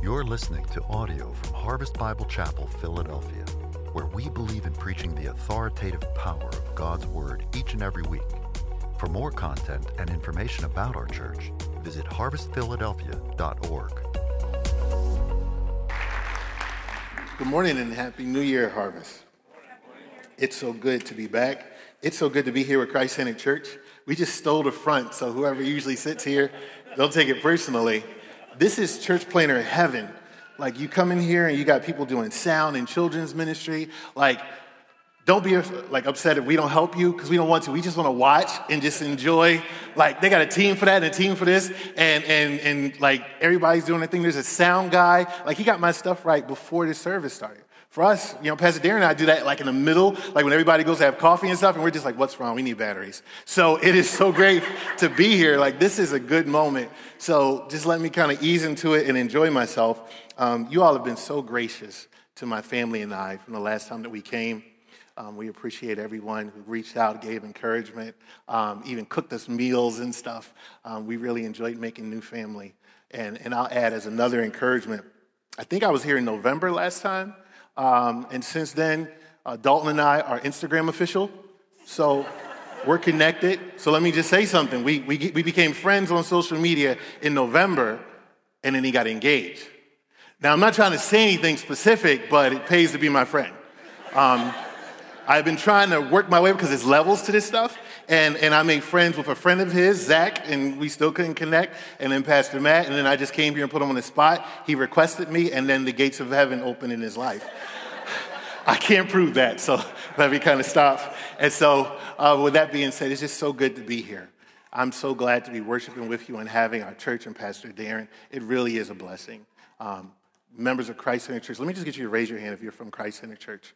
You're 0.00 0.22
listening 0.22 0.64
to 0.66 0.82
audio 0.84 1.32
from 1.32 1.54
Harvest 1.54 1.98
Bible 1.98 2.24
Chapel, 2.26 2.68
Philadelphia, 2.80 3.44
where 3.92 4.06
we 4.06 4.28
believe 4.28 4.64
in 4.64 4.72
preaching 4.72 5.12
the 5.12 5.26
authoritative 5.26 6.14
power 6.14 6.48
of 6.48 6.74
God's 6.76 7.04
Word 7.04 7.44
each 7.56 7.72
and 7.72 7.82
every 7.82 8.04
week. 8.04 8.22
For 9.00 9.08
more 9.08 9.32
content 9.32 9.90
and 9.98 10.08
information 10.08 10.64
about 10.64 10.94
our 10.94 11.06
church, 11.06 11.50
visit 11.82 12.06
harvestphiladelphia.org. 12.06 13.92
Good 17.36 17.48
morning 17.48 17.78
and 17.78 17.92
Happy 17.92 18.22
New 18.22 18.42
Year, 18.42 18.68
Harvest. 18.68 19.24
It's 20.38 20.56
so 20.56 20.72
good 20.72 21.04
to 21.06 21.14
be 21.14 21.26
back. 21.26 21.72
It's 22.02 22.16
so 22.16 22.28
good 22.28 22.44
to 22.44 22.52
be 22.52 22.62
here 22.62 22.78
with 22.78 22.90
Christ 22.90 23.16
Centered 23.16 23.40
Church. 23.40 23.66
We 24.06 24.14
just 24.14 24.36
stole 24.36 24.62
the 24.62 24.70
front, 24.70 25.12
so 25.12 25.32
whoever 25.32 25.60
usually 25.60 25.96
sits 25.96 26.22
here, 26.22 26.52
don't 26.96 27.12
take 27.12 27.28
it 27.28 27.42
personally. 27.42 28.04
This 28.58 28.78
is 28.80 28.98
church 28.98 29.28
planner 29.28 29.62
heaven. 29.62 30.08
Like 30.58 30.80
you 30.80 30.88
come 30.88 31.12
in 31.12 31.20
here 31.20 31.46
and 31.46 31.56
you 31.56 31.64
got 31.64 31.84
people 31.84 32.04
doing 32.04 32.32
sound 32.32 32.76
and 32.76 32.88
children's 32.88 33.32
ministry. 33.32 33.88
Like, 34.16 34.40
don't 35.24 35.44
be 35.44 35.56
like 35.90 36.06
upset 36.06 36.38
if 36.38 36.44
we 36.44 36.56
don't 36.56 36.70
help 36.70 36.98
you 36.98 37.12
because 37.12 37.30
we 37.30 37.36
don't 37.36 37.48
want 37.48 37.64
to. 37.64 37.70
We 37.70 37.82
just 37.82 37.96
want 37.96 38.08
to 38.08 38.12
watch 38.12 38.50
and 38.68 38.82
just 38.82 39.00
enjoy. 39.00 39.62
Like 39.94 40.20
they 40.20 40.28
got 40.28 40.40
a 40.40 40.46
team 40.46 40.74
for 40.74 40.86
that 40.86 41.04
and 41.04 41.04
a 41.04 41.10
team 41.10 41.36
for 41.36 41.44
this, 41.44 41.70
and 41.96 42.24
and 42.24 42.58
and 42.60 43.00
like 43.00 43.24
everybody's 43.40 43.84
doing 43.84 44.00
their 44.00 44.08
thing. 44.08 44.22
There's 44.22 44.36
a 44.36 44.42
sound 44.42 44.90
guy. 44.90 45.32
Like 45.46 45.56
he 45.56 45.64
got 45.64 45.78
my 45.78 45.92
stuff 45.92 46.24
right 46.24 46.44
before 46.44 46.86
the 46.86 46.94
service 46.94 47.34
started. 47.34 47.62
For 47.90 48.04
us, 48.04 48.34
you 48.42 48.50
know, 48.50 48.56
Pastor 48.56 48.80
Darren 48.80 48.96
and 48.96 49.04
I 49.04 49.14
do 49.14 49.26
that 49.26 49.46
like 49.46 49.60
in 49.60 49.66
the 49.66 49.72
middle, 49.72 50.10
like 50.34 50.44
when 50.44 50.52
everybody 50.52 50.84
goes 50.84 50.98
to 50.98 51.04
have 51.04 51.16
coffee 51.16 51.48
and 51.48 51.56
stuff, 51.56 51.74
and 51.74 51.82
we're 51.82 51.90
just 51.90 52.04
like, 52.04 52.18
what's 52.18 52.38
wrong? 52.38 52.54
We 52.54 52.62
need 52.62 52.76
batteries. 52.76 53.22
So 53.46 53.76
it 53.82 53.94
is 53.94 54.10
so 54.10 54.30
great 54.30 54.62
to 54.98 55.08
be 55.08 55.36
here. 55.36 55.58
Like, 55.58 55.78
this 55.78 55.98
is 55.98 56.12
a 56.12 56.20
good 56.20 56.46
moment. 56.46 56.90
So 57.16 57.66
just 57.70 57.86
let 57.86 58.00
me 58.00 58.10
kind 58.10 58.30
of 58.30 58.42
ease 58.42 58.64
into 58.64 58.94
it 58.94 59.08
and 59.08 59.16
enjoy 59.16 59.50
myself. 59.50 60.12
Um, 60.36 60.68
you 60.70 60.82
all 60.82 60.92
have 60.92 61.04
been 61.04 61.16
so 61.16 61.40
gracious 61.40 62.08
to 62.36 62.46
my 62.46 62.60
family 62.60 63.02
and 63.02 63.12
I 63.14 63.38
from 63.38 63.54
the 63.54 63.60
last 63.60 63.88
time 63.88 64.02
that 64.02 64.10
we 64.10 64.20
came. 64.20 64.62
Um, 65.16 65.36
we 65.36 65.48
appreciate 65.48 65.98
everyone 65.98 66.52
who 66.54 66.60
reached 66.60 66.96
out, 66.96 67.20
gave 67.20 67.42
encouragement, 67.42 68.14
um, 68.46 68.82
even 68.86 69.04
cooked 69.06 69.32
us 69.32 69.48
meals 69.48 69.98
and 69.98 70.14
stuff. 70.14 70.54
Um, 70.84 71.06
we 71.06 71.16
really 71.16 71.44
enjoyed 71.44 71.76
making 71.76 72.08
new 72.08 72.20
family. 72.20 72.74
And, 73.10 73.36
and 73.38 73.52
I'll 73.52 73.66
add 73.68 73.92
as 73.92 74.06
another 74.06 74.44
encouragement, 74.44 75.04
I 75.58 75.64
think 75.64 75.82
I 75.82 75.90
was 75.90 76.04
here 76.04 76.18
in 76.18 76.24
November 76.24 76.70
last 76.70 77.02
time. 77.02 77.34
Um, 77.78 78.26
and 78.30 78.44
since 78.44 78.72
then, 78.72 79.08
uh, 79.46 79.56
Dalton 79.56 79.88
and 79.88 80.00
I 80.00 80.20
are 80.20 80.40
Instagram 80.40 80.88
official. 80.88 81.30
So 81.86 82.26
we're 82.86 82.98
connected. 82.98 83.60
So 83.76 83.92
let 83.92 84.02
me 84.02 84.12
just 84.12 84.28
say 84.28 84.44
something. 84.44 84.84
We, 84.84 84.98
we, 85.00 85.32
we 85.34 85.42
became 85.42 85.72
friends 85.72 86.10
on 86.10 86.24
social 86.24 86.58
media 86.58 86.98
in 87.22 87.34
November, 87.34 88.00
and 88.62 88.74
then 88.74 88.84
he 88.84 88.90
got 88.90 89.06
engaged. 89.06 89.66
Now, 90.40 90.52
I'm 90.52 90.60
not 90.60 90.74
trying 90.74 90.92
to 90.92 90.98
say 90.98 91.22
anything 91.22 91.56
specific, 91.56 92.28
but 92.28 92.52
it 92.52 92.66
pays 92.66 92.92
to 92.92 92.98
be 92.98 93.08
my 93.08 93.24
friend. 93.24 93.54
Um, 94.12 94.52
I've 95.30 95.44
been 95.44 95.56
trying 95.56 95.90
to 95.90 96.00
work 96.00 96.30
my 96.30 96.40
way 96.40 96.52
because 96.52 96.70
there's 96.70 96.86
levels 96.86 97.20
to 97.24 97.32
this 97.32 97.44
stuff. 97.44 97.76
And, 98.08 98.38
and 98.38 98.54
I 98.54 98.62
made 98.62 98.82
friends 98.82 99.18
with 99.18 99.28
a 99.28 99.34
friend 99.34 99.60
of 99.60 99.70
his, 99.70 100.06
Zach, 100.06 100.48
and 100.48 100.78
we 100.78 100.88
still 100.88 101.12
couldn't 101.12 101.34
connect. 101.34 101.76
And 102.00 102.10
then 102.10 102.22
Pastor 102.22 102.58
Matt, 102.58 102.86
and 102.86 102.94
then 102.94 103.06
I 103.06 103.16
just 103.16 103.34
came 103.34 103.54
here 103.54 103.62
and 103.62 103.70
put 103.70 103.82
him 103.82 103.90
on 103.90 103.94
the 103.94 104.00
spot. 104.00 104.46
He 104.66 104.74
requested 104.74 105.28
me, 105.28 105.52
and 105.52 105.68
then 105.68 105.84
the 105.84 105.92
gates 105.92 106.20
of 106.20 106.30
heaven 106.30 106.62
opened 106.62 106.94
in 106.94 107.02
his 107.02 107.14
life. 107.14 107.46
I 108.66 108.76
can't 108.76 109.10
prove 109.10 109.34
that, 109.34 109.60
so 109.60 109.82
let 110.16 110.30
me 110.30 110.38
kind 110.38 110.60
of 110.60 110.64
stop. 110.64 111.14
And 111.38 111.52
so, 111.52 111.98
uh, 112.18 112.40
with 112.42 112.54
that 112.54 112.72
being 112.72 112.90
said, 112.90 113.12
it's 113.12 113.20
just 113.20 113.36
so 113.36 113.52
good 113.52 113.76
to 113.76 113.82
be 113.82 114.00
here. 114.00 114.30
I'm 114.72 114.92
so 114.92 115.14
glad 115.14 115.44
to 115.44 115.50
be 115.50 115.60
worshiping 115.60 116.08
with 116.08 116.30
you 116.30 116.38
and 116.38 116.48
having 116.48 116.82
our 116.82 116.94
church 116.94 117.26
and 117.26 117.36
Pastor 117.36 117.68
Darren. 117.68 118.08
It 118.30 118.42
really 118.42 118.78
is 118.78 118.88
a 118.88 118.94
blessing. 118.94 119.44
Um, 119.78 120.12
members 120.56 120.88
of 120.88 120.96
Christ 120.96 121.26
Center 121.26 121.40
Church, 121.40 121.58
let 121.58 121.68
me 121.68 121.74
just 121.74 121.84
get 121.84 121.98
you 121.98 122.04
to 122.04 122.08
raise 122.08 122.30
your 122.30 122.38
hand 122.38 122.54
if 122.54 122.62
you're 122.62 122.72
from 122.72 122.90
Christ 122.90 123.20
Center 123.20 123.36
Church. 123.36 123.74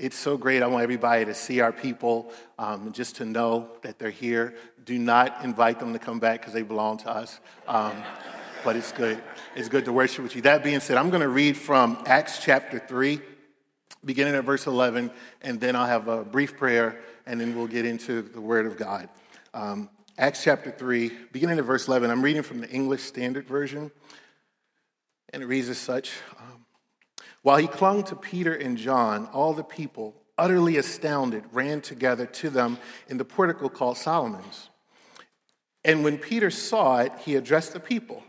It's 0.00 0.16
so 0.16 0.38
great. 0.38 0.62
I 0.62 0.66
want 0.66 0.82
everybody 0.82 1.26
to 1.26 1.34
see 1.34 1.60
our 1.60 1.72
people, 1.72 2.32
um, 2.58 2.90
just 2.90 3.16
to 3.16 3.26
know 3.26 3.68
that 3.82 3.98
they're 3.98 4.08
here. 4.08 4.54
Do 4.86 4.98
not 4.98 5.44
invite 5.44 5.78
them 5.78 5.92
to 5.92 5.98
come 5.98 6.18
back 6.18 6.40
because 6.40 6.54
they 6.54 6.62
belong 6.62 6.96
to 6.98 7.10
us. 7.10 7.38
Um, 7.68 7.92
but 8.64 8.76
it's 8.76 8.92
good. 8.92 9.22
It's 9.54 9.68
good 9.68 9.84
to 9.84 9.92
worship 9.92 10.22
with 10.22 10.34
you. 10.34 10.40
That 10.40 10.64
being 10.64 10.80
said, 10.80 10.96
I'm 10.96 11.10
going 11.10 11.20
to 11.20 11.28
read 11.28 11.54
from 11.54 12.02
Acts 12.06 12.38
chapter 12.42 12.78
3, 12.78 13.20
beginning 14.02 14.34
at 14.36 14.44
verse 14.44 14.66
11, 14.66 15.10
and 15.42 15.60
then 15.60 15.76
I'll 15.76 15.86
have 15.86 16.08
a 16.08 16.24
brief 16.24 16.56
prayer, 16.56 16.98
and 17.26 17.38
then 17.38 17.54
we'll 17.54 17.66
get 17.66 17.84
into 17.84 18.22
the 18.22 18.40
Word 18.40 18.64
of 18.64 18.78
God. 18.78 19.06
Um, 19.52 19.90
Acts 20.16 20.42
chapter 20.42 20.70
3, 20.70 21.12
beginning 21.30 21.58
at 21.58 21.64
verse 21.66 21.88
11. 21.88 22.10
I'm 22.10 22.22
reading 22.22 22.42
from 22.42 22.62
the 22.62 22.70
English 22.70 23.02
Standard 23.02 23.46
Version, 23.46 23.90
and 25.34 25.42
it 25.42 25.46
reads 25.46 25.68
as 25.68 25.76
such. 25.76 26.12
While 27.42 27.56
he 27.56 27.66
clung 27.66 28.04
to 28.04 28.16
Peter 28.16 28.54
and 28.54 28.76
John, 28.76 29.26
all 29.32 29.54
the 29.54 29.64
people, 29.64 30.14
utterly 30.36 30.76
astounded, 30.76 31.44
ran 31.52 31.80
together 31.80 32.26
to 32.26 32.50
them 32.50 32.78
in 33.08 33.16
the 33.16 33.24
portico 33.24 33.68
called 33.68 33.96
Solomon's. 33.96 34.68
And 35.84 36.04
when 36.04 36.18
Peter 36.18 36.50
saw 36.50 36.98
it, 36.98 37.12
he 37.24 37.36
addressed 37.36 37.72
the 37.72 37.80
people 37.80 38.22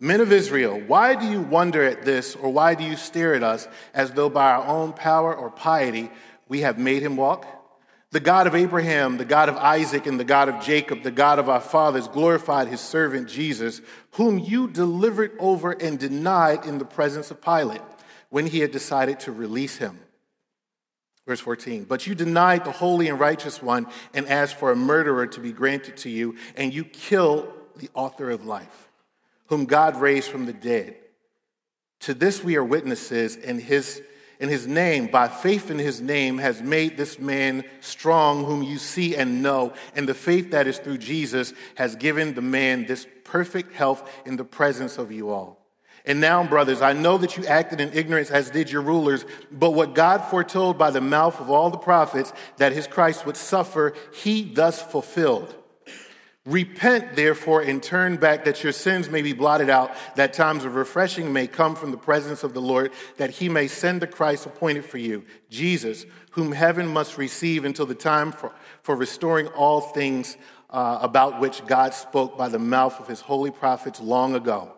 Men 0.00 0.20
of 0.20 0.30
Israel, 0.30 0.80
why 0.86 1.16
do 1.16 1.26
you 1.26 1.40
wonder 1.40 1.82
at 1.82 2.04
this, 2.04 2.36
or 2.36 2.52
why 2.52 2.76
do 2.76 2.84
you 2.84 2.94
stare 2.94 3.34
at 3.34 3.42
us 3.42 3.66
as 3.92 4.12
though 4.12 4.30
by 4.30 4.52
our 4.52 4.64
own 4.64 4.92
power 4.92 5.34
or 5.34 5.50
piety 5.50 6.08
we 6.46 6.60
have 6.60 6.78
made 6.78 7.02
him 7.02 7.16
walk? 7.16 7.44
The 8.12 8.20
God 8.20 8.46
of 8.46 8.54
Abraham, 8.54 9.16
the 9.16 9.24
God 9.24 9.48
of 9.48 9.56
Isaac, 9.56 10.06
and 10.06 10.18
the 10.18 10.24
God 10.24 10.48
of 10.48 10.62
Jacob, 10.62 11.02
the 11.02 11.10
God 11.10 11.40
of 11.40 11.48
our 11.48 11.60
fathers, 11.60 12.06
glorified 12.06 12.68
his 12.68 12.80
servant 12.80 13.28
Jesus, 13.28 13.80
whom 14.12 14.38
you 14.38 14.68
delivered 14.68 15.32
over 15.40 15.72
and 15.72 15.98
denied 15.98 16.64
in 16.64 16.78
the 16.78 16.84
presence 16.84 17.32
of 17.32 17.42
Pilate 17.42 17.82
when 18.30 18.46
he 18.46 18.60
had 18.60 18.70
decided 18.70 19.20
to 19.20 19.32
release 19.32 19.76
him. 19.78 19.98
Verse 21.26 21.40
14, 21.40 21.84
but 21.84 22.06
you 22.06 22.14
denied 22.14 22.64
the 22.64 22.72
holy 22.72 23.08
and 23.08 23.20
righteous 23.20 23.62
one 23.62 23.86
and 24.14 24.26
asked 24.28 24.54
for 24.54 24.70
a 24.70 24.76
murderer 24.76 25.26
to 25.26 25.40
be 25.40 25.52
granted 25.52 25.98
to 25.98 26.08
you, 26.08 26.36
and 26.56 26.72
you 26.72 26.84
killed 26.84 27.52
the 27.76 27.90
author 27.92 28.30
of 28.30 28.46
life, 28.46 28.88
whom 29.48 29.66
God 29.66 29.96
raised 29.96 30.30
from 30.30 30.46
the 30.46 30.54
dead. 30.54 30.96
To 32.00 32.14
this 32.14 32.42
we 32.42 32.56
are 32.56 32.64
witnesses, 32.64 33.36
and 33.36 33.60
his, 33.60 34.02
in 34.40 34.48
his 34.48 34.66
name, 34.66 35.08
by 35.08 35.28
faith 35.28 35.70
in 35.70 35.78
his 35.78 36.00
name, 36.00 36.38
has 36.38 36.62
made 36.62 36.96
this 36.96 37.18
man 37.18 37.62
strong, 37.80 38.44
whom 38.44 38.62
you 38.62 38.78
see 38.78 39.14
and 39.14 39.42
know. 39.42 39.74
And 39.94 40.08
the 40.08 40.14
faith 40.14 40.52
that 40.52 40.66
is 40.66 40.78
through 40.78 40.98
Jesus 40.98 41.52
has 41.74 41.94
given 41.94 42.32
the 42.32 42.40
man 42.40 42.86
this 42.86 43.06
perfect 43.24 43.74
health 43.74 44.10
in 44.24 44.36
the 44.36 44.44
presence 44.44 44.96
of 44.96 45.12
you 45.12 45.28
all. 45.28 45.57
And 46.08 46.22
now, 46.22 46.42
brothers, 46.42 46.80
I 46.80 46.94
know 46.94 47.18
that 47.18 47.36
you 47.36 47.44
acted 47.44 47.82
in 47.82 47.92
ignorance 47.92 48.30
as 48.30 48.48
did 48.48 48.70
your 48.70 48.80
rulers, 48.80 49.26
but 49.52 49.72
what 49.72 49.94
God 49.94 50.24
foretold 50.24 50.78
by 50.78 50.90
the 50.90 51.02
mouth 51.02 51.38
of 51.38 51.50
all 51.50 51.68
the 51.68 51.76
prophets 51.76 52.32
that 52.56 52.72
his 52.72 52.86
Christ 52.86 53.26
would 53.26 53.36
suffer, 53.36 53.92
he 54.14 54.42
thus 54.42 54.80
fulfilled. 54.80 55.54
Repent, 56.46 57.14
therefore, 57.14 57.60
and 57.60 57.82
turn 57.82 58.16
back 58.16 58.46
that 58.46 58.64
your 58.64 58.72
sins 58.72 59.10
may 59.10 59.20
be 59.20 59.34
blotted 59.34 59.68
out, 59.68 59.94
that 60.16 60.32
times 60.32 60.64
of 60.64 60.76
refreshing 60.76 61.30
may 61.30 61.46
come 61.46 61.76
from 61.76 61.90
the 61.90 61.98
presence 61.98 62.42
of 62.42 62.54
the 62.54 62.62
Lord, 62.62 62.90
that 63.18 63.28
he 63.28 63.50
may 63.50 63.68
send 63.68 64.00
the 64.00 64.06
Christ 64.06 64.46
appointed 64.46 64.86
for 64.86 64.96
you, 64.96 65.26
Jesus, 65.50 66.06
whom 66.30 66.52
heaven 66.52 66.86
must 66.86 67.18
receive 67.18 67.66
until 67.66 67.84
the 67.84 67.94
time 67.94 68.32
for, 68.32 68.52
for 68.80 68.96
restoring 68.96 69.48
all 69.48 69.82
things 69.82 70.38
uh, 70.70 71.00
about 71.02 71.38
which 71.38 71.66
God 71.66 71.92
spoke 71.92 72.38
by 72.38 72.48
the 72.48 72.58
mouth 72.58 72.98
of 72.98 73.08
his 73.08 73.20
holy 73.20 73.50
prophets 73.50 74.00
long 74.00 74.34
ago. 74.34 74.77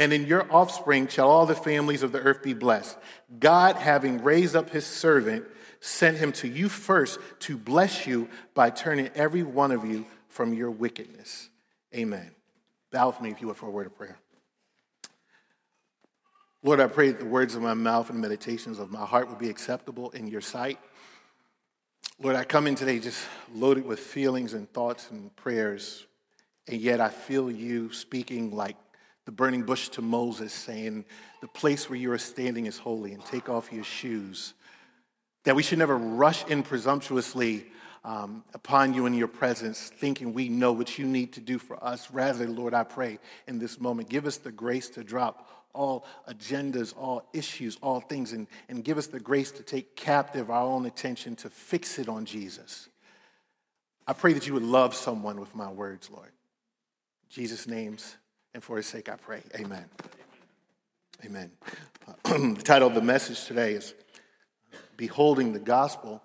and 0.00 0.14
in 0.14 0.26
your 0.26 0.50
offspring 0.50 1.06
shall 1.08 1.28
all 1.28 1.44
the 1.44 1.54
families 1.54 2.02
of 2.02 2.10
the 2.10 2.20
earth 2.20 2.42
be 2.42 2.54
blessed. 2.54 2.96
God, 3.38 3.76
having 3.76 4.24
raised 4.24 4.56
up 4.56 4.70
his 4.70 4.86
servant, 4.86 5.44
sent 5.80 6.16
him 6.16 6.32
to 6.32 6.48
you 6.48 6.70
first 6.70 7.18
to 7.40 7.58
bless 7.58 8.06
you 8.06 8.30
by 8.54 8.70
turning 8.70 9.10
every 9.14 9.42
one 9.42 9.70
of 9.70 9.84
you 9.84 10.06
from 10.26 10.54
your 10.54 10.70
wickedness. 10.70 11.50
Amen. 11.94 12.30
Bow 12.90 13.08
with 13.08 13.20
me 13.20 13.30
if 13.30 13.42
you 13.42 13.48
would 13.48 13.58
for 13.58 13.66
a 13.66 13.70
word 13.70 13.88
of 13.88 13.94
prayer. 13.94 14.16
Lord, 16.62 16.80
I 16.80 16.86
pray 16.86 17.08
that 17.08 17.18
the 17.18 17.26
words 17.26 17.54
of 17.54 17.60
my 17.60 17.74
mouth 17.74 18.08
and 18.08 18.18
meditations 18.22 18.78
of 18.78 18.90
my 18.90 19.04
heart 19.04 19.28
would 19.28 19.38
be 19.38 19.50
acceptable 19.50 20.10
in 20.12 20.28
your 20.28 20.40
sight. 20.40 20.78
Lord, 22.18 22.36
I 22.36 22.44
come 22.44 22.66
in 22.66 22.74
today 22.74 23.00
just 23.00 23.26
loaded 23.54 23.84
with 23.84 24.00
feelings 24.00 24.54
and 24.54 24.70
thoughts 24.72 25.10
and 25.10 25.34
prayers, 25.36 26.06
and 26.66 26.80
yet 26.80 27.02
I 27.02 27.10
feel 27.10 27.50
you 27.50 27.92
speaking 27.92 28.50
like 28.50 28.76
the 29.30 29.36
burning 29.36 29.62
bush 29.62 29.90
to 29.90 30.02
Moses, 30.02 30.52
saying, 30.52 31.04
The 31.40 31.46
place 31.46 31.88
where 31.88 31.96
you 31.96 32.10
are 32.10 32.18
standing 32.18 32.66
is 32.66 32.78
holy, 32.78 33.12
and 33.12 33.24
take 33.24 33.48
off 33.48 33.72
your 33.72 33.84
shoes. 33.84 34.54
that 35.44 35.54
we 35.54 35.62
should 35.62 35.78
never 35.78 35.96
rush 35.96 36.44
in 36.48 36.64
presumptuously 36.64 37.64
um, 38.04 38.42
upon 38.54 38.92
you 38.92 39.06
in 39.06 39.14
your 39.14 39.28
presence, 39.28 39.88
thinking 39.88 40.34
we 40.34 40.48
know 40.48 40.72
what 40.72 40.98
you 40.98 41.06
need 41.06 41.32
to 41.34 41.40
do 41.40 41.60
for 41.60 41.82
us. 41.82 42.10
Rather, 42.10 42.48
Lord, 42.48 42.74
I 42.74 42.82
pray 42.82 43.20
in 43.46 43.60
this 43.60 43.80
moment, 43.80 44.08
give 44.08 44.26
us 44.26 44.36
the 44.36 44.50
grace 44.50 44.90
to 44.90 45.04
drop 45.04 45.48
all 45.72 46.04
agendas, 46.28 46.92
all 46.96 47.22
issues, 47.32 47.78
all 47.82 48.00
things, 48.00 48.32
and, 48.32 48.48
and 48.68 48.82
give 48.82 48.98
us 48.98 49.06
the 49.06 49.20
grace 49.20 49.52
to 49.52 49.62
take 49.62 49.94
captive 49.94 50.50
our 50.50 50.66
own 50.66 50.86
attention 50.86 51.36
to 51.36 51.48
fix 51.48 52.00
it 52.00 52.08
on 52.08 52.24
Jesus. 52.24 52.88
I 54.08 54.12
pray 54.12 54.32
that 54.32 54.48
you 54.48 54.54
would 54.54 54.64
love 54.64 54.92
someone 54.92 55.38
with 55.38 55.54
my 55.54 55.70
words, 55.70 56.10
Lord. 56.10 56.32
Jesus' 57.28 57.68
names 57.68 58.16
and 58.54 58.62
for 58.62 58.76
his 58.76 58.86
sake, 58.86 59.08
I 59.08 59.16
pray. 59.16 59.42
Amen. 59.56 59.84
Amen. 61.24 61.50
the 62.24 62.62
title 62.64 62.88
of 62.88 62.94
the 62.94 63.02
message 63.02 63.44
today 63.44 63.74
is 63.74 63.94
Beholding 64.96 65.52
the 65.52 65.58
Gospel. 65.58 66.22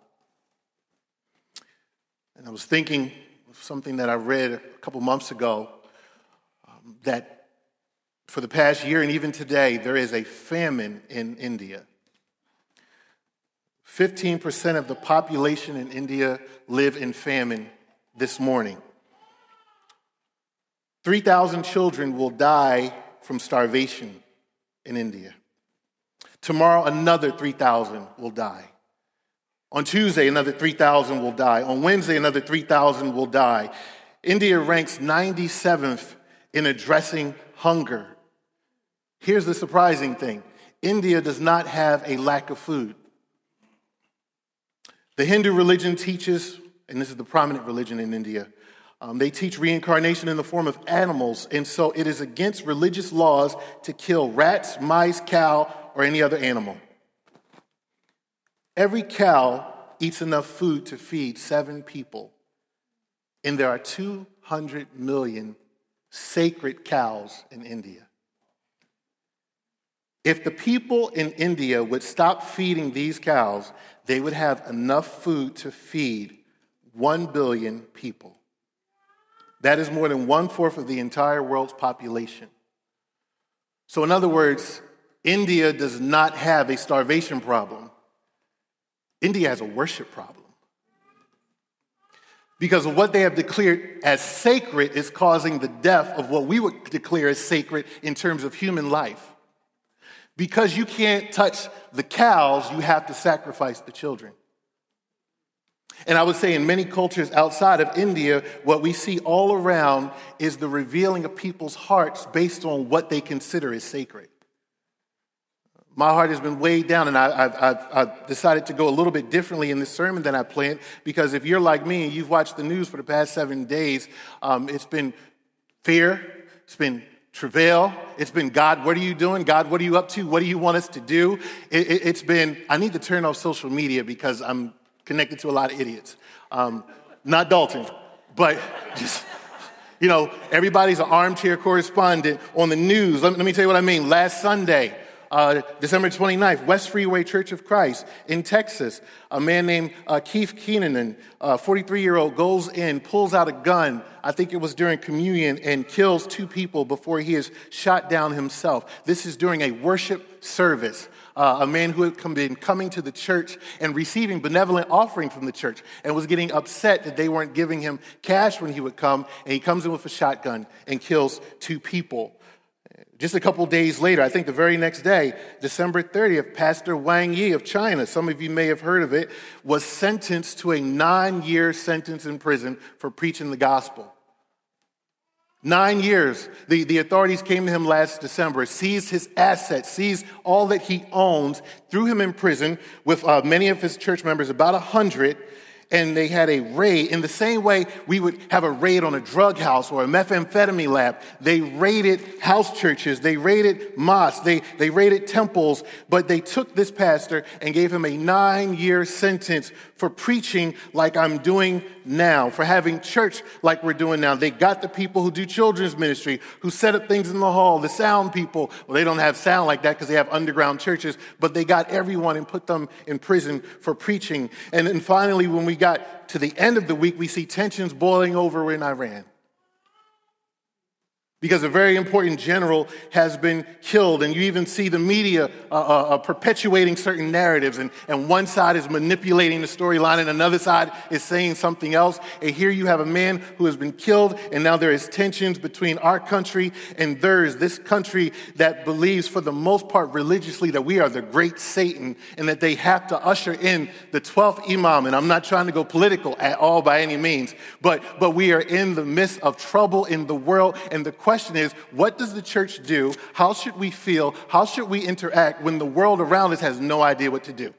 And 2.37 2.47
I 2.47 2.49
was 2.49 2.65
thinking 2.65 3.11
of 3.49 3.61
something 3.61 3.97
that 3.97 4.09
I 4.09 4.15
read 4.15 4.53
a 4.53 4.59
couple 4.81 5.01
months 5.01 5.31
ago 5.31 5.69
um, 6.67 6.97
that 7.03 7.47
for 8.27 8.41
the 8.41 8.47
past 8.47 8.85
year 8.85 9.01
and 9.01 9.11
even 9.11 9.31
today, 9.31 9.77
there 9.77 9.95
is 9.95 10.13
a 10.13 10.23
famine 10.23 11.01
in 11.09 11.37
India. 11.37 11.83
15% 13.87 14.75
of 14.75 14.87
the 14.87 14.95
population 14.95 15.75
in 15.75 15.91
India 15.91 16.39
live 16.67 16.97
in 16.97 17.13
famine 17.13 17.69
this 18.17 18.39
morning. 18.39 18.81
3,000 21.05 21.63
children 21.63 22.17
will 22.17 22.31
die 22.31 22.91
from 23.21 23.37
starvation 23.37 24.23
in 24.85 24.97
India. 24.97 25.35
Tomorrow, 26.41 26.85
another 26.85 27.31
3,000 27.31 28.07
will 28.17 28.31
die. 28.31 28.71
On 29.71 29.83
Tuesday, 29.83 30.27
another 30.27 30.51
3,000 30.51 31.21
will 31.21 31.31
die. 31.31 31.61
On 31.61 31.83
Wednesday, 31.83 32.17
another 32.17 32.41
3,000 32.41 33.13
will 33.13 33.27
die. 33.27 33.69
India 34.23 34.59
ranks 34.59 34.97
97th 34.97 36.15
in 36.53 36.65
addressing 36.65 37.35
hunger. 37.55 38.07
Here's 39.19 39.45
the 39.45 39.53
surprising 39.53 40.15
thing 40.15 40.41
India 40.81 41.21
does 41.21 41.39
not 41.39 41.67
have 41.67 42.03
a 42.07 42.17
lack 42.17 42.49
of 42.49 42.57
food. 42.57 42.95
The 45.17 45.25
Hindu 45.25 45.51
religion 45.51 45.95
teaches, 45.95 46.59
and 46.89 46.99
this 46.99 47.09
is 47.09 47.15
the 47.15 47.23
prominent 47.23 47.65
religion 47.65 47.99
in 47.99 48.13
India, 48.13 48.47
um, 49.01 49.17
they 49.17 49.29
teach 49.29 49.59
reincarnation 49.59 50.29
in 50.29 50.37
the 50.37 50.43
form 50.43 50.67
of 50.67 50.77
animals, 50.87 51.47
and 51.51 51.67
so 51.67 51.91
it 51.91 52.07
is 52.07 52.21
against 52.21 52.65
religious 52.65 53.11
laws 53.11 53.55
to 53.83 53.93
kill 53.93 54.31
rats, 54.31 54.77
mice, 54.79 55.19
cow, 55.19 55.73
or 55.95 56.03
any 56.03 56.21
other 56.21 56.37
animal. 56.37 56.77
Every 58.77 59.03
cow 59.03 59.73
eats 59.99 60.21
enough 60.21 60.45
food 60.45 60.85
to 60.87 60.97
feed 60.97 61.37
seven 61.37 61.83
people, 61.83 62.31
and 63.43 63.57
there 63.57 63.69
are 63.69 63.79
200 63.79 64.87
million 64.97 65.55
sacred 66.09 66.85
cows 66.85 67.43
in 67.51 67.65
India. 67.65 68.07
If 70.23 70.43
the 70.43 70.51
people 70.51 71.09
in 71.09 71.31
India 71.33 71.83
would 71.83 72.01
stop 72.01 72.41
feeding 72.43 72.91
these 72.91 73.19
cows, 73.19 73.71
they 74.05 74.19
would 74.19 74.33
have 74.33 74.63
enough 74.67 75.23
food 75.23 75.55
to 75.57 75.71
feed 75.71 76.39
1 76.93 77.27
billion 77.27 77.81
people. 77.81 78.34
That 79.65 79.79
is 79.79 79.89
more 79.89 80.07
than 80.07 80.27
one 80.27 80.47
fourth 80.47 80.77
of 80.77 80.87
the 80.87 80.99
entire 80.99 81.41
world's 81.41 81.73
population. 81.73 82.49
So, 83.87 84.03
in 84.03 84.11
other 84.11 84.29
words, 84.29 84.79
India 85.23 85.73
does 85.73 85.99
not 85.99 86.37
have 86.37 86.69
a 86.69 86.77
starvation 86.77 87.41
problem. 87.41 87.89
India 89.21 89.49
has 89.49 89.61
a 89.61 89.65
worship 89.65 90.11
problem. 90.11 90.45
Because 92.59 92.85
what 92.85 93.11
they 93.11 93.21
have 93.21 93.33
declared 93.33 94.01
as 94.03 94.21
sacred 94.21 94.91
is 94.91 95.09
causing 95.09 95.57
the 95.57 95.67
death 95.67 96.09
of 96.09 96.29
what 96.29 96.45
we 96.45 96.59
would 96.59 96.83
declare 96.91 97.27
as 97.27 97.39
sacred 97.39 97.85
in 98.03 98.13
terms 98.13 98.43
of 98.43 98.53
human 98.53 98.91
life. 98.91 99.33
Because 100.37 100.77
you 100.77 100.85
can't 100.85 101.31
touch 101.31 101.69
the 101.91 102.03
cows, 102.03 102.71
you 102.71 102.81
have 102.81 103.07
to 103.07 103.15
sacrifice 103.15 103.79
the 103.79 103.91
children. 103.91 104.33
And 106.07 106.17
I 106.17 106.23
would 106.23 106.35
say 106.35 106.53
in 106.53 106.65
many 106.65 106.85
cultures 106.85 107.31
outside 107.31 107.81
of 107.81 107.97
India, 107.97 108.43
what 108.63 108.81
we 108.81 108.93
see 108.93 109.19
all 109.19 109.53
around 109.53 110.11
is 110.39 110.57
the 110.57 110.67
revealing 110.67 111.25
of 111.25 111.35
people's 111.35 111.75
hearts 111.75 112.25
based 112.27 112.65
on 112.65 112.89
what 112.89 113.09
they 113.09 113.21
consider 113.21 113.73
as 113.73 113.83
sacred 113.83 114.29
my 115.95 116.09
heart 116.09 116.29
has 116.29 116.41
been 116.41 116.59
weighed 116.59 116.87
down, 116.87 117.07
and 117.07 117.17
I, 117.17 117.49
have 117.93 118.27
decided 118.27 118.65
to 118.67 118.73
go 118.73 118.89
a 118.89 118.91
little 118.91 119.11
bit 119.11 119.29
differently 119.29 119.71
in 119.71 119.79
this 119.79 119.89
sermon 119.89 120.23
than 120.23 120.35
I 120.35 120.43
planned 120.43 120.79
because 121.03 121.33
if 121.33 121.45
you're 121.45 121.59
like 121.59 121.85
me 121.85 122.03
and 122.03 122.13
you've 122.13 122.29
watched 122.29 122.57
the 122.57 122.63
news 122.63 122.89
for 122.89 122.97
the 122.97 123.03
past 123.03 123.33
seven 123.33 123.65
days, 123.65 124.09
um, 124.41 124.67
it's 124.67 124.85
been 124.85 125.13
fear, 125.83 126.45
it's 126.65 126.75
been 126.75 127.01
travail, 127.31 127.93
it's 128.17 128.31
been 128.31 128.49
God, 128.49 128.83
what 128.83 128.97
are 128.97 129.01
you 129.01 129.13
doing? 129.13 129.43
God, 129.43 129.71
what 129.71 129.79
are 129.79 129.85
you 129.85 129.97
up 129.97 130.09
to? 130.09 130.27
What 130.27 130.41
do 130.41 130.45
you 130.45 130.57
want 130.57 130.77
us 130.77 130.89
to 130.89 130.99
do? 130.99 131.39
It, 131.71 131.87
it, 131.87 132.05
it's 132.05 132.21
been, 132.21 132.57
I 132.69 132.77
need 132.77 132.93
to 132.93 132.99
turn 132.99 133.23
off 133.23 133.37
social 133.37 133.69
media 133.69 134.03
because 134.03 134.41
I'm 134.41 134.73
connected 135.05 135.39
to 135.39 135.49
a 135.49 135.51
lot 135.51 135.71
of 135.71 135.79
idiots. 135.79 136.17
Um, 136.51 136.83
not 137.23 137.49
Dalton, 137.49 137.85
but 138.35 138.59
just 138.95 139.23
you 139.99 140.09
know, 140.09 140.31
everybody's 140.51 140.99
an 140.99 141.05
armchair 141.05 141.57
correspondent 141.57 142.39
on 142.53 142.69
the 142.69 142.75
news. 142.75 143.23
Let 143.23 143.31
me, 143.31 143.37
let 143.37 143.45
me, 143.45 143.53
tell 143.53 143.63
you 143.63 143.67
what 143.67 143.77
I 143.77 143.81
mean. 143.81 144.09
Last 144.09 144.41
Sunday, 144.41 144.95
uh, 145.35 145.61
December 145.81 146.09
29th, 146.09 146.65
West 146.65 146.89
Freeway 146.89 147.25
Church 147.25 147.51
of 147.51 147.65
Christ 147.65 148.07
in 148.25 148.41
Texas. 148.41 149.01
A 149.29 149.37
man 149.37 149.65
named 149.65 149.91
uh, 150.07 150.21
Keith 150.21 150.55
Keenan, 150.55 151.17
a 151.41 151.57
43 151.57 152.01
year 152.01 152.15
old, 152.15 152.37
goes 152.37 152.69
in, 152.69 153.01
pulls 153.01 153.33
out 153.33 153.49
a 153.49 153.51
gun. 153.51 154.01
I 154.23 154.31
think 154.31 154.53
it 154.53 154.57
was 154.57 154.73
during 154.73 154.97
communion, 154.97 155.59
and 155.61 155.85
kills 155.85 156.25
two 156.25 156.47
people 156.47 156.85
before 156.85 157.19
he 157.19 157.35
is 157.35 157.51
shot 157.69 158.09
down 158.09 158.31
himself. 158.31 159.03
This 159.03 159.25
is 159.25 159.35
during 159.35 159.59
a 159.59 159.71
worship 159.71 160.41
service. 160.41 161.09
Uh, 161.35 161.57
a 161.59 161.67
man 161.67 161.91
who 161.91 162.03
had 162.03 162.15
been 162.33 162.55
coming 162.55 162.89
to 162.91 163.01
the 163.01 163.11
church 163.11 163.57
and 163.81 163.93
receiving 163.93 164.39
benevolent 164.39 164.87
offering 164.89 165.29
from 165.29 165.45
the 165.45 165.51
church 165.51 165.83
and 166.05 166.15
was 166.15 166.27
getting 166.27 166.49
upset 166.53 167.03
that 167.03 167.17
they 167.17 167.27
weren't 167.27 167.53
giving 167.53 167.81
him 167.81 167.99
cash 168.21 168.61
when 168.61 168.71
he 168.71 168.79
would 168.79 168.95
come. 168.95 169.25
And 169.43 169.51
he 169.51 169.59
comes 169.59 169.85
in 169.85 169.91
with 169.91 170.05
a 170.05 170.09
shotgun 170.09 170.65
and 170.87 171.01
kills 171.01 171.41
two 171.59 171.81
people. 171.81 172.33
Just 173.17 173.33
a 173.33 173.39
couple 173.39 173.65
days 173.65 173.99
later, 173.99 174.21
I 174.21 174.27
think 174.27 174.45
the 174.45 174.51
very 174.51 174.75
next 174.75 175.01
day, 175.01 175.33
December 175.61 176.03
30th, 176.03 176.53
Pastor 176.53 176.97
Wang 176.97 177.33
Yi 177.33 177.53
of 177.53 177.63
China, 177.63 178.05
some 178.05 178.27
of 178.27 178.41
you 178.41 178.49
may 178.49 178.65
have 178.67 178.81
heard 178.81 179.03
of 179.03 179.13
it, 179.13 179.29
was 179.63 179.85
sentenced 179.85 180.59
to 180.59 180.73
a 180.73 180.81
nine 180.81 181.41
year 181.41 181.71
sentence 181.71 182.25
in 182.25 182.39
prison 182.39 182.77
for 182.97 183.09
preaching 183.09 183.51
the 183.51 183.57
gospel. 183.57 184.11
Nine 185.63 186.01
years. 186.01 186.47
The, 186.67 186.83
the 186.83 186.97
authorities 186.97 187.41
came 187.41 187.65
to 187.65 187.71
him 187.71 187.85
last 187.85 188.19
December, 188.19 188.65
seized 188.65 189.09
his 189.09 189.29
assets, 189.37 189.89
seized 189.89 190.25
all 190.43 190.67
that 190.67 190.81
he 190.81 191.05
owns, 191.11 191.61
threw 191.89 192.05
him 192.05 192.19
in 192.19 192.33
prison 192.33 192.77
with 193.05 193.23
uh, 193.23 193.41
many 193.43 193.69
of 193.69 193.81
his 193.81 193.97
church 193.97 194.23
members, 194.25 194.49
about 194.49 194.75
a 194.75 194.79
hundred, 194.79 195.37
and 195.91 196.15
they 196.15 196.27
had 196.27 196.49
a 196.49 196.59
raid. 196.59 197.11
In 197.11 197.21
the 197.21 197.27
same 197.27 197.63
way 197.63 197.85
we 198.07 198.19
would 198.19 198.39
have 198.49 198.63
a 198.63 198.71
raid 198.71 199.03
on 199.03 199.15
a 199.15 199.19
drug 199.19 199.57
house 199.57 199.91
or 199.91 200.03
a 200.03 200.07
methamphetamine 200.07 200.89
lab, 200.89 201.17
they 201.39 201.61
raided 201.61 202.39
house 202.39 202.77
churches, 202.79 203.19
they 203.19 203.37
raided 203.37 203.97
mosques, 203.97 204.41
they, 204.41 204.61
they 204.77 204.89
raided 204.89 205.27
temples, 205.27 205.83
but 206.09 206.27
they 206.27 206.41
took 206.41 206.75
this 206.75 206.91
pastor 206.91 207.45
and 207.61 207.73
gave 207.73 207.91
him 207.91 208.05
a 208.05 208.17
nine 208.17 208.75
year 208.75 209.05
sentence 209.05 209.71
for 209.95 210.09
preaching 210.09 210.75
like 210.93 211.15
I'm 211.15 211.37
doing 211.37 211.81
now, 212.03 212.49
for 212.49 212.65
having 212.65 212.99
church 212.99 213.43
like 213.61 213.81
we're 213.81 213.93
doing 213.93 214.19
now. 214.19 214.35
They 214.35 214.51
got 214.51 214.81
the 214.81 214.89
people 214.89 215.23
who 215.23 215.31
do 215.31 215.45
children's 215.45 215.97
ministry, 215.97 216.41
who 216.59 216.69
set 216.69 216.95
up 216.95 217.07
things 217.07 217.29
in 217.29 217.39
the 217.39 217.51
hall, 217.51 217.79
the 217.79 217.89
sound 217.89 218.33
people. 218.33 218.71
Well, 218.87 218.95
they 218.95 219.05
don't 219.05 219.19
have 219.19 219.37
sound 219.37 219.67
like 219.67 219.83
that 219.83 219.93
because 219.93 220.09
they 220.09 220.15
have 220.15 220.29
underground 220.29 220.79
churches, 220.79 221.17
but 221.39 221.53
they 221.53 221.63
got 221.63 221.89
everyone 221.89 222.35
and 222.35 222.47
put 222.47 222.67
them 222.67 222.89
in 223.07 223.19
prison 223.19 223.61
for 223.79 223.95
preaching. 223.95 224.49
And 224.73 224.85
then 224.85 224.99
finally, 224.99 225.47
when 225.47 225.65
we 225.65 225.75
got 225.75 226.27
to 226.29 226.39
the 226.39 226.53
end 226.57 226.77
of 226.77 226.87
the 226.87 226.95
week, 226.95 227.17
we 227.17 227.27
see 227.27 227.45
tensions 227.45 227.93
boiling 227.93 228.35
over 228.35 228.71
in 228.73 228.83
Iran 228.83 229.23
because 231.45 231.61
a 231.61 231.69
very 231.69 231.95
important 231.95 232.39
general 232.39 232.87
has 233.11 233.37
been 233.37 233.63
killed. 233.83 234.23
And 234.23 234.35
you 234.35 234.41
even 234.41 234.65
see 234.65 234.89
the 234.89 234.97
media 234.97 235.45
uh, 235.45 235.75
uh, 235.75 235.77
uh, 235.77 236.17
perpetuating 236.17 236.95
certain 236.95 237.29
narratives. 237.29 237.77
And, 237.77 237.91
and 238.07 238.27
one 238.27 238.47
side 238.47 238.75
is 238.75 238.89
manipulating 238.89 239.61
the 239.61 239.67
storyline, 239.67 240.17
and 240.17 240.27
another 240.27 240.57
side 240.57 240.91
is 241.11 241.21
saying 241.21 241.53
something 241.53 241.93
else. 241.93 242.19
And 242.41 242.49
here 242.49 242.71
you 242.71 242.87
have 242.87 242.99
a 242.99 243.05
man 243.05 243.43
who 243.59 243.67
has 243.67 243.77
been 243.77 243.93
killed, 243.93 244.39
and 244.51 244.63
now 244.63 244.75
there 244.75 244.91
is 244.91 245.07
tensions 245.07 245.59
between 245.59 245.99
our 245.99 246.19
country 246.19 246.73
and 246.97 247.21
theirs. 247.21 247.57
This 247.57 247.77
country 247.77 248.33
that 248.55 248.83
believes, 248.83 249.27
for 249.27 249.39
the 249.39 249.51
most 249.51 249.87
part, 249.87 250.13
religiously, 250.13 250.71
that 250.71 250.81
we 250.81 250.99
are 250.99 251.09
the 251.09 251.21
great 251.21 251.59
Satan 251.59 252.15
and 252.39 252.49
that 252.49 252.59
they 252.59 252.73
have 252.73 253.05
to 253.09 253.23
usher 253.23 253.53
in 253.53 253.87
the 254.09 254.19
12th 254.19 254.67
Imam. 254.67 255.05
And 255.05 255.15
I'm 255.15 255.27
not 255.27 255.43
trying 255.43 255.67
to 255.67 255.71
go 255.71 255.83
political 255.83 256.35
at 256.39 256.57
all 256.57 256.81
by 256.81 257.01
any 257.01 257.17
means, 257.17 257.53
but, 257.83 258.01
but 258.19 258.31
we 258.31 258.51
are 258.51 258.61
in 258.61 258.95
the 258.95 259.05
midst 259.05 259.41
of 259.41 259.57
trouble 259.57 260.05
in 260.05 260.25
the 260.25 260.33
world. 260.33 260.75
And 260.89 261.05
the 261.05 261.11
question 261.11 261.34
question 261.35 261.57
is 261.57 261.73
what 261.91 262.17
does 262.17 262.33
the 262.33 262.41
church 262.41 262.81
do? 262.83 263.13
How 263.33 263.53
should 263.53 263.75
we 263.75 263.91
feel? 263.91 264.33
How 264.47 264.63
should 264.63 264.87
we 264.89 265.05
interact 265.05 265.61
when 265.61 265.79
the 265.79 265.85
world 265.85 266.21
around 266.21 266.53
us 266.53 266.61
has 266.61 266.79
no 266.79 267.01
idea 267.01 267.29
what 267.29 267.43
to 267.45 267.53
do? 267.53 267.73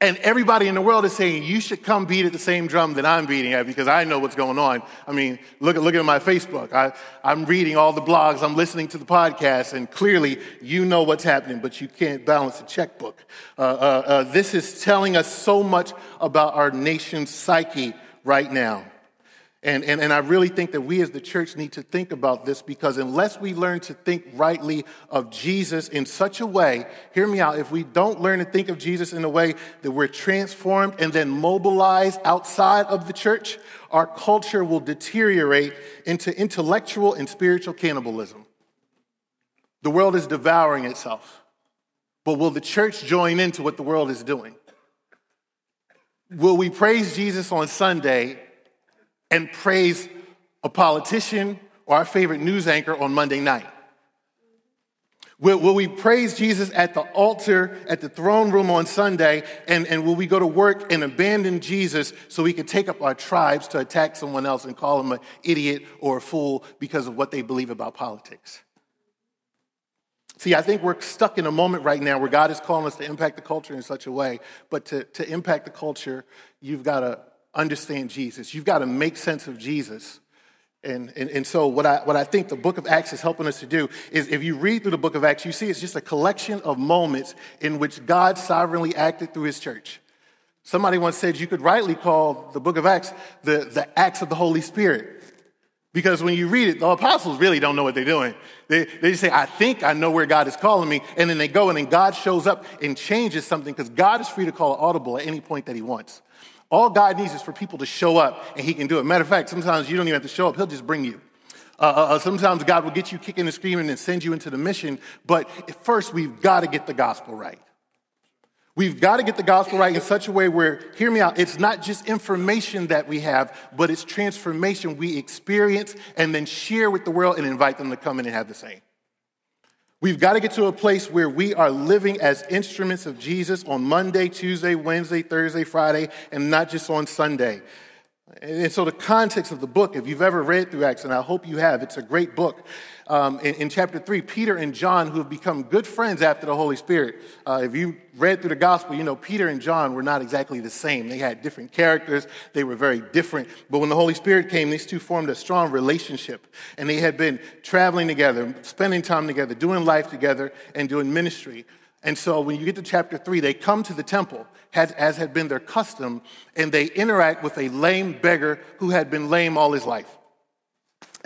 And 0.00 0.16
everybody 0.18 0.68
in 0.68 0.76
the 0.76 0.80
world 0.80 1.04
is 1.04 1.16
saying, 1.16 1.42
you 1.42 1.60
should 1.60 1.82
come 1.82 2.04
beat 2.04 2.24
at 2.24 2.32
the 2.32 2.38
same 2.38 2.68
drum 2.68 2.94
that 2.94 3.06
I'm 3.06 3.26
beating 3.26 3.52
at 3.54 3.66
because 3.66 3.88
I 3.88 4.04
know 4.04 4.20
what's 4.20 4.36
going 4.36 4.60
on. 4.60 4.82
I 5.08 5.12
mean, 5.12 5.40
look 5.58 5.74
at, 5.74 5.82
look 5.82 5.96
at 5.96 6.04
my 6.04 6.20
Facebook. 6.20 6.72
I, 6.72 6.92
I'm 7.24 7.46
reading 7.46 7.76
all 7.76 7.92
the 7.92 8.02
blogs, 8.12 8.44
I'm 8.44 8.54
listening 8.54 8.86
to 8.88 8.98
the 8.98 9.06
podcast, 9.06 9.72
and 9.72 9.90
clearly 9.90 10.38
you 10.62 10.84
know 10.84 11.02
what's 11.02 11.24
happening, 11.24 11.58
but 11.58 11.80
you 11.80 11.88
can't 11.88 12.24
balance 12.24 12.60
a 12.60 12.64
checkbook. 12.64 13.24
Uh, 13.58 13.62
uh, 13.62 13.64
uh, 14.06 14.22
this 14.24 14.54
is 14.54 14.84
telling 14.84 15.16
us 15.16 15.26
so 15.26 15.64
much 15.64 15.92
about 16.20 16.54
our 16.54 16.70
nation's 16.70 17.30
psyche 17.30 17.92
right 18.22 18.52
now. 18.52 18.84
And, 19.66 19.82
and, 19.84 20.00
and 20.00 20.12
I 20.12 20.18
really 20.18 20.46
think 20.46 20.70
that 20.70 20.82
we 20.82 21.02
as 21.02 21.10
the 21.10 21.20
church 21.20 21.56
need 21.56 21.72
to 21.72 21.82
think 21.82 22.12
about 22.12 22.46
this 22.46 22.62
because 22.62 22.98
unless 22.98 23.40
we 23.40 23.52
learn 23.52 23.80
to 23.80 23.94
think 23.94 24.24
rightly 24.34 24.84
of 25.10 25.30
Jesus 25.30 25.88
in 25.88 26.06
such 26.06 26.38
a 26.40 26.46
way, 26.46 26.86
hear 27.12 27.26
me 27.26 27.40
out, 27.40 27.58
if 27.58 27.72
we 27.72 27.82
don't 27.82 28.20
learn 28.20 28.38
to 28.38 28.44
think 28.44 28.68
of 28.68 28.78
Jesus 28.78 29.12
in 29.12 29.24
a 29.24 29.28
way 29.28 29.56
that 29.82 29.90
we're 29.90 30.06
transformed 30.06 30.94
and 31.00 31.12
then 31.12 31.28
mobilized 31.28 32.20
outside 32.24 32.86
of 32.86 33.08
the 33.08 33.12
church, 33.12 33.58
our 33.90 34.06
culture 34.06 34.64
will 34.64 34.78
deteriorate 34.78 35.72
into 36.06 36.32
intellectual 36.38 37.14
and 37.14 37.28
spiritual 37.28 37.74
cannibalism. 37.74 38.46
The 39.82 39.90
world 39.90 40.14
is 40.14 40.28
devouring 40.28 40.84
itself. 40.84 41.42
But 42.24 42.38
will 42.38 42.50
the 42.50 42.60
church 42.60 43.02
join 43.02 43.40
into 43.40 43.64
what 43.64 43.76
the 43.76 43.82
world 43.82 44.10
is 44.10 44.22
doing? 44.22 44.54
Will 46.30 46.56
we 46.56 46.70
praise 46.70 47.16
Jesus 47.16 47.50
on 47.50 47.66
Sunday 47.66 48.45
and 49.30 49.50
praise 49.52 50.08
a 50.62 50.68
politician 50.68 51.58
or 51.86 51.96
our 51.98 52.04
favorite 52.04 52.40
news 52.40 52.66
anchor 52.66 52.96
on 52.96 53.12
Monday 53.12 53.40
night? 53.40 53.66
Will, 55.38 55.58
will, 55.58 55.74
we 55.74 55.86
praise 55.86 56.34
Jesus 56.34 56.70
at 56.74 56.94
the 56.94 57.02
altar, 57.02 57.78
at 57.90 58.00
the 58.00 58.08
throne 58.08 58.50
room 58.50 58.70
on 58.70 58.86
Sunday, 58.86 59.42
and, 59.68 59.86
and 59.86 60.06
will 60.06 60.14
we 60.14 60.26
go 60.26 60.38
to 60.38 60.46
work 60.46 60.90
and 60.90 61.04
abandon 61.04 61.60
Jesus 61.60 62.14
so 62.28 62.42
we 62.42 62.54
can 62.54 62.64
take 62.64 62.88
up 62.88 63.02
our 63.02 63.12
tribes 63.12 63.68
to 63.68 63.78
attack 63.78 64.16
someone 64.16 64.46
else 64.46 64.64
and 64.64 64.74
call 64.74 64.96
them 64.96 65.12
an 65.12 65.18
idiot 65.42 65.82
or 66.00 66.16
a 66.16 66.20
fool 66.22 66.64
because 66.78 67.06
of 67.06 67.18
what 67.18 67.30
they 67.30 67.42
believe 67.42 67.68
about 67.68 67.92
politics? 67.92 68.62
See, 70.38 70.54
I 70.54 70.62
think 70.62 70.82
we're 70.82 71.00
stuck 71.02 71.36
in 71.36 71.46
a 71.46 71.52
moment 71.52 71.84
right 71.84 72.00
now 72.00 72.18
where 72.18 72.30
God 72.30 72.50
is 72.50 72.60
calling 72.60 72.86
us 72.86 72.96
to 72.96 73.04
impact 73.04 73.36
the 73.36 73.42
culture 73.42 73.74
in 73.74 73.82
such 73.82 74.06
a 74.06 74.12
way, 74.12 74.40
but 74.70 74.86
to, 74.86 75.04
to 75.04 75.30
impact 75.30 75.66
the 75.66 75.70
culture, 75.70 76.24
you've 76.62 76.82
got 76.82 77.00
to 77.00 77.20
understand 77.56 78.10
Jesus. 78.10 78.54
You've 78.54 78.64
got 78.64 78.78
to 78.78 78.86
make 78.86 79.16
sense 79.16 79.48
of 79.48 79.58
Jesus. 79.58 80.20
And, 80.84 81.12
and, 81.16 81.28
and 81.30 81.46
so, 81.46 81.66
what 81.66 81.84
I, 81.84 82.02
what 82.04 82.14
I 82.14 82.22
think 82.22 82.48
the 82.48 82.56
book 82.56 82.78
of 82.78 82.86
Acts 82.86 83.12
is 83.12 83.20
helping 83.20 83.46
us 83.46 83.58
to 83.60 83.66
do 83.66 83.88
is 84.12 84.28
if 84.28 84.44
you 84.44 84.56
read 84.56 84.82
through 84.82 84.92
the 84.92 84.98
book 84.98 85.16
of 85.16 85.24
Acts, 85.24 85.44
you 85.44 85.50
see 85.50 85.68
it's 85.68 85.80
just 85.80 85.96
a 85.96 86.00
collection 86.00 86.60
of 86.60 86.78
moments 86.78 87.34
in 87.60 87.80
which 87.80 88.06
God 88.06 88.38
sovereignly 88.38 88.94
acted 88.94 89.34
through 89.34 89.44
his 89.44 89.58
church. 89.58 90.00
Somebody 90.62 90.98
once 90.98 91.16
said 91.16 91.38
you 91.38 91.46
could 91.46 91.60
rightly 91.60 91.94
call 91.94 92.50
the 92.52 92.60
book 92.60 92.76
of 92.76 92.86
Acts 92.86 93.12
the, 93.42 93.64
the 93.64 93.98
Acts 93.98 94.22
of 94.22 94.28
the 94.28 94.34
Holy 94.34 94.60
Spirit. 94.60 95.22
Because 95.92 96.22
when 96.22 96.34
you 96.34 96.48
read 96.48 96.68
it, 96.68 96.78
the 96.78 96.88
apostles 96.88 97.38
really 97.38 97.58
don't 97.58 97.74
know 97.74 97.82
what 97.82 97.94
they're 97.94 98.04
doing. 98.04 98.34
They, 98.68 98.84
they 98.84 99.12
just 99.12 99.22
say, 99.22 99.30
I 99.30 99.46
think 99.46 99.82
I 99.82 99.94
know 99.94 100.10
where 100.10 100.26
God 100.26 100.46
is 100.46 100.54
calling 100.54 100.90
me. 100.90 101.00
And 101.16 101.30
then 101.30 101.38
they 101.38 101.48
go 101.48 101.70
and 101.70 101.78
then 101.78 101.86
God 101.86 102.14
shows 102.14 102.46
up 102.46 102.66
and 102.82 102.96
changes 102.96 103.46
something 103.46 103.72
because 103.72 103.88
God 103.88 104.20
is 104.20 104.28
free 104.28 104.44
to 104.44 104.52
call 104.52 104.74
audible 104.74 105.16
at 105.18 105.26
any 105.26 105.40
point 105.40 105.64
that 105.66 105.74
he 105.74 105.80
wants. 105.80 106.20
All 106.70 106.90
God 106.90 107.16
needs 107.16 107.32
is 107.32 107.42
for 107.42 107.52
people 107.52 107.78
to 107.78 107.86
show 107.86 108.16
up 108.16 108.44
and 108.56 108.64
He 108.64 108.74
can 108.74 108.86
do 108.86 108.98
it. 108.98 109.04
Matter 109.04 109.22
of 109.22 109.28
fact, 109.28 109.48
sometimes 109.48 109.90
you 109.90 109.96
don't 109.96 110.06
even 110.06 110.14
have 110.14 110.28
to 110.28 110.34
show 110.34 110.48
up, 110.48 110.56
He'll 110.56 110.66
just 110.66 110.86
bring 110.86 111.04
you. 111.04 111.20
Uh, 111.78 111.82
uh, 111.82 112.14
uh 112.14 112.18
sometimes 112.18 112.64
God 112.64 112.84
will 112.84 112.90
get 112.90 113.12
you 113.12 113.18
kicking 113.18 113.46
and 113.46 113.54
screaming 113.54 113.88
and 113.88 113.98
send 113.98 114.24
you 114.24 114.32
into 114.32 114.50
the 114.50 114.58
mission, 114.58 114.98
but 115.26 115.48
first 115.84 116.14
we've 116.14 116.40
got 116.40 116.60
to 116.60 116.66
get 116.66 116.86
the 116.86 116.94
gospel 116.94 117.34
right. 117.34 117.60
We've 118.76 119.00
got 119.00 119.16
to 119.16 119.22
get 119.22 119.38
the 119.38 119.42
gospel 119.42 119.78
right 119.78 119.94
in 119.94 120.02
such 120.02 120.28
a 120.28 120.32
way 120.32 120.50
where, 120.50 120.80
hear 120.96 121.10
me 121.10 121.20
out, 121.20 121.38
it's 121.38 121.58
not 121.58 121.80
just 121.80 122.06
information 122.06 122.88
that 122.88 123.08
we 123.08 123.20
have, 123.20 123.56
but 123.74 123.90
it's 123.90 124.04
transformation 124.04 124.98
we 124.98 125.16
experience 125.16 125.96
and 126.18 126.34
then 126.34 126.44
share 126.44 126.90
with 126.90 127.06
the 127.06 127.10
world 127.10 127.38
and 127.38 127.46
invite 127.46 127.78
them 127.78 127.88
to 127.88 127.96
come 127.96 128.20
in 128.20 128.26
and 128.26 128.34
have 128.34 128.48
the 128.48 128.54
same. 128.54 128.82
We've 130.06 130.20
got 130.20 130.34
to 130.34 130.40
get 130.40 130.52
to 130.52 130.66
a 130.66 130.72
place 130.72 131.10
where 131.10 131.28
we 131.28 131.52
are 131.52 131.68
living 131.68 132.20
as 132.20 132.44
instruments 132.48 133.06
of 133.06 133.18
Jesus 133.18 133.64
on 133.64 133.82
Monday, 133.82 134.28
Tuesday, 134.28 134.76
Wednesday, 134.76 135.20
Thursday, 135.20 135.64
Friday, 135.64 136.10
and 136.30 136.48
not 136.48 136.70
just 136.70 136.88
on 136.90 137.08
Sunday. 137.08 137.60
And 138.40 138.70
so, 138.70 138.84
the 138.84 138.92
context 138.92 139.50
of 139.50 139.60
the 139.60 139.66
book, 139.66 139.96
if 139.96 140.06
you've 140.06 140.22
ever 140.22 140.44
read 140.44 140.70
through 140.70 140.84
Acts, 140.84 141.02
and 141.02 141.12
I 141.12 141.22
hope 141.22 141.44
you 141.44 141.56
have, 141.56 141.82
it's 141.82 141.96
a 141.96 142.02
great 142.02 142.36
book. 142.36 142.68
Um, 143.08 143.38
in, 143.38 143.54
in, 143.54 143.68
chapter 143.68 144.00
3, 144.00 144.20
Peter 144.22 144.56
and 144.56 144.74
John, 144.74 145.08
who 145.08 145.18
have 145.18 145.30
become 145.30 145.62
good 145.62 145.86
friends 145.86 146.22
after 146.22 146.46
the 146.46 146.56
Holy 146.56 146.74
Spirit. 146.74 147.22
Uh, 147.46 147.60
if 147.62 147.72
you 147.72 147.96
read 148.16 148.40
through 148.40 148.48
the 148.48 148.56
gospel, 148.56 148.96
you 148.96 149.04
know 149.04 149.14
Peter 149.14 149.46
and 149.46 149.60
John 149.60 149.94
were 149.94 150.02
not 150.02 150.22
exactly 150.22 150.58
the 150.58 150.70
same. 150.70 151.08
They 151.08 151.18
had 151.18 151.40
different 151.40 151.70
characters, 151.70 152.26
they 152.52 152.64
were 152.64 152.74
very 152.74 153.00
different. 153.12 153.48
But 153.70 153.78
when 153.78 153.90
the 153.90 153.94
Holy 153.94 154.14
Spirit 154.14 154.48
came, 154.48 154.70
these 154.70 154.86
two 154.86 154.98
formed 154.98 155.30
a 155.30 155.36
strong 155.36 155.70
relationship. 155.70 156.52
And 156.78 156.88
they 156.88 156.96
had 156.96 157.16
been 157.16 157.38
traveling 157.62 158.08
together, 158.08 158.52
spending 158.62 159.02
time 159.02 159.28
together, 159.28 159.54
doing 159.54 159.84
life 159.84 160.10
together, 160.10 160.52
and 160.74 160.88
doing 160.88 161.12
ministry. 161.12 161.64
And 162.02 162.18
so 162.18 162.40
when 162.40 162.58
you 162.58 162.64
get 162.64 162.74
to 162.76 162.82
chapter 162.82 163.18
three, 163.18 163.38
they 163.38 163.54
come 163.54 163.84
to 163.84 163.94
the 163.94 164.02
temple, 164.02 164.46
as 164.74 165.16
had 165.16 165.32
been 165.32 165.48
their 165.48 165.60
custom, 165.60 166.22
and 166.56 166.72
they 166.72 166.86
interact 166.86 167.44
with 167.44 167.56
a 167.56 167.68
lame 167.68 168.12
beggar 168.20 168.58
who 168.78 168.90
had 168.90 169.10
been 169.10 169.30
lame 169.30 169.56
all 169.56 169.72
his 169.72 169.84
life. 169.84 170.15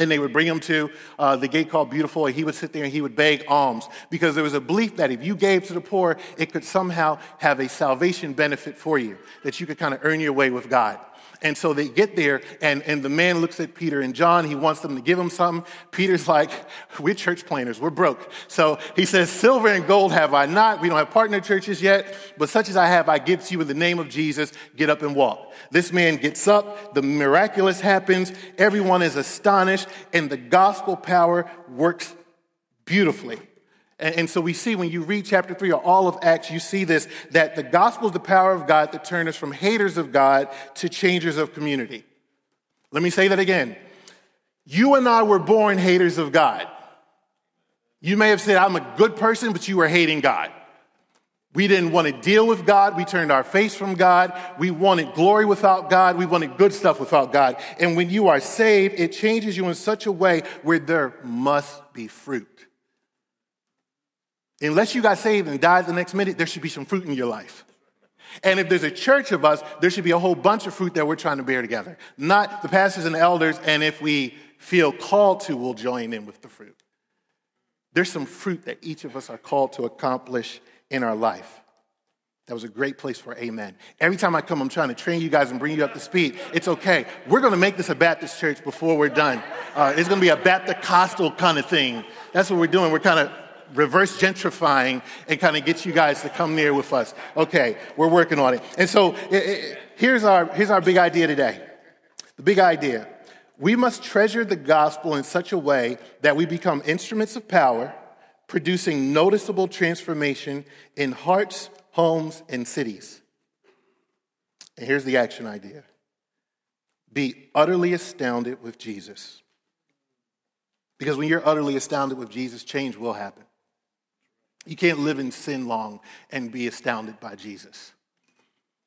And 0.01 0.11
they 0.11 0.19
would 0.19 0.33
bring 0.33 0.49
him 0.49 0.59
to 0.61 0.91
uh, 1.19 1.37
the 1.37 1.47
gate 1.47 1.71
called 1.71 1.91
Beautiful, 1.91 2.27
and 2.27 2.35
he 2.35 2.43
would 2.43 2.57
sit 2.57 2.73
there 2.73 2.83
and 2.83 2.93
he 2.93 3.01
would 3.01 3.15
beg 3.15 3.45
alms 3.47 3.89
because 4.11 4.35
there 4.35 4.43
was 4.43 4.55
a 4.55 4.61
belief 4.61 4.97
that 4.97 5.13
if 5.13 5.23
you 5.23 5.37
gave 5.37 5.65
to 5.69 5.75
the 5.75 5.81
poor, 5.81 6.19
it 6.37 6.53
could 6.53 6.65
somehow 6.65 7.19
have 7.39 7.61
a 7.61 7.69
salvation 7.69 8.33
benefit 8.33 8.77
for 8.77 8.99
you, 8.99 9.17
that 9.45 9.61
you 9.61 9.67
could 9.67 9.79
kind 9.79 9.95
of 9.95 10.01
earn 10.03 10.19
your 10.19 10.33
way 10.33 10.51
with 10.51 10.69
God. 10.69 10.99
And 11.43 11.57
so 11.57 11.73
they 11.73 11.89
get 11.89 12.17
there, 12.17 12.43
and, 12.61 12.83
and 12.83 13.03
the 13.03 13.09
man 13.09 13.41
looks 13.41 13.61
at 13.61 13.75
Peter 13.75 14.03
and 14.03 14.15
John. 14.15 14.45
He 14.45 14.55
wants 14.55 14.81
them 14.81 14.95
to 14.97 15.01
give 15.01 15.19
him 15.19 15.31
something. 15.31 15.71
Peter's 15.91 16.29
like, 16.29 16.51
We're 16.99 17.15
church 17.15 17.47
planners, 17.47 17.81
we're 17.81 17.91
broke. 17.91 18.31
So 18.49 18.79
he 18.95 19.07
says, 19.07 19.31
Silver 19.31 19.69
and 19.69 19.87
gold 19.87 20.13
have 20.13 20.35
I 20.35 20.45
not. 20.47 20.83
We 20.83 20.89
don't 20.89 20.99
have 20.99 21.11
partner 21.11 21.41
churches 21.41 21.81
yet, 21.81 22.15
but 22.37 22.51
such 22.51 22.69
as 22.69 22.77
I 22.77 22.87
have, 22.89 23.09
I 23.09 23.19
give 23.19 23.45
to 23.47 23.55
you 23.55 23.61
in 23.63 23.69
the 23.69 23.75
name 23.75 23.99
of 23.99 24.11
Jesus. 24.11 24.53
Get 24.77 24.91
up 24.91 25.01
and 25.01 25.17
walk. 25.17 25.53
This 25.71 25.93
man 25.93 26.17
gets 26.17 26.47
up, 26.47 26.95
the 26.95 27.03
miraculous 27.03 27.81
happens, 27.81 28.33
everyone 28.59 29.01
is 29.01 29.17
astonished, 29.17 29.89
and 30.13 30.29
the 30.29 30.37
gospel 30.37 30.97
power 30.97 31.51
works 31.69 32.15
beautifully. 32.85 33.39
And, 34.01 34.31
so 34.31 34.41
we 34.41 34.55
see 34.55 34.77
when 34.77 34.91
you 34.91 35.03
read 35.03 35.27
chapter 35.27 35.53
three 35.53 35.71
or 35.71 35.83
all 35.83 36.09
of 36.09 36.17
Acts, 36.23 36.51
you 36.51 36.59
see 36.59 36.85
this 36.85 37.07
that 37.33 37.55
the 37.55 37.63
gospel 37.63 38.07
is 38.07 38.13
the 38.13 38.21
power 38.21 38.53
of 38.53 38.67
God 38.67 38.93
that 38.93 39.05
turns 39.05 39.29
us 39.29 39.37
from 39.37 39.53
haters 39.53 39.99
of 39.99 40.11
God 40.11 40.49
to 40.77 40.89
changers 40.89 41.37
of 41.37 41.53
community. 41.53 42.05
Let 42.93 43.03
me 43.03 43.11
say 43.11 43.29
that 43.29 43.39
again. 43.39 43.77
You 44.65 44.95
and 44.95 45.09
I 45.09 45.23
were 45.23 45.39
born 45.39 45.79
haters 45.79 46.19
of 46.19 46.33
God. 46.33 46.67
You 48.01 48.17
may 48.17 48.31
have 48.31 48.41
said, 48.41 48.57
I'm 48.57 48.77
a 48.77 48.95
good 48.97 49.17
person, 49.17 49.53
but 49.53 49.69
you 49.69 49.77
were 49.77 49.89
hating 49.89 50.21
God. 50.21 50.51
We 51.53 51.67
didn't 51.67 51.91
want 51.91 52.07
to 52.07 52.13
deal 52.13 52.47
with 52.47 52.65
God. 52.65 52.97
We 52.97 53.05
turned 53.05 53.33
our 53.33 53.43
face 53.43 53.75
from 53.75 53.95
God. 53.95 54.33
We 54.59 54.71
wanted 54.71 55.15
glory 55.15 55.45
without 55.45 55.91
God. 55.91 56.17
We 56.17 56.25
wanted 56.25 56.57
good 56.57 56.73
stuff 56.73 57.01
without 57.01 57.33
God. 57.33 57.57
And 57.81 57.97
when 57.97 58.09
you 58.09 58.29
are 58.29 58.41
saved, 58.41 58.99
it 58.99 59.13
changes 59.13 59.57
you 59.57 59.67
in 59.67 59.75
such 59.75 60.07
a 60.07 60.13
way 60.13 60.43
where 60.63 60.79
there 60.79 61.15
must 61.25 61.93
be 61.93 62.07
fruit. 62.07 62.60
Unless 64.61 64.95
you 64.95 65.03
got 65.03 65.19
saved 65.19 65.49
and 65.49 65.59
died 65.61 65.87
the 65.87 65.93
next 65.93 66.15
minute, 66.15 66.37
there 66.37 66.47
should 66.47 66.63
be 66.63 66.69
some 66.69 66.85
fruit 66.85 67.05
in 67.05 67.15
your 67.15 67.27
life. 67.27 67.65
And 68.43 68.61
if 68.61 68.69
there's 68.69 68.85
a 68.85 68.91
church 68.91 69.33
of 69.33 69.45
us, 69.45 69.63
there 69.81 69.91
should 69.91 70.05
be 70.05 70.13
a 70.13 70.19
whole 70.19 70.35
bunch 70.35 70.67
of 70.67 70.75
fruit 70.75 70.95
that 70.95 71.07
we're 71.07 71.17
trying 71.17 71.39
to 71.39 71.43
bear 71.43 71.63
together. 71.63 71.99
Not 72.17 72.63
the 72.63 72.69
pastors 72.69 73.05
and 73.05 73.17
elders, 73.17 73.59
and 73.65 73.83
if 73.83 74.01
we 74.01 74.35
feel 74.59 74.93
called 74.93 75.41
to, 75.41 75.57
we'll 75.57 75.75
join 75.75 76.13
in 76.13 76.27
with 76.27 76.41
the 76.43 76.49
fruit. 76.49 76.77
There's 77.93 78.11
some 78.11 78.27
fruit 78.27 78.67
that 78.67 78.79
each 78.83 79.05
of 79.05 79.17
us 79.17 79.31
are 79.31 79.39
called 79.39 79.73
to 79.75 79.85
accomplish 79.85 80.61
in 80.91 81.03
our 81.03 81.17
life. 81.17 81.61
That 82.47 82.55
was 82.55 82.65
a 82.65 82.69
great 82.69 82.99
place 82.99 83.19
for 83.19 83.37
amen. 83.37 83.77
Every 84.01 84.17
time 84.17 84.35
I 84.35 84.41
come, 84.41 84.61
I'm 84.61 84.69
trying 84.69 84.89
to 84.89 84.95
train 84.95 85.21
you 85.21 85.29
guys 85.29 85.51
and 85.51 85.61
bring 85.61 85.77
you 85.77 85.85
up 85.85 85.95
to 85.95 86.01
speed. 86.01 86.39
It's 86.53 86.67
okay. 86.67 87.07
We're 87.29 87.41
going 87.41 87.53
to 87.53 87.59
make 87.59 87.77
this 87.77 87.91
a 87.91 87.95
Baptist 87.95 88.41
church 88.41 88.63
before 88.65 88.99
we're 88.99 89.09
done. 89.09 89.43
Uh, 89.75 89.95
it's 89.97 90.09
going 90.09 90.21
to 90.21 90.25
be 90.25 90.31
a 90.31 90.37
Bapticostal 90.37 91.39
kind 91.39 91.59
of 91.59 91.67
thing. 91.67 92.05
That's 92.33 92.51
what 92.51 92.59
we're 92.59 92.67
doing. 92.67 92.91
We're 92.91 92.99
kind 92.99 93.21
of 93.21 93.33
reverse 93.75 94.21
gentrifying 94.21 95.03
and 95.29 95.39
kind 95.41 95.57
of 95.57 95.65
get 95.65 95.85
you 95.85 95.93
guys 95.93 96.23
to 96.23 96.29
come 96.29 96.55
near 96.55 96.75
with 96.75 96.93
us. 96.93 97.15
Okay, 97.37 97.77
we're 97.97 98.09
working 98.09 98.39
on 98.39 98.55
it. 98.55 98.63
And 98.79 98.89
so 98.89 99.15
it, 99.31 99.35
it, 99.35 99.79
here's, 99.97 100.25
our, 100.25 100.47
here's 100.47 100.71
our 100.71 100.81
big 100.81 100.97
idea 100.97 101.27
today. 101.27 101.61
The 102.37 102.43
big 102.43 102.59
idea. 102.59 103.09
We 103.59 103.77
must 103.77 104.03
treasure 104.03 104.45
the 104.45 104.57
gospel 104.57 105.15
in 105.17 105.25
such 105.25 105.53
a 105.53 105.59
way 105.59 105.99
that 106.23 106.37
we 106.37 106.47
become 106.47 106.83
instruments 106.87 107.37
of 107.37 107.47
power, 107.47 107.95
producing 108.47 109.13
noticeable 109.13 109.69
transformation 109.69 110.65
in 110.97 111.13
hearts, 111.13 111.69
homes, 111.91 112.43
and 112.49 112.67
cities. 112.67 113.21
And 114.79 114.87
here's 114.87 115.05
the 115.05 115.19
action 115.19 115.47
idea 115.47 115.85
be 117.13 117.51
utterly 117.55 117.93
astounded 117.93 118.63
with 118.63 118.79
Jesus. 118.79 119.43
Because 120.99 121.17
when 121.17 121.29
you're 121.29 121.47
utterly 121.47 121.77
astounded 121.77 122.19
with 122.19 122.31
Jesus, 122.31 122.63
change 122.63 122.97
will 122.97 123.15
happen. 123.15 123.45
You 124.67 124.77
can't 124.77 125.01
live 125.01 125.19
in 125.19 125.31
sin 125.31 125.67
long 125.67 126.01
and 126.31 126.53
be 126.53 126.67
astounded 126.67 127.19
by 127.21 127.35
Jesus. 127.35 127.93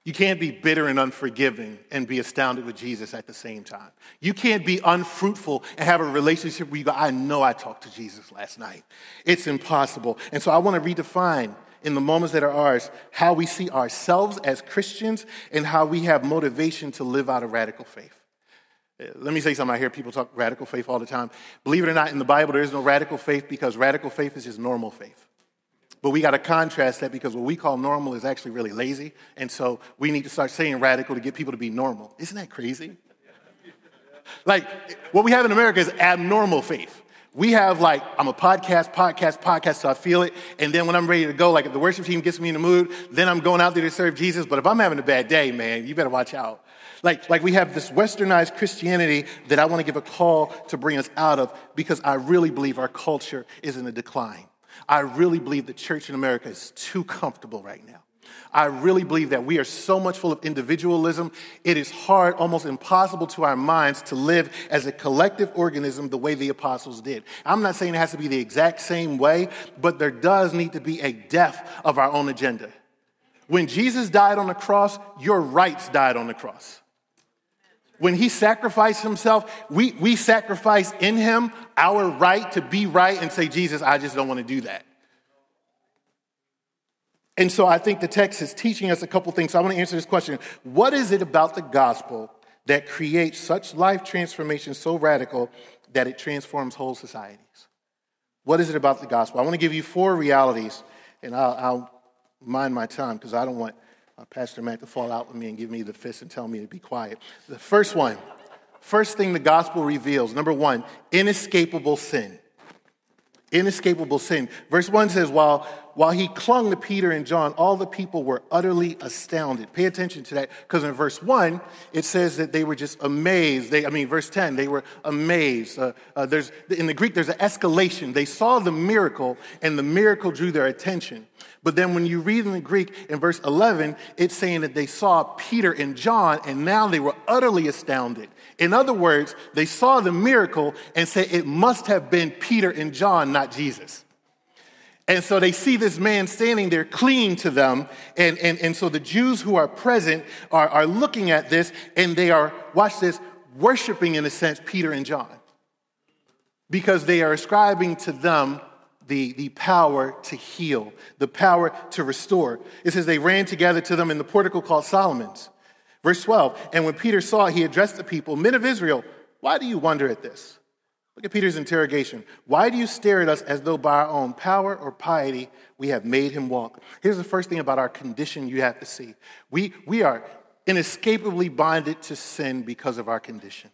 You 0.05 0.11
can't 0.11 0.39
be 0.39 0.51
bitter 0.51 0.87
and 0.87 0.99
unforgiving 0.99 1.79
and 1.89 2.05
be 2.05 2.19
astounded 2.19 2.65
with 2.65 2.75
Jesus 2.75 3.13
at 3.13 3.25
the 3.25 3.33
same 3.33 3.63
time. 3.63 3.91
You 4.19 4.33
can't 4.33 4.65
be 4.65 4.81
unfruitful 4.83 5.63
and 5.77 5.85
have 5.85 6.01
a 6.01 6.05
relationship 6.05 6.69
where 6.69 6.77
you 6.77 6.83
go, 6.83 6.91
I 6.93 7.11
know 7.11 7.41
I 7.41 7.53
talked 7.53 7.83
to 7.83 7.93
Jesus 7.93 8.31
last 8.31 8.59
night. 8.59 8.83
It's 9.25 9.47
impossible. 9.47 10.17
And 10.33 10.43
so 10.43 10.51
I 10.51 10.57
want 10.57 10.81
to 10.81 10.93
redefine 10.93 11.55
in 11.83 11.95
the 11.95 12.01
moments 12.01 12.33
that 12.33 12.43
are 12.43 12.51
ours 12.51 12.91
how 13.11 13.31
we 13.31 13.45
see 13.45 13.69
ourselves 13.69 14.39
as 14.39 14.61
Christians 14.61 15.25
and 15.53 15.65
how 15.65 15.85
we 15.85 16.01
have 16.01 16.25
motivation 16.25 16.91
to 16.93 17.05
live 17.05 17.29
out 17.29 17.43
a 17.43 17.47
radical 17.47 17.85
faith. 17.85 18.19
Let 19.15 19.33
me 19.33 19.39
say 19.39 19.53
something. 19.53 19.73
I 19.73 19.79
hear 19.79 19.89
people 19.89 20.11
talk 20.11 20.31
radical 20.35 20.65
faith 20.65 20.87
all 20.89 20.99
the 20.99 21.05
time. 21.05 21.31
Believe 21.63 21.83
it 21.83 21.89
or 21.89 21.93
not, 21.93 22.11
in 22.11 22.19
the 22.19 22.25
Bible, 22.25 22.53
there 22.53 22.61
is 22.61 22.73
no 22.73 22.81
radical 22.81 23.17
faith 23.17 23.47
because 23.49 23.77
radical 23.77 24.09
faith 24.09 24.35
is 24.35 24.43
just 24.43 24.59
normal 24.59 24.91
faith. 24.91 25.22
But 26.03 26.09
we 26.09 26.19
got 26.19 26.31
to 26.31 26.39
contrast 26.39 26.99
that 26.99 27.13
because 27.13 27.33
what 27.33 27.45
we 27.45 27.55
call 27.55 27.77
normal 27.77 28.13
is 28.13 28.25
actually 28.25 28.51
really 28.51 28.73
lazy. 28.73 29.13
And 29.37 29.49
so 29.49 29.79
we 29.97 30.11
need 30.11 30.25
to 30.25 30.29
start 30.29 30.51
saying 30.51 30.81
radical 30.81 31.15
to 31.15 31.21
get 31.21 31.33
people 31.33 31.53
to 31.53 31.57
be 31.57 31.69
normal. 31.69 32.13
Isn't 32.19 32.35
that 32.37 32.51
crazy? 32.51 32.97
Like, 34.45 34.65
what 35.13 35.25
we 35.25 35.31
have 35.31 35.45
in 35.45 35.51
America 35.51 35.81
is 35.81 35.89
abnormal 35.89 36.61
faith. 36.61 37.01
We 37.33 37.51
have 37.51 37.81
like, 37.81 38.01
I'm 38.17 38.27
a 38.27 38.33
podcast, 38.33 38.93
podcast, 38.93 39.41
podcast, 39.41 39.75
so 39.75 39.89
I 39.89 39.93
feel 39.93 40.21
it. 40.21 40.33
And 40.59 40.73
then 40.73 40.87
when 40.87 40.95
I'm 40.95 41.07
ready 41.07 41.25
to 41.25 41.33
go, 41.33 41.51
like 41.51 41.65
if 41.65 41.73
the 41.73 41.79
worship 41.79 42.05
team 42.05 42.21
gets 42.21 42.39
me 42.39 42.49
in 42.49 42.53
the 42.53 42.59
mood, 42.59 42.91
then 43.11 43.27
I'm 43.27 43.41
going 43.41 43.59
out 43.59 43.73
there 43.73 43.83
to 43.83 43.91
serve 43.91 44.15
Jesus. 44.15 44.45
But 44.45 44.59
if 44.59 44.65
I'm 44.65 44.79
having 44.79 44.97
a 44.97 45.03
bad 45.03 45.27
day, 45.27 45.51
man, 45.51 45.85
you 45.85 45.93
better 45.93 46.09
watch 46.09 46.33
out. 46.33 46.63
Like, 47.03 47.29
like 47.29 47.43
we 47.43 47.53
have 47.53 47.75
this 47.75 47.91
westernized 47.91 48.55
Christianity 48.57 49.25
that 49.49 49.59
I 49.59 49.65
want 49.65 49.81
to 49.81 49.85
give 49.85 49.97
a 49.97 50.01
call 50.01 50.47
to 50.69 50.77
bring 50.77 50.97
us 50.97 51.09
out 51.17 51.37
of 51.37 51.53
because 51.75 51.99
I 52.01 52.15
really 52.15 52.49
believe 52.49 52.79
our 52.79 52.87
culture 52.87 53.45
is 53.61 53.75
in 53.77 53.85
a 53.85 53.91
decline. 53.91 54.47
I 54.87 54.99
really 54.99 55.39
believe 55.39 55.65
the 55.65 55.73
church 55.73 56.09
in 56.09 56.15
America 56.15 56.49
is 56.49 56.71
too 56.75 57.03
comfortable 57.03 57.61
right 57.63 57.85
now. 57.85 58.03
I 58.53 58.65
really 58.65 59.03
believe 59.03 59.31
that 59.31 59.45
we 59.45 59.57
are 59.57 59.63
so 59.63 59.99
much 59.99 60.17
full 60.17 60.31
of 60.31 60.43
individualism, 60.45 61.31
it 61.63 61.75
is 61.75 61.89
hard, 61.89 62.35
almost 62.35 62.65
impossible 62.65 63.25
to 63.27 63.43
our 63.43 63.55
minds 63.55 64.03
to 64.03 64.15
live 64.15 64.53
as 64.69 64.85
a 64.85 64.91
collective 64.91 65.51
organism 65.55 66.09
the 66.09 66.17
way 66.17 66.35
the 66.35 66.49
apostles 66.49 67.01
did. 67.01 67.23
I'm 67.45 67.63
not 67.63 67.75
saying 67.75 67.95
it 67.95 67.97
has 67.97 68.11
to 68.11 68.17
be 68.17 68.27
the 68.27 68.39
exact 68.39 68.81
same 68.81 69.17
way, 69.17 69.49
but 69.81 69.97
there 69.97 70.11
does 70.11 70.53
need 70.53 70.73
to 70.73 70.81
be 70.81 71.01
a 71.01 71.11
death 71.11 71.81
of 71.83 71.97
our 71.97 72.11
own 72.11 72.29
agenda. 72.29 72.69
When 73.47 73.67
Jesus 73.67 74.09
died 74.09 74.37
on 74.37 74.47
the 74.47 74.53
cross, 74.53 74.99
your 75.19 75.41
rights 75.41 75.89
died 75.89 76.15
on 76.15 76.27
the 76.27 76.33
cross. 76.33 76.82
When 78.03 78.15
he 78.15 78.27
sacrificed 78.27 79.01
himself, 79.01 79.63
we, 79.69 79.93
we 79.93 80.17
sacrifice 80.17 80.91
in 80.99 81.15
him 81.15 81.53
our 81.77 82.09
right 82.09 82.51
to 82.51 82.59
be 82.61 82.85
right 82.85 83.17
and 83.21 83.31
say, 83.31 83.47
Jesus, 83.47 83.81
I 83.81 83.97
just 83.97 84.13
don't 84.13 84.27
want 84.27 84.39
to 84.39 84.43
do 84.43 84.59
that. 84.59 84.85
And 87.37 87.49
so 87.49 87.65
I 87.65 87.77
think 87.77 88.01
the 88.01 88.09
text 88.09 88.41
is 88.41 88.53
teaching 88.53 88.91
us 88.91 89.03
a 89.03 89.07
couple 89.07 89.31
things. 89.31 89.53
So 89.53 89.59
I 89.59 89.61
want 89.61 89.75
to 89.75 89.79
answer 89.79 89.95
this 89.95 90.05
question 90.05 90.37
What 90.63 90.93
is 90.93 91.13
it 91.13 91.21
about 91.21 91.55
the 91.55 91.61
gospel 91.61 92.29
that 92.65 92.89
creates 92.89 93.37
such 93.39 93.73
life 93.73 94.03
transformation 94.03 94.73
so 94.73 94.97
radical 94.97 95.49
that 95.93 96.05
it 96.05 96.17
transforms 96.17 96.75
whole 96.75 96.95
societies? 96.95 97.39
What 98.43 98.59
is 98.59 98.69
it 98.69 98.75
about 98.75 98.99
the 98.99 99.07
gospel? 99.07 99.39
I 99.39 99.43
want 99.43 99.53
to 99.53 99.57
give 99.57 99.73
you 99.73 99.81
four 99.81 100.13
realities, 100.13 100.83
and 101.21 101.33
I'll, 101.33 101.55
I'll 101.57 102.01
mind 102.41 102.75
my 102.75 102.85
time 102.85 103.15
because 103.15 103.33
I 103.33 103.45
don't 103.45 103.59
want 103.59 103.75
uh, 104.17 104.25
Pastor 104.25 104.61
Matt 104.61 104.79
to 104.79 104.85
fall 104.85 105.11
out 105.11 105.27
with 105.27 105.35
me 105.35 105.49
and 105.49 105.57
give 105.57 105.69
me 105.69 105.81
the 105.81 105.93
fist 105.93 106.21
and 106.21 106.29
tell 106.29 106.47
me 106.47 106.59
to 106.59 106.67
be 106.67 106.79
quiet. 106.79 107.19
The 107.47 107.59
first 107.59 107.95
one, 107.95 108.17
first 108.79 109.17
thing 109.17 109.33
the 109.33 109.39
gospel 109.39 109.83
reveals 109.83 110.33
number 110.33 110.53
one, 110.53 110.83
inescapable 111.11 111.97
sin. 111.97 112.39
Inescapable 113.51 114.19
sin. 114.19 114.49
Verse 114.71 114.89
1 114.89 115.09
says, 115.09 115.29
while 115.29 115.67
while 115.95 116.11
he 116.11 116.27
clung 116.27 116.71
to 116.71 116.77
Peter 116.77 117.11
and 117.11 117.25
John, 117.25 117.53
all 117.53 117.75
the 117.75 117.85
people 117.85 118.23
were 118.23 118.41
utterly 118.51 118.97
astounded. 118.99 119.71
Pay 119.73 119.85
attention 119.85 120.23
to 120.23 120.35
that, 120.35 120.49
because 120.61 120.83
in 120.83 120.91
verse 120.93 121.21
1, 121.21 121.61
it 121.91 122.03
says 122.05 122.37
that 122.37 122.51
they 122.51 122.63
were 122.63 122.75
just 122.75 123.01
amazed. 123.03 123.69
They, 123.69 123.85
I 123.85 123.89
mean, 123.89 124.07
verse 124.07 124.29
10, 124.29 124.55
they 124.55 124.67
were 124.67 124.83
amazed. 125.03 125.77
Uh, 125.77 125.93
uh, 126.15 126.25
there's, 126.25 126.51
in 126.69 126.87
the 126.87 126.93
Greek, 126.93 127.13
there's 127.13 127.29
an 127.29 127.37
escalation. 127.37 128.13
They 128.13 128.25
saw 128.25 128.59
the 128.59 128.71
miracle, 128.71 129.37
and 129.61 129.77
the 129.77 129.83
miracle 129.83 130.31
drew 130.31 130.51
their 130.51 130.65
attention. 130.65 131.27
But 131.63 131.75
then 131.75 131.93
when 131.93 132.05
you 132.05 132.19
read 132.19 132.45
in 132.45 132.51
the 132.51 132.59
Greek, 132.59 132.93
in 133.09 133.19
verse 133.19 133.39
11, 133.39 133.95
it's 134.17 134.35
saying 134.35 134.61
that 134.61 134.73
they 134.73 134.85
saw 134.85 135.23
Peter 135.23 135.71
and 135.71 135.95
John, 135.95 136.39
and 136.45 136.65
now 136.65 136.87
they 136.87 136.99
were 136.99 137.15
utterly 137.27 137.67
astounded. 137.67 138.29
In 138.59 138.73
other 138.73 138.93
words, 138.93 139.35
they 139.53 139.65
saw 139.65 139.99
the 139.99 140.11
miracle 140.11 140.73
and 140.95 141.07
said 141.07 141.27
it 141.31 141.45
must 141.45 141.87
have 141.87 142.09
been 142.09 142.31
Peter 142.31 142.69
and 142.69 142.93
John, 142.93 143.31
not 143.31 143.51
Jesus. 143.51 144.03
And 145.07 145.23
so 145.23 145.39
they 145.39 145.51
see 145.51 145.75
this 145.75 145.99
man 145.99 146.27
standing 146.27 146.69
there 146.69 146.85
clinging 146.85 147.35
to 147.37 147.49
them. 147.49 147.89
And, 148.15 148.37
and, 148.37 148.57
and 148.59 148.75
so 148.75 148.87
the 148.89 148.99
Jews 148.99 149.41
who 149.41 149.55
are 149.55 149.67
present 149.67 150.23
are, 150.51 150.69
are 150.69 150.85
looking 150.85 151.31
at 151.31 151.49
this 151.49 151.73
and 151.97 152.15
they 152.15 152.31
are, 152.31 152.53
watch 152.73 152.99
this, 152.99 153.19
worshiping 153.57 154.15
in 154.15 154.25
a 154.25 154.29
sense 154.29 154.61
Peter 154.65 154.91
and 154.91 155.05
John. 155.05 155.27
Because 156.69 157.05
they 157.05 157.21
are 157.21 157.33
ascribing 157.33 157.97
to 157.97 158.11
them 158.13 158.61
the, 159.07 159.33
the 159.33 159.49
power 159.49 160.15
to 160.23 160.35
heal, 160.35 160.93
the 161.17 161.27
power 161.27 161.75
to 161.91 162.03
restore. 162.03 162.59
It 162.83 162.91
says 162.91 163.05
they 163.05 163.19
ran 163.19 163.45
together 163.45 163.81
to 163.81 163.95
them 163.95 164.11
in 164.11 164.17
the 164.17 164.23
portico 164.23 164.61
called 164.61 164.85
Solomon's. 164.85 165.49
Verse 166.03 166.21
12, 166.23 166.69
and 166.73 166.83
when 166.83 166.95
Peter 166.95 167.21
saw 167.21 167.47
he 167.47 167.63
addressed 167.63 167.95
the 167.95 168.03
people, 168.03 168.35
Men 168.35 168.55
of 168.55 168.65
Israel, 168.65 169.05
why 169.39 169.57
do 169.57 169.65
you 169.65 169.77
wonder 169.77 170.09
at 170.09 170.21
this? 170.21 170.59
Look 171.15 171.25
at 171.25 171.31
Peter's 171.31 171.57
interrogation. 171.57 172.23
Why 172.45 172.69
do 172.69 172.77
you 172.77 172.87
stare 172.87 173.21
at 173.21 173.29
us 173.29 173.41
as 173.43 173.61
though 173.61 173.77
by 173.77 174.01
our 174.01 174.07
own 174.07 174.33
power 174.33 174.75
or 174.75 174.91
piety 174.91 175.49
we 175.77 175.89
have 175.89 176.05
made 176.05 176.31
him 176.31 176.49
walk? 176.49 176.81
Here's 177.01 177.17
the 177.17 177.23
first 177.23 177.49
thing 177.49 177.59
about 177.59 177.79
our 177.79 177.89
condition 177.89 178.47
you 178.47 178.61
have 178.61 178.79
to 178.79 178.85
see. 178.85 179.13
We, 179.51 179.73
we 179.85 180.01
are 180.01 180.23
inescapably 180.65 181.49
bonded 181.49 182.01
to 182.03 182.15
sin 182.15 182.63
because 182.63 182.97
of 182.97 183.07
our 183.07 183.19
condition. 183.19 183.69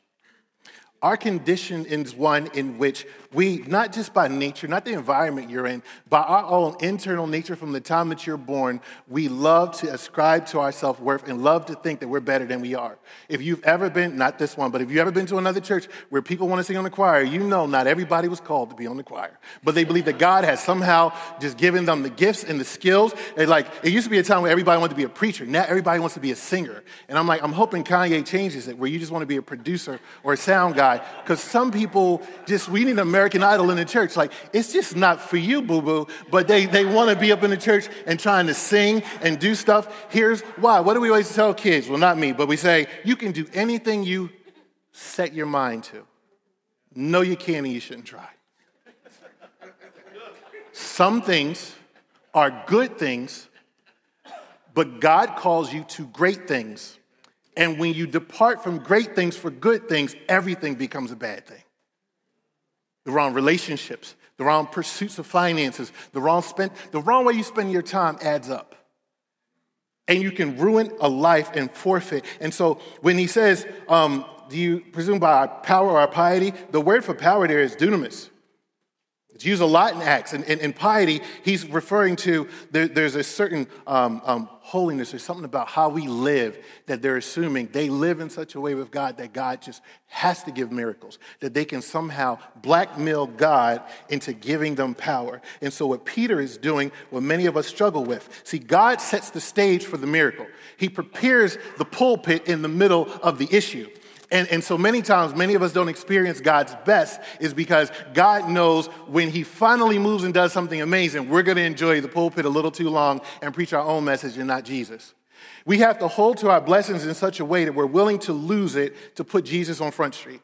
Our 1.01 1.15
condition 1.15 1.85
is 1.85 2.13
one 2.13 2.47
in 2.53 2.77
which 2.77 3.05
we, 3.31 3.59
not 3.67 3.93
just 3.93 4.13
by 4.13 4.27
nature, 4.27 4.67
not 4.67 4.83
the 4.83 4.91
environment 4.91 5.49
you're 5.49 5.67
in, 5.67 5.81
by 6.09 6.19
our 6.19 6.43
own 6.43 6.75
internal 6.81 7.25
nature 7.25 7.55
from 7.55 7.71
the 7.71 7.79
time 7.79 8.09
that 8.09 8.27
you're 8.27 8.35
born, 8.35 8.81
we 9.07 9.29
love 9.29 9.77
to 9.77 9.93
ascribe 9.93 10.47
to 10.47 10.59
our 10.59 10.73
self 10.73 10.99
worth 10.99 11.29
and 11.29 11.41
love 11.41 11.67
to 11.67 11.75
think 11.75 12.01
that 12.01 12.09
we're 12.09 12.19
better 12.19 12.45
than 12.45 12.59
we 12.59 12.75
are. 12.75 12.97
If 13.29 13.41
you've 13.41 13.63
ever 13.63 13.89
been, 13.89 14.17
not 14.17 14.39
this 14.39 14.57
one, 14.57 14.71
but 14.71 14.81
if 14.81 14.89
you've 14.89 14.99
ever 14.99 15.11
been 15.11 15.27
to 15.27 15.37
another 15.37 15.61
church 15.61 15.85
where 16.09 16.21
people 16.21 16.49
want 16.49 16.59
to 16.59 16.63
sing 16.65 16.75
on 16.75 16.83
the 16.83 16.89
choir, 16.89 17.21
you 17.21 17.39
know 17.39 17.65
not 17.65 17.87
everybody 17.87 18.27
was 18.27 18.41
called 18.41 18.71
to 18.71 18.75
be 18.75 18.87
on 18.87 18.97
the 18.97 19.03
choir. 19.03 19.39
But 19.63 19.75
they 19.75 19.85
believe 19.85 20.05
that 20.05 20.19
God 20.19 20.43
has 20.43 20.61
somehow 20.61 21.13
just 21.39 21.57
given 21.57 21.85
them 21.85 22.03
the 22.03 22.09
gifts 22.09 22.43
and 22.43 22.59
the 22.59 22.65
skills. 22.65 23.13
And 23.37 23.47
like, 23.47 23.67
it 23.83 23.93
used 23.93 24.05
to 24.05 24.11
be 24.11 24.19
a 24.19 24.23
time 24.23 24.41
where 24.41 24.51
everybody 24.51 24.79
wanted 24.81 24.95
to 24.95 24.97
be 24.97 25.03
a 25.03 25.09
preacher. 25.09 25.45
Now 25.45 25.63
everybody 25.65 26.01
wants 26.01 26.15
to 26.15 26.19
be 26.19 26.31
a 26.31 26.35
singer. 26.35 26.83
And 27.07 27.17
I'm 27.17 27.27
like, 27.27 27.41
I'm 27.41 27.53
hoping 27.53 27.85
Kanye 27.85 28.25
changes 28.25 28.67
it, 28.67 28.77
where 28.77 28.89
you 28.89 28.99
just 28.99 29.11
want 29.11 29.21
to 29.21 29.27
be 29.27 29.37
a 29.37 29.41
producer 29.41 29.99
or 30.23 30.33
a 30.33 30.37
sound 30.37 30.75
guy 30.75 30.88
guy 30.97 31.05
because 31.21 31.41
some 31.41 31.71
people 31.71 32.21
just, 32.45 32.69
we 32.69 32.83
need 32.85 32.99
American 32.99 33.43
Idol 33.43 33.71
in 33.71 33.77
the 33.77 33.85
church. 33.85 34.15
Like, 34.15 34.31
it's 34.53 34.73
just 34.73 34.95
not 34.95 35.21
for 35.21 35.37
you, 35.37 35.61
boo 35.61 35.81
boo, 35.81 36.07
but 36.31 36.47
they, 36.47 36.65
they 36.65 36.85
want 36.85 37.09
to 37.09 37.15
be 37.15 37.31
up 37.31 37.43
in 37.43 37.49
the 37.49 37.57
church 37.57 37.87
and 38.05 38.19
trying 38.19 38.47
to 38.47 38.53
sing 38.53 39.03
and 39.21 39.39
do 39.39 39.55
stuff. 39.55 40.07
Here's 40.09 40.41
why. 40.57 40.79
What 40.79 40.93
do 40.93 41.01
we 41.01 41.09
always 41.09 41.33
tell 41.33 41.53
kids? 41.53 41.87
Well, 41.89 41.99
not 41.99 42.17
me, 42.17 42.31
but 42.31 42.47
we 42.47 42.57
say, 42.57 42.87
you 43.03 43.15
can 43.15 43.31
do 43.31 43.45
anything 43.53 44.03
you 44.03 44.29
set 44.91 45.33
your 45.33 45.45
mind 45.45 45.83
to. 45.85 46.05
No, 46.95 47.21
you 47.21 47.35
can't 47.35 47.65
and 47.65 47.73
you 47.73 47.79
shouldn't 47.79 48.07
try. 48.07 48.27
Some 50.71 51.21
things 51.21 51.75
are 52.33 52.63
good 52.67 52.97
things, 52.97 53.47
but 54.73 54.99
God 54.99 55.35
calls 55.35 55.73
you 55.73 55.83
to 55.83 56.05
great 56.07 56.47
things. 56.47 56.98
And 57.57 57.79
when 57.79 57.93
you 57.93 58.07
depart 58.07 58.63
from 58.63 58.79
great 58.79 59.15
things 59.15 59.35
for 59.35 59.49
good 59.49 59.89
things, 59.89 60.15
everything 60.27 60.75
becomes 60.75 61.11
a 61.11 61.15
bad 61.15 61.45
thing. 61.45 61.61
The 63.05 63.11
wrong 63.11 63.33
relationships, 63.33 64.15
the 64.37 64.45
wrong 64.45 64.67
pursuits 64.67 65.19
of 65.19 65.25
finances, 65.25 65.91
the 66.13 66.21
wrong 66.21 66.41
spend, 66.41 66.71
the 66.91 67.01
wrong 67.01 67.25
way 67.25 67.33
you 67.33 67.43
spend 67.43 67.71
your 67.71 67.81
time 67.81 68.17
adds 68.21 68.49
up. 68.49 68.75
And 70.07 70.21
you 70.21 70.31
can 70.31 70.57
ruin 70.57 70.91
a 71.01 71.09
life 71.09 71.51
and 71.53 71.69
forfeit. 71.69 72.25
And 72.39 72.53
so 72.53 72.79
when 73.01 73.17
he 73.17 73.27
says, 73.27 73.67
um, 73.87 74.25
do 74.49 74.57
you 74.57 74.79
presume 74.91 75.19
by 75.19 75.33
our 75.33 75.47
power 75.47 75.91
or 75.91 75.99
our 75.99 76.07
piety? 76.07 76.53
The 76.71 76.81
word 76.81 77.05
for 77.05 77.13
power 77.13 77.47
there 77.47 77.59
is 77.59 77.75
dunamis. 77.75 78.28
It's 79.39 79.45
used 79.45 79.61
a 79.61 79.65
lot 79.65 79.93
in 79.93 80.01
Acts. 80.01 80.33
And 80.33 80.43
in, 80.43 80.73
piety, 80.73 81.21
he's 81.43 81.65
referring 81.65 82.17
to 82.17 82.49
there, 82.71 82.89
there's 82.89 83.15
a 83.15 83.23
certain 83.23 83.67
um, 83.87 84.21
um, 84.25 84.49
holiness 84.59 85.13
or 85.13 85.19
something 85.19 85.45
about 85.45 85.69
how 85.69 85.87
we 85.87 86.09
live 86.09 86.61
that 86.87 87.01
they're 87.01 87.15
assuming 87.15 87.69
they 87.71 87.87
live 87.87 88.19
in 88.19 88.29
such 88.29 88.55
a 88.55 88.59
way 88.59 88.75
with 88.75 88.91
God 88.91 89.15
that 89.15 89.31
God 89.31 89.61
just 89.61 89.81
has 90.07 90.43
to 90.43 90.51
give 90.51 90.73
miracles, 90.73 91.19
that 91.39 91.53
they 91.53 91.63
can 91.63 91.81
somehow 91.81 92.37
blackmail 92.57 93.27
God 93.27 93.81
into 94.09 94.33
giving 94.33 94.75
them 94.75 94.93
power. 94.93 95.41
And 95.61 95.71
so, 95.71 95.87
what 95.87 96.03
Peter 96.03 96.41
is 96.41 96.57
doing, 96.57 96.91
what 97.09 97.23
many 97.23 97.45
of 97.45 97.55
us 97.55 97.65
struggle 97.65 98.03
with, 98.03 98.41
see, 98.43 98.59
God 98.59 98.99
sets 98.99 99.29
the 99.29 99.39
stage 99.39 99.85
for 99.85 99.95
the 99.95 100.05
miracle, 100.05 100.47
He 100.75 100.89
prepares 100.89 101.57
the 101.77 101.85
pulpit 101.85 102.49
in 102.49 102.61
the 102.61 102.67
middle 102.67 103.09
of 103.23 103.37
the 103.37 103.47
issue. 103.55 103.87
And, 104.31 104.47
and 104.49 104.63
so 104.63 104.77
many 104.77 105.01
times, 105.01 105.35
many 105.35 105.55
of 105.55 105.63
us 105.63 105.73
don't 105.73 105.89
experience 105.89 106.39
God's 106.39 106.75
best 106.85 107.19
is 107.39 107.53
because 107.53 107.91
God 108.13 108.47
knows 108.47 108.87
when 109.07 109.29
He 109.29 109.43
finally 109.43 109.97
moves 109.97 110.23
and 110.23 110.33
does 110.33 110.53
something 110.53 110.81
amazing, 110.81 111.29
we're 111.29 111.41
going 111.41 111.57
to 111.57 111.63
enjoy 111.63 111.99
the 112.01 112.07
pulpit 112.07 112.45
a 112.45 112.49
little 112.49 112.71
too 112.71 112.89
long 112.89 113.21
and 113.41 113.53
preach 113.53 113.73
our 113.73 113.85
own 113.85 114.05
message 114.05 114.37
and 114.37 114.47
not 114.47 114.65
Jesus. 114.65 115.15
We 115.65 115.79
have 115.79 115.99
to 115.99 116.07
hold 116.07 116.37
to 116.37 116.49
our 116.49 116.61
blessings 116.61 117.05
in 117.05 117.13
such 117.15 117.39
a 117.39 117.45
way 117.45 117.65
that 117.65 117.73
we're 117.73 117.85
willing 117.85 118.19
to 118.19 118.33
lose 118.33 118.75
it 118.75 119.15
to 119.15 119.23
put 119.23 119.45
Jesus 119.45 119.81
on 119.81 119.91
Front 119.91 120.15
Street. 120.15 120.41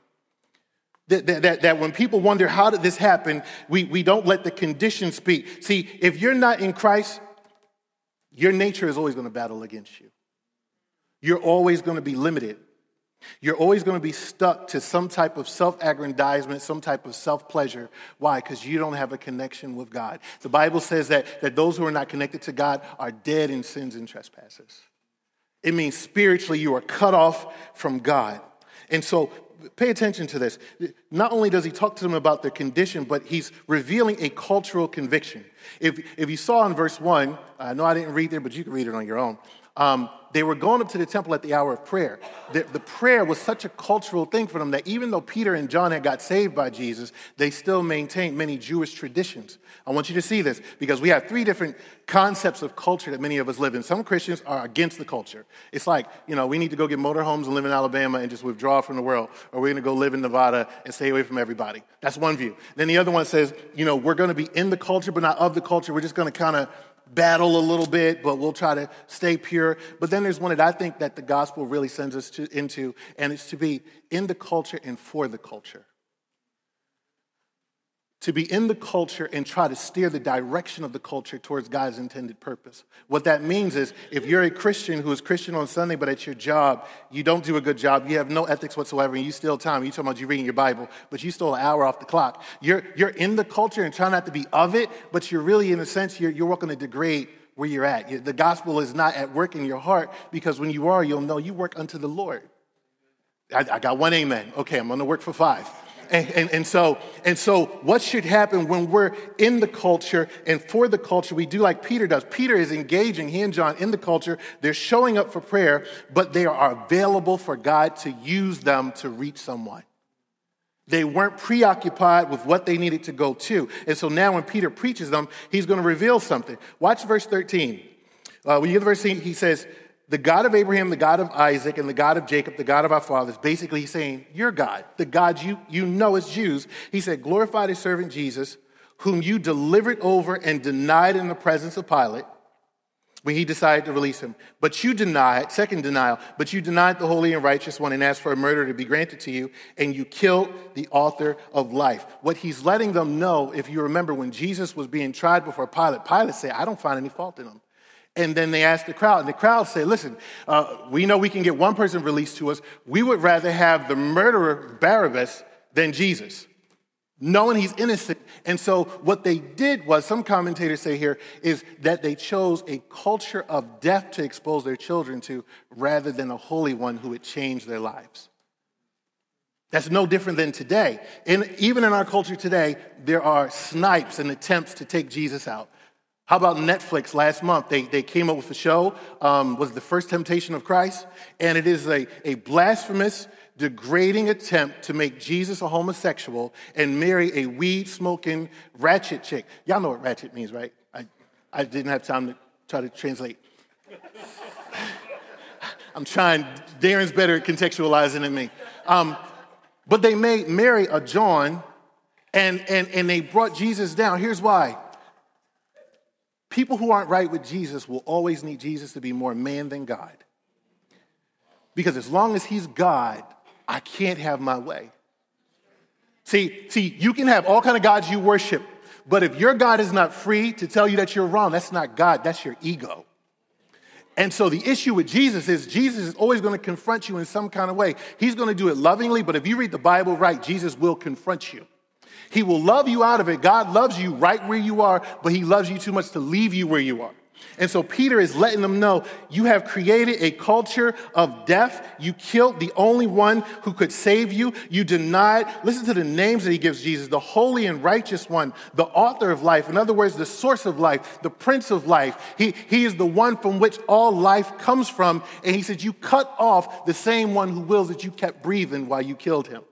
That, 1.08 1.28
that, 1.28 1.62
that, 1.62 1.80
when 1.80 1.92
people 1.92 2.20
wonder, 2.20 2.48
how 2.48 2.72
did 2.72 2.82
this 2.82 2.98
happen, 2.98 3.44
we, 3.70 3.84
we 3.84 4.02
don't 4.02 4.26
let 4.26 4.44
the 4.44 4.50
conditions 4.50 5.16
speak. 5.16 5.64
See, 5.64 5.88
if 6.02 6.20
you're 6.20 6.34
not 6.34 6.60
in 6.60 6.74
Christ, 6.74 7.22
your 8.34 8.52
nature 8.52 8.88
is 8.88 8.98
always 8.98 9.14
going 9.14 9.28
to 9.28 9.32
battle 9.32 9.62
against 9.62 10.00
you. 10.00 10.10
You're 11.22 11.42
always 11.42 11.84
going 11.84 11.96
to 11.96 12.02
be 12.02 12.16
limited. 12.16 12.58
You're 13.42 13.58
always 13.58 13.84
going 13.84 13.96
to 13.96 14.02
be 14.04 14.12
stuck 14.12 14.68
to 14.70 14.82
some 14.82 15.08
type 15.10 15.38
of 15.38 15.48
self 15.48 15.78
aggrandizement, 15.82 16.62
some 16.62 16.82
type 16.82 17.06
of 17.06 17.16
self 17.16 17.48
pleasure. 17.48 17.90
Why? 18.18 18.40
Because 18.40 18.66
you 18.66 18.80
don't 18.80 18.94
have 18.94 19.14
a 19.14 19.18
connection 19.18 19.76
with 19.76 19.90
God. 19.90 20.20
The 20.42 20.50
Bible 20.50 20.80
says 20.80 21.08
that, 21.10 21.42
that 21.42 21.56
those 21.56 21.78
who 21.78 21.86
are 21.86 21.92
not 21.92 22.10
connected 22.10 22.42
to 22.44 22.52
God 22.52 22.82
are 23.00 23.12
dead 23.12 23.50
in 23.50 23.64
sins 23.64 23.96
and 23.96 24.08
trespasses. 24.08 24.82
It 25.64 25.74
means 25.74 25.98
spiritually 25.98 26.60
you 26.60 26.76
are 26.76 26.82
cut 26.82 27.14
off 27.14 27.54
from 27.74 28.00
God. 28.00 28.40
And 28.90 29.04
so 29.04 29.32
pay 29.76 29.90
attention 29.90 30.28
to 30.28 30.40
this. 30.40 30.60
Not 31.12 31.32
only 31.32 31.50
does 31.50 31.64
he 31.64 31.72
talk 31.72 31.96
to 31.98 32.04
them 32.04 32.14
about 32.14 32.42
their 32.42 32.52
condition, 32.52 33.04
but 33.04 33.24
he's 33.24 33.52
revealing 33.68 34.18
a 34.20 34.30
cultural 34.30 34.88
conviction. 34.88 35.46
If, 35.80 36.00
if 36.18 36.30
you 36.30 36.38
saw 36.38 36.66
in 36.66 36.76
verse 36.76 37.00
1, 37.00 37.38
I 37.60 37.74
know 37.74 37.86
I 37.86 37.94
didn't 37.94 38.14
read 38.14 38.32
there, 38.32 38.40
but 38.40 38.54
you 38.54 38.64
can 38.64 38.74
read 38.74 38.88
it 38.88 38.96
on 38.96 39.06
your 39.08 39.18
own. 39.18 39.38
Um, 39.78 40.10
they 40.36 40.44
were 40.44 40.56
going 40.56 40.82
up 40.82 40.90
to 40.90 40.98
the 40.98 41.06
temple 41.06 41.34
at 41.34 41.42
the 41.42 41.54
hour 41.54 41.72
of 41.72 41.86
prayer. 41.86 42.20
The, 42.52 42.64
the, 42.64 42.82
prayer 42.82 43.24
was 43.24 43.40
such 43.40 43.64
a 43.64 43.70
cultural 43.70 44.26
thing 44.26 44.48
for 44.48 44.60
them 44.60 44.72
that 44.72 44.86
even 44.86 45.10
though 45.10 45.22
Peter 45.22 45.56
and 45.56 45.70
John 45.70 45.94
had 45.94 46.04
got 46.04 46.22
saved 46.22 46.54
by 46.54 46.70
Jesus, 46.70 47.14
they 47.38 47.50
still 47.52 47.82
maintained 47.82 48.38
many 48.38 48.58
Jewish 48.58 48.94
traditions. 48.94 49.60
I 49.88 49.92
want 49.92 50.10
you 50.10 50.16
to 50.16 50.22
see 50.22 50.42
this 50.42 50.62
because 50.78 51.00
we 51.00 51.08
have 51.08 51.30
three 51.30 51.46
different 51.46 51.78
concepts 52.06 52.62
of 52.62 52.76
culture 52.76 53.12
that 53.12 53.22
many 53.22 53.38
of 53.38 53.48
us 53.48 53.60
live 53.60 53.76
in. 53.76 53.84
Some 53.84 54.04
Christians 54.04 54.44
are 54.46 54.66
against 54.66 54.98
the 54.98 55.06
culture. 55.06 55.46
It's 55.72 55.88
like, 55.88 56.06
you 56.28 56.36
know, 56.36 56.48
we 56.48 56.58
need 56.58 56.72
to 56.72 56.76
go 56.76 56.86
get 56.86 57.00
motorhomes 57.00 57.46
and 57.46 57.54
live 57.54 57.64
in 57.64 57.72
Alabama 57.72 58.20
and 58.20 58.30
just 58.30 58.44
withdraw 58.44 58.82
from 58.82 58.98
the 58.98 59.02
world, 59.02 59.30
or 59.54 59.62
we're 59.62 59.68
going 59.68 59.78
to 59.78 59.82
go 59.82 59.94
live 59.94 60.14
in 60.14 60.20
Nevada 60.20 60.68
and 60.84 60.94
stay 60.94 61.12
away 61.12 61.24
from 61.24 61.38
everybody. 61.38 61.82
That's 62.02 62.18
one 62.18 62.36
view. 62.36 62.58
Then 62.76 62.90
the 62.90 62.98
other 62.98 63.12
one 63.12 63.24
says, 63.26 63.54
you 63.74 63.86
know, 63.86 63.96
we're 63.96 64.16
going 64.16 64.28
to 64.28 64.36
be 64.36 64.50
in 64.54 64.70
the 64.70 64.78
culture, 64.78 65.14
but 65.14 65.24
not 65.24 65.38
of 65.38 65.56
the 65.56 65.62
culture. 65.62 65.94
We're 65.94 66.02
just 66.02 66.16
going 66.16 66.30
to 66.30 66.38
kind 66.38 66.58
of 66.58 66.70
battle 67.14 67.58
a 67.58 67.62
little 67.62 67.86
bit, 67.86 68.24
but 68.24 68.38
we'll 68.38 68.54
try 68.54 68.76
to 68.76 68.90
stay 69.08 69.38
pure. 69.38 69.78
But 70.00 70.10
then 70.10 70.24
there's 70.24 70.40
one 70.40 70.56
that 70.56 70.62
I 70.62 70.72
think 70.72 71.00
that 71.00 71.16
the 71.16 71.22
gospel 71.22 71.66
really 71.66 71.88
sends 71.88 72.16
us 72.16 72.30
to, 72.32 72.48
into, 72.58 72.96
and 73.18 73.32
it's 73.32 73.50
to 73.50 73.58
be 73.58 73.82
in 74.12 74.28
the 74.28 74.36
culture 74.36 74.80
and 74.84 75.00
for 75.00 75.28
the 75.28 75.38
culture 75.38 75.86
to 78.26 78.34
be 78.34 78.52
in 78.52 78.66
the 78.66 78.74
culture 78.74 79.30
and 79.32 79.46
try 79.46 79.68
to 79.68 79.76
steer 79.76 80.10
the 80.10 80.20
direction 80.20 80.84
of 80.84 80.92
the 80.94 80.98
culture 80.98 81.38
towards 81.38 81.70
God's 81.70 82.00
intended 82.00 82.40
purpose. 82.40 82.84
What 83.08 83.26
that 83.26 83.44
means 83.44 83.76
is 83.76 83.94
if 84.10 84.26
you're 84.26 84.42
a 84.42 84.50
Christian 84.50 85.04
who 85.04 85.12
is 85.12 85.22
Christian 85.22 85.54
on 85.54 85.68
Sunday, 85.68 85.96
but 85.96 86.10
at 86.10 86.26
your 86.26 86.34
job, 86.34 86.88
you 87.12 87.22
don't 87.22 87.44
do 87.44 87.56
a 87.58 87.62
good 87.62 87.78
job, 87.78 88.10
you 88.10 88.18
have 88.18 88.32
no 88.32 88.46
ethics 88.46 88.76
whatsoever, 88.76 89.16
and 89.16 89.24
you 89.24 89.32
steal 89.32 89.60
time. 89.60 89.84
You're 89.84 89.92
talking 89.92 90.08
about 90.08 90.20
you 90.20 90.26
reading 90.26 90.44
your 90.44 90.56
Bible, 90.56 90.90
but 91.12 91.24
you 91.24 91.30
stole 91.30 91.54
an 91.54 91.62
hour 91.62 91.86
off 91.86 92.00
the 92.00 92.06
clock. 92.06 92.42
You're, 92.62 92.84
you're 92.96 93.10
in 93.10 93.36
the 93.36 93.46
culture 93.46 93.84
and 93.84 93.94
trying 93.94 94.14
not 94.14 94.26
to 94.26 94.32
be 94.32 94.48
of 94.52 94.74
it, 94.74 94.90
but 95.12 95.32
you're 95.32 95.44
really, 95.44 95.72
in 95.72 95.80
a 95.80 95.86
sense, 95.86 96.20
you're, 96.20 96.32
you're 96.32 96.48
working 96.48 96.70
to 96.70 96.76
degrade 96.76 97.28
where 97.54 97.70
you're 97.70 97.86
at. 97.86 98.26
The 98.26 98.34
gospel 98.34 98.80
is 98.80 98.96
not 98.96 99.14
at 99.14 99.36
work 99.36 99.54
in 99.54 99.66
your 99.66 99.78
heart 99.78 100.12
because 100.32 100.60
when 100.60 100.72
you 100.72 100.88
are, 100.88 101.04
you'll 101.04 101.22
know 101.22 101.38
you 101.38 101.54
work 101.54 101.78
unto 101.78 102.00
the 102.00 102.10
Lord. 102.10 102.42
I, 103.54 103.68
I 103.74 103.78
got 103.78 104.00
one 104.00 104.16
amen. 104.16 104.52
Okay, 104.58 104.80
I'm 104.80 104.88
going 104.88 104.98
to 104.98 105.06
work 105.06 105.22
for 105.22 105.32
five. 105.32 105.70
And, 106.10 106.30
and, 106.32 106.52
and, 106.52 106.68
so, 106.68 106.98
and 107.24 107.38
so, 107.38 107.66
what 107.82 108.02
should 108.02 108.26
happen 108.26 108.68
when 108.68 108.90
we're 108.90 109.16
in 109.38 109.60
the 109.60 109.68
culture 109.68 110.28
and 110.46 110.62
for 110.62 110.88
the 110.88 110.98
culture? 110.98 111.36
We 111.36 111.46
do 111.46 111.60
like 111.60 111.84
Peter 111.84 112.08
does. 112.08 112.26
Peter 112.30 112.56
is 112.56 112.72
engaging, 112.72 113.30
he 113.30 113.42
and 113.42 113.54
John, 113.54 113.76
in 113.78 113.92
the 113.92 113.98
culture. 113.98 114.38
They're 114.62 114.74
showing 114.74 115.18
up 115.18 115.32
for 115.32 115.42
prayer, 115.42 115.86
but 116.14 116.34
they 116.34 116.46
are 116.46 116.84
available 116.84 117.38
for 117.38 117.56
God 117.58 117.96
to 117.98 118.12
use 118.12 118.60
them 118.60 118.92
to 118.94 119.10
reach 119.10 119.38
someone. 119.38 119.84
They 120.88 121.04
weren't 121.04 121.38
preoccupied 121.38 122.30
with 122.30 122.46
what 122.46 122.66
they 122.66 122.78
needed 122.78 123.04
to 123.06 123.12
go 123.12 123.34
to. 123.34 123.70
And 123.88 123.98
so 123.98 124.08
now, 124.10 124.34
when 124.34 124.44
Peter 124.44 124.70
preaches 124.70 125.10
them, 125.10 125.28
he's 125.52 125.66
going 125.66 125.80
to 125.80 125.86
reveal 125.86 126.20
something. 126.20 126.58
Watch 126.80 127.06
verse 127.06 127.26
13. 127.26 127.82
Uh, 128.46 128.60
when 128.60 128.70
you 128.70 128.76
get 128.76 128.80
to 128.80 128.86
verse 128.86 129.02
13, 129.02 129.22
he 129.22 129.34
says, 129.34 129.66
the 130.10 130.18
God 130.18 130.46
of 130.46 130.54
Abraham, 130.54 130.90
the 130.90 130.96
God 130.96 131.20
of 131.20 131.30
Isaac, 131.32 131.78
and 131.78 131.90
the 131.90 131.94
God 131.94 132.18
of 132.18 132.28
Jacob, 132.28 132.58
the 132.58 132.64
God 132.64 132.86
of 132.86 132.92
our 132.92 133.02
fathers, 133.02 133.38
basically 133.38 133.82
he's 133.82 133.92
saying, 133.92 134.26
You're 134.34 134.52
God, 134.52 134.86
the 134.98 135.06
God 135.06 135.42
you, 135.42 135.60
you 135.70 135.86
know 135.86 136.16
as 136.16 136.30
Jews. 136.30 136.68
He 136.92 137.02
said, 137.02 137.24
Glorify 137.24 137.68
his 137.68 137.80
servant 137.80 138.12
Jesus, 138.12 138.58
whom 138.98 139.22
you 139.22 139.40
delivered 139.40 140.00
over 140.02 140.36
and 140.36 140.62
denied 140.62 141.16
in 141.16 141.28
the 141.28 141.36
presence 141.36 141.78
of 141.78 141.88
Pilate 141.88 142.26
when 143.24 143.34
he 143.34 143.44
decided 143.44 143.86
to 143.86 143.92
release 143.92 144.20
him. 144.20 144.36
But 144.62 144.84
you 144.84 144.94
denied, 144.94 145.52
second 145.52 145.82
denial, 145.82 146.20
but 146.38 146.54
you 146.54 146.62
denied 146.62 147.00
the 147.00 147.08
holy 147.08 147.34
and 147.34 147.44
righteous 147.44 147.80
one 147.80 147.92
and 147.92 148.04
asked 148.04 148.22
for 148.22 148.32
a 148.32 148.36
murder 148.36 148.68
to 148.68 148.74
be 148.76 148.86
granted 148.86 149.20
to 149.22 149.32
you, 149.32 149.50
and 149.80 149.96
you 149.96 150.06
killed 150.06 150.54
the 150.76 150.88
author 150.92 151.36
of 151.52 151.74
life. 151.74 152.06
What 152.22 152.38
he's 152.38 152.64
letting 152.64 152.92
them 152.92 153.18
know, 153.18 153.52
if 153.52 153.68
you 153.68 153.82
remember 153.82 154.14
when 154.14 154.30
Jesus 154.30 154.76
was 154.76 154.86
being 154.86 155.12
tried 155.12 155.44
before 155.44 155.66
Pilate, 155.66 156.06
Pilate 156.06 156.36
said, 156.36 156.52
I 156.52 156.66
don't 156.66 156.80
find 156.80 157.00
any 157.00 157.10
fault 157.10 157.40
in 157.40 157.48
him. 157.48 157.62
And 158.16 158.34
then 158.34 158.52
they 158.52 158.64
asked 158.64 158.86
the 158.86 158.94
crowd, 158.94 159.20
and 159.20 159.28
the 159.28 159.34
crowd 159.34 159.68
said, 159.68 159.88
Listen, 159.88 160.16
uh, 160.48 160.78
we 160.90 161.06
know 161.06 161.18
we 161.18 161.30
can 161.30 161.44
get 161.44 161.58
one 161.58 161.76
person 161.76 162.02
released 162.02 162.38
to 162.38 162.50
us. 162.50 162.62
We 162.86 163.04
would 163.04 163.22
rather 163.22 163.52
have 163.52 163.88
the 163.88 163.96
murderer 163.96 164.78
Barabbas 164.80 165.44
than 165.74 165.92
Jesus, 165.92 166.48
knowing 167.20 167.58
he's 167.58 167.74
innocent. 167.74 168.20
And 168.46 168.58
so, 168.58 168.86
what 168.86 169.26
they 169.26 169.40
did 169.40 169.86
was, 169.86 170.06
some 170.06 170.24
commentators 170.24 170.80
say 170.80 170.98
here, 170.98 171.20
is 171.44 171.66
that 171.82 172.02
they 172.02 172.16
chose 172.16 172.64
a 172.68 172.78
culture 172.90 173.44
of 173.50 173.82
death 173.82 174.12
to 174.12 174.24
expose 174.24 174.64
their 174.64 174.78
children 174.78 175.20
to 175.22 175.44
rather 175.76 176.14
than 176.14 176.32
a 176.32 176.38
holy 176.38 176.74
one 176.74 176.96
who 176.96 177.10
would 177.10 177.24
change 177.24 177.66
their 177.66 177.80
lives. 177.80 178.30
That's 179.72 179.90
no 179.90 180.06
different 180.06 180.38
than 180.38 180.54
today. 180.54 181.02
And 181.26 181.54
even 181.58 181.84
in 181.84 181.92
our 181.92 182.06
culture 182.06 182.38
today, 182.38 182.78
there 183.04 183.22
are 183.22 183.50
snipes 183.50 184.20
and 184.20 184.32
attempts 184.32 184.76
to 184.76 184.86
take 184.86 185.10
Jesus 185.10 185.50
out. 185.50 185.70
How 186.26 186.38
about 186.38 186.58
Netflix 186.58 187.14
last 187.14 187.44
month? 187.44 187.70
They, 187.70 187.84
they 187.84 188.02
came 188.02 188.32
up 188.32 188.36
with 188.38 188.50
a 188.50 188.56
show, 188.56 188.96
um, 189.22 189.58
was 189.58 189.74
the 189.74 189.82
first 189.82 190.10
temptation 190.10 190.56
of 190.56 190.64
Christ, 190.64 191.06
and 191.40 191.56
it 191.56 191.68
is 191.68 191.88
a, 191.88 192.08
a 192.24 192.34
blasphemous, 192.34 193.28
degrading 193.58 194.30
attempt 194.30 194.82
to 194.84 194.94
make 194.94 195.20
Jesus 195.20 195.62
a 195.62 195.68
homosexual 195.68 196.52
and 196.76 197.00
marry 197.00 197.32
a 197.38 197.46
weed 197.46 197.88
smoking 197.88 198.50
ratchet 198.80 199.24
chick. 199.24 199.46
Y'all 199.66 199.80
know 199.80 199.90
what 199.90 200.02
ratchet 200.02 200.34
means, 200.34 200.52
right? 200.52 200.74
I, 200.96 201.06
I 201.54 201.64
didn't 201.64 201.92
have 201.92 202.02
time 202.02 202.28
to 202.28 202.36
try 202.68 202.82
to 202.82 202.90
translate. 202.90 203.38
I'm 205.96 206.06
trying, 206.06 206.44
Darren's 206.82 207.12
better 207.12 207.36
at 207.36 207.46
contextualizing 207.46 208.22
than 208.22 208.34
me. 208.34 208.50
Um, 208.88 209.16
but 209.88 210.02
they 210.02 210.16
made 210.16 210.50
Mary 210.50 210.88
a 210.88 211.00
John 211.00 211.62
and, 212.34 212.60
and, 212.68 212.90
and 212.90 213.08
they 213.08 213.22
brought 213.22 213.56
Jesus 213.56 213.94
down. 213.94 214.20
Here's 214.20 214.42
why 214.42 214.78
People 216.50 216.78
who 216.78 216.92
aren't 216.92 217.10
right 217.10 217.30
with 217.30 217.44
Jesus 217.44 217.88
will 217.88 218.04
always 218.06 218.44
need 218.44 218.60
Jesus 218.60 218.94
to 218.94 219.02
be 219.02 219.12
more 219.12 219.36
man 219.36 219.70
than 219.70 219.86
God. 219.86 220.16
Because 221.74 221.98
as 221.98 222.10
long 222.10 222.36
as 222.36 222.46
he's 222.46 222.68
God, 222.68 223.24
I 223.68 223.80
can't 223.80 224.20
have 224.20 224.40
my 224.40 224.58
way. 224.58 224.92
See, 226.24 226.70
see, 226.70 226.96
you 227.00 227.14
can 227.14 227.28
have 227.28 227.46
all 227.46 227.62
kind 227.62 227.78
of 227.78 227.84
gods 227.84 228.10
you 228.10 228.20
worship, 228.20 228.64
but 229.08 229.22
if 229.22 229.40
your 229.40 229.54
God 229.54 229.80
is 229.80 229.94
not 229.94 230.14
free 230.14 230.54
to 230.54 230.68
tell 230.68 230.88
you 230.88 230.98
that 230.98 231.16
you're 231.16 231.28
wrong, 231.28 231.52
that's 231.52 231.72
not 231.72 231.96
God, 231.96 232.24
that's 232.24 232.44
your 232.44 232.56
ego. 232.62 233.06
And 234.18 234.34
so 234.34 234.50
the 234.50 234.66
issue 234.66 234.94
with 234.94 235.08
Jesus 235.08 235.50
is 235.50 235.68
Jesus 235.68 236.06
is 236.06 236.16
always 236.16 236.42
going 236.42 236.54
to 236.54 236.64
confront 236.64 237.10
you 237.10 237.18
in 237.18 237.26
some 237.26 237.50
kind 237.50 237.70
of 237.70 237.76
way. 237.76 237.96
He's 238.18 238.34
going 238.34 238.48
to 238.48 238.56
do 238.56 238.70
it 238.70 238.78
lovingly, 238.78 239.22
but 239.24 239.36
if 239.36 239.46
you 239.46 239.58
read 239.58 239.72
the 239.72 239.78
Bible 239.78 240.16
right, 240.16 240.42
Jesus 240.42 240.78
will 240.78 240.96
confront 240.96 241.54
you. 241.54 241.68
He 242.30 242.44
will 242.44 242.62
love 242.62 242.88
you 242.88 243.04
out 243.04 243.20
of 243.20 243.30
it. 243.30 243.42
God 243.42 243.74
loves 243.74 244.00
you 244.00 244.14
right 244.14 244.46
where 244.48 244.58
you 244.58 244.82
are, 244.82 245.02
but 245.24 245.32
He 245.32 245.44
loves 245.44 245.70
you 245.70 245.78
too 245.78 245.92
much 245.92 246.12
to 246.12 246.20
leave 246.20 246.54
you 246.54 246.68
where 246.68 246.80
you 246.80 247.02
are. 247.02 247.14
And 247.58 247.70
so 247.70 247.84
Peter 247.84 248.20
is 248.20 248.36
letting 248.36 248.62
them 248.62 248.80
know 248.80 249.04
you 249.30 249.46
have 249.46 249.66
created 249.66 250.22
a 250.22 250.32
culture 250.32 250.94
of 251.14 251.46
death. 251.46 251.88
You 252.00 252.14
killed 252.14 252.60
the 252.60 252.72
only 252.76 253.08
one 253.08 253.42
who 253.62 253.72
could 253.72 253.92
save 253.92 254.34
you. 254.34 254.54
You 254.70 254.84
denied, 254.84 255.48
listen 255.64 255.86
to 255.86 255.94
the 255.94 256.04
names 256.04 256.44
that 256.44 256.52
he 256.52 256.58
gives 256.58 256.82
Jesus 256.82 257.08
the 257.08 257.20
holy 257.20 257.66
and 257.66 257.84
righteous 257.84 258.30
one, 258.30 258.54
the 258.74 258.86
author 258.86 259.32
of 259.32 259.42
life. 259.42 259.70
In 259.70 259.78
other 259.78 259.94
words, 259.94 260.16
the 260.16 260.26
source 260.26 260.66
of 260.66 260.80
life, 260.80 261.20
the 261.22 261.30
prince 261.30 261.72
of 261.72 261.88
life. 261.88 262.36
He, 262.38 262.54
he 262.68 262.84
is 262.84 262.96
the 262.96 263.06
one 263.06 263.38
from 263.38 263.60
which 263.60 263.80
all 263.88 264.12
life 264.12 264.58
comes 264.58 264.90
from. 264.90 265.24
And 265.44 265.56
he 265.56 265.62
said, 265.62 265.82
You 265.82 265.94
cut 265.94 266.34
off 266.38 266.86
the 266.86 266.94
same 266.94 267.34
one 267.34 267.50
who 267.50 267.62
wills 267.62 267.88
that 267.88 268.04
you 268.04 268.12
kept 268.12 268.44
breathing 268.44 268.90
while 268.90 269.02
you 269.02 269.16
killed 269.16 269.48
him. 269.48 269.64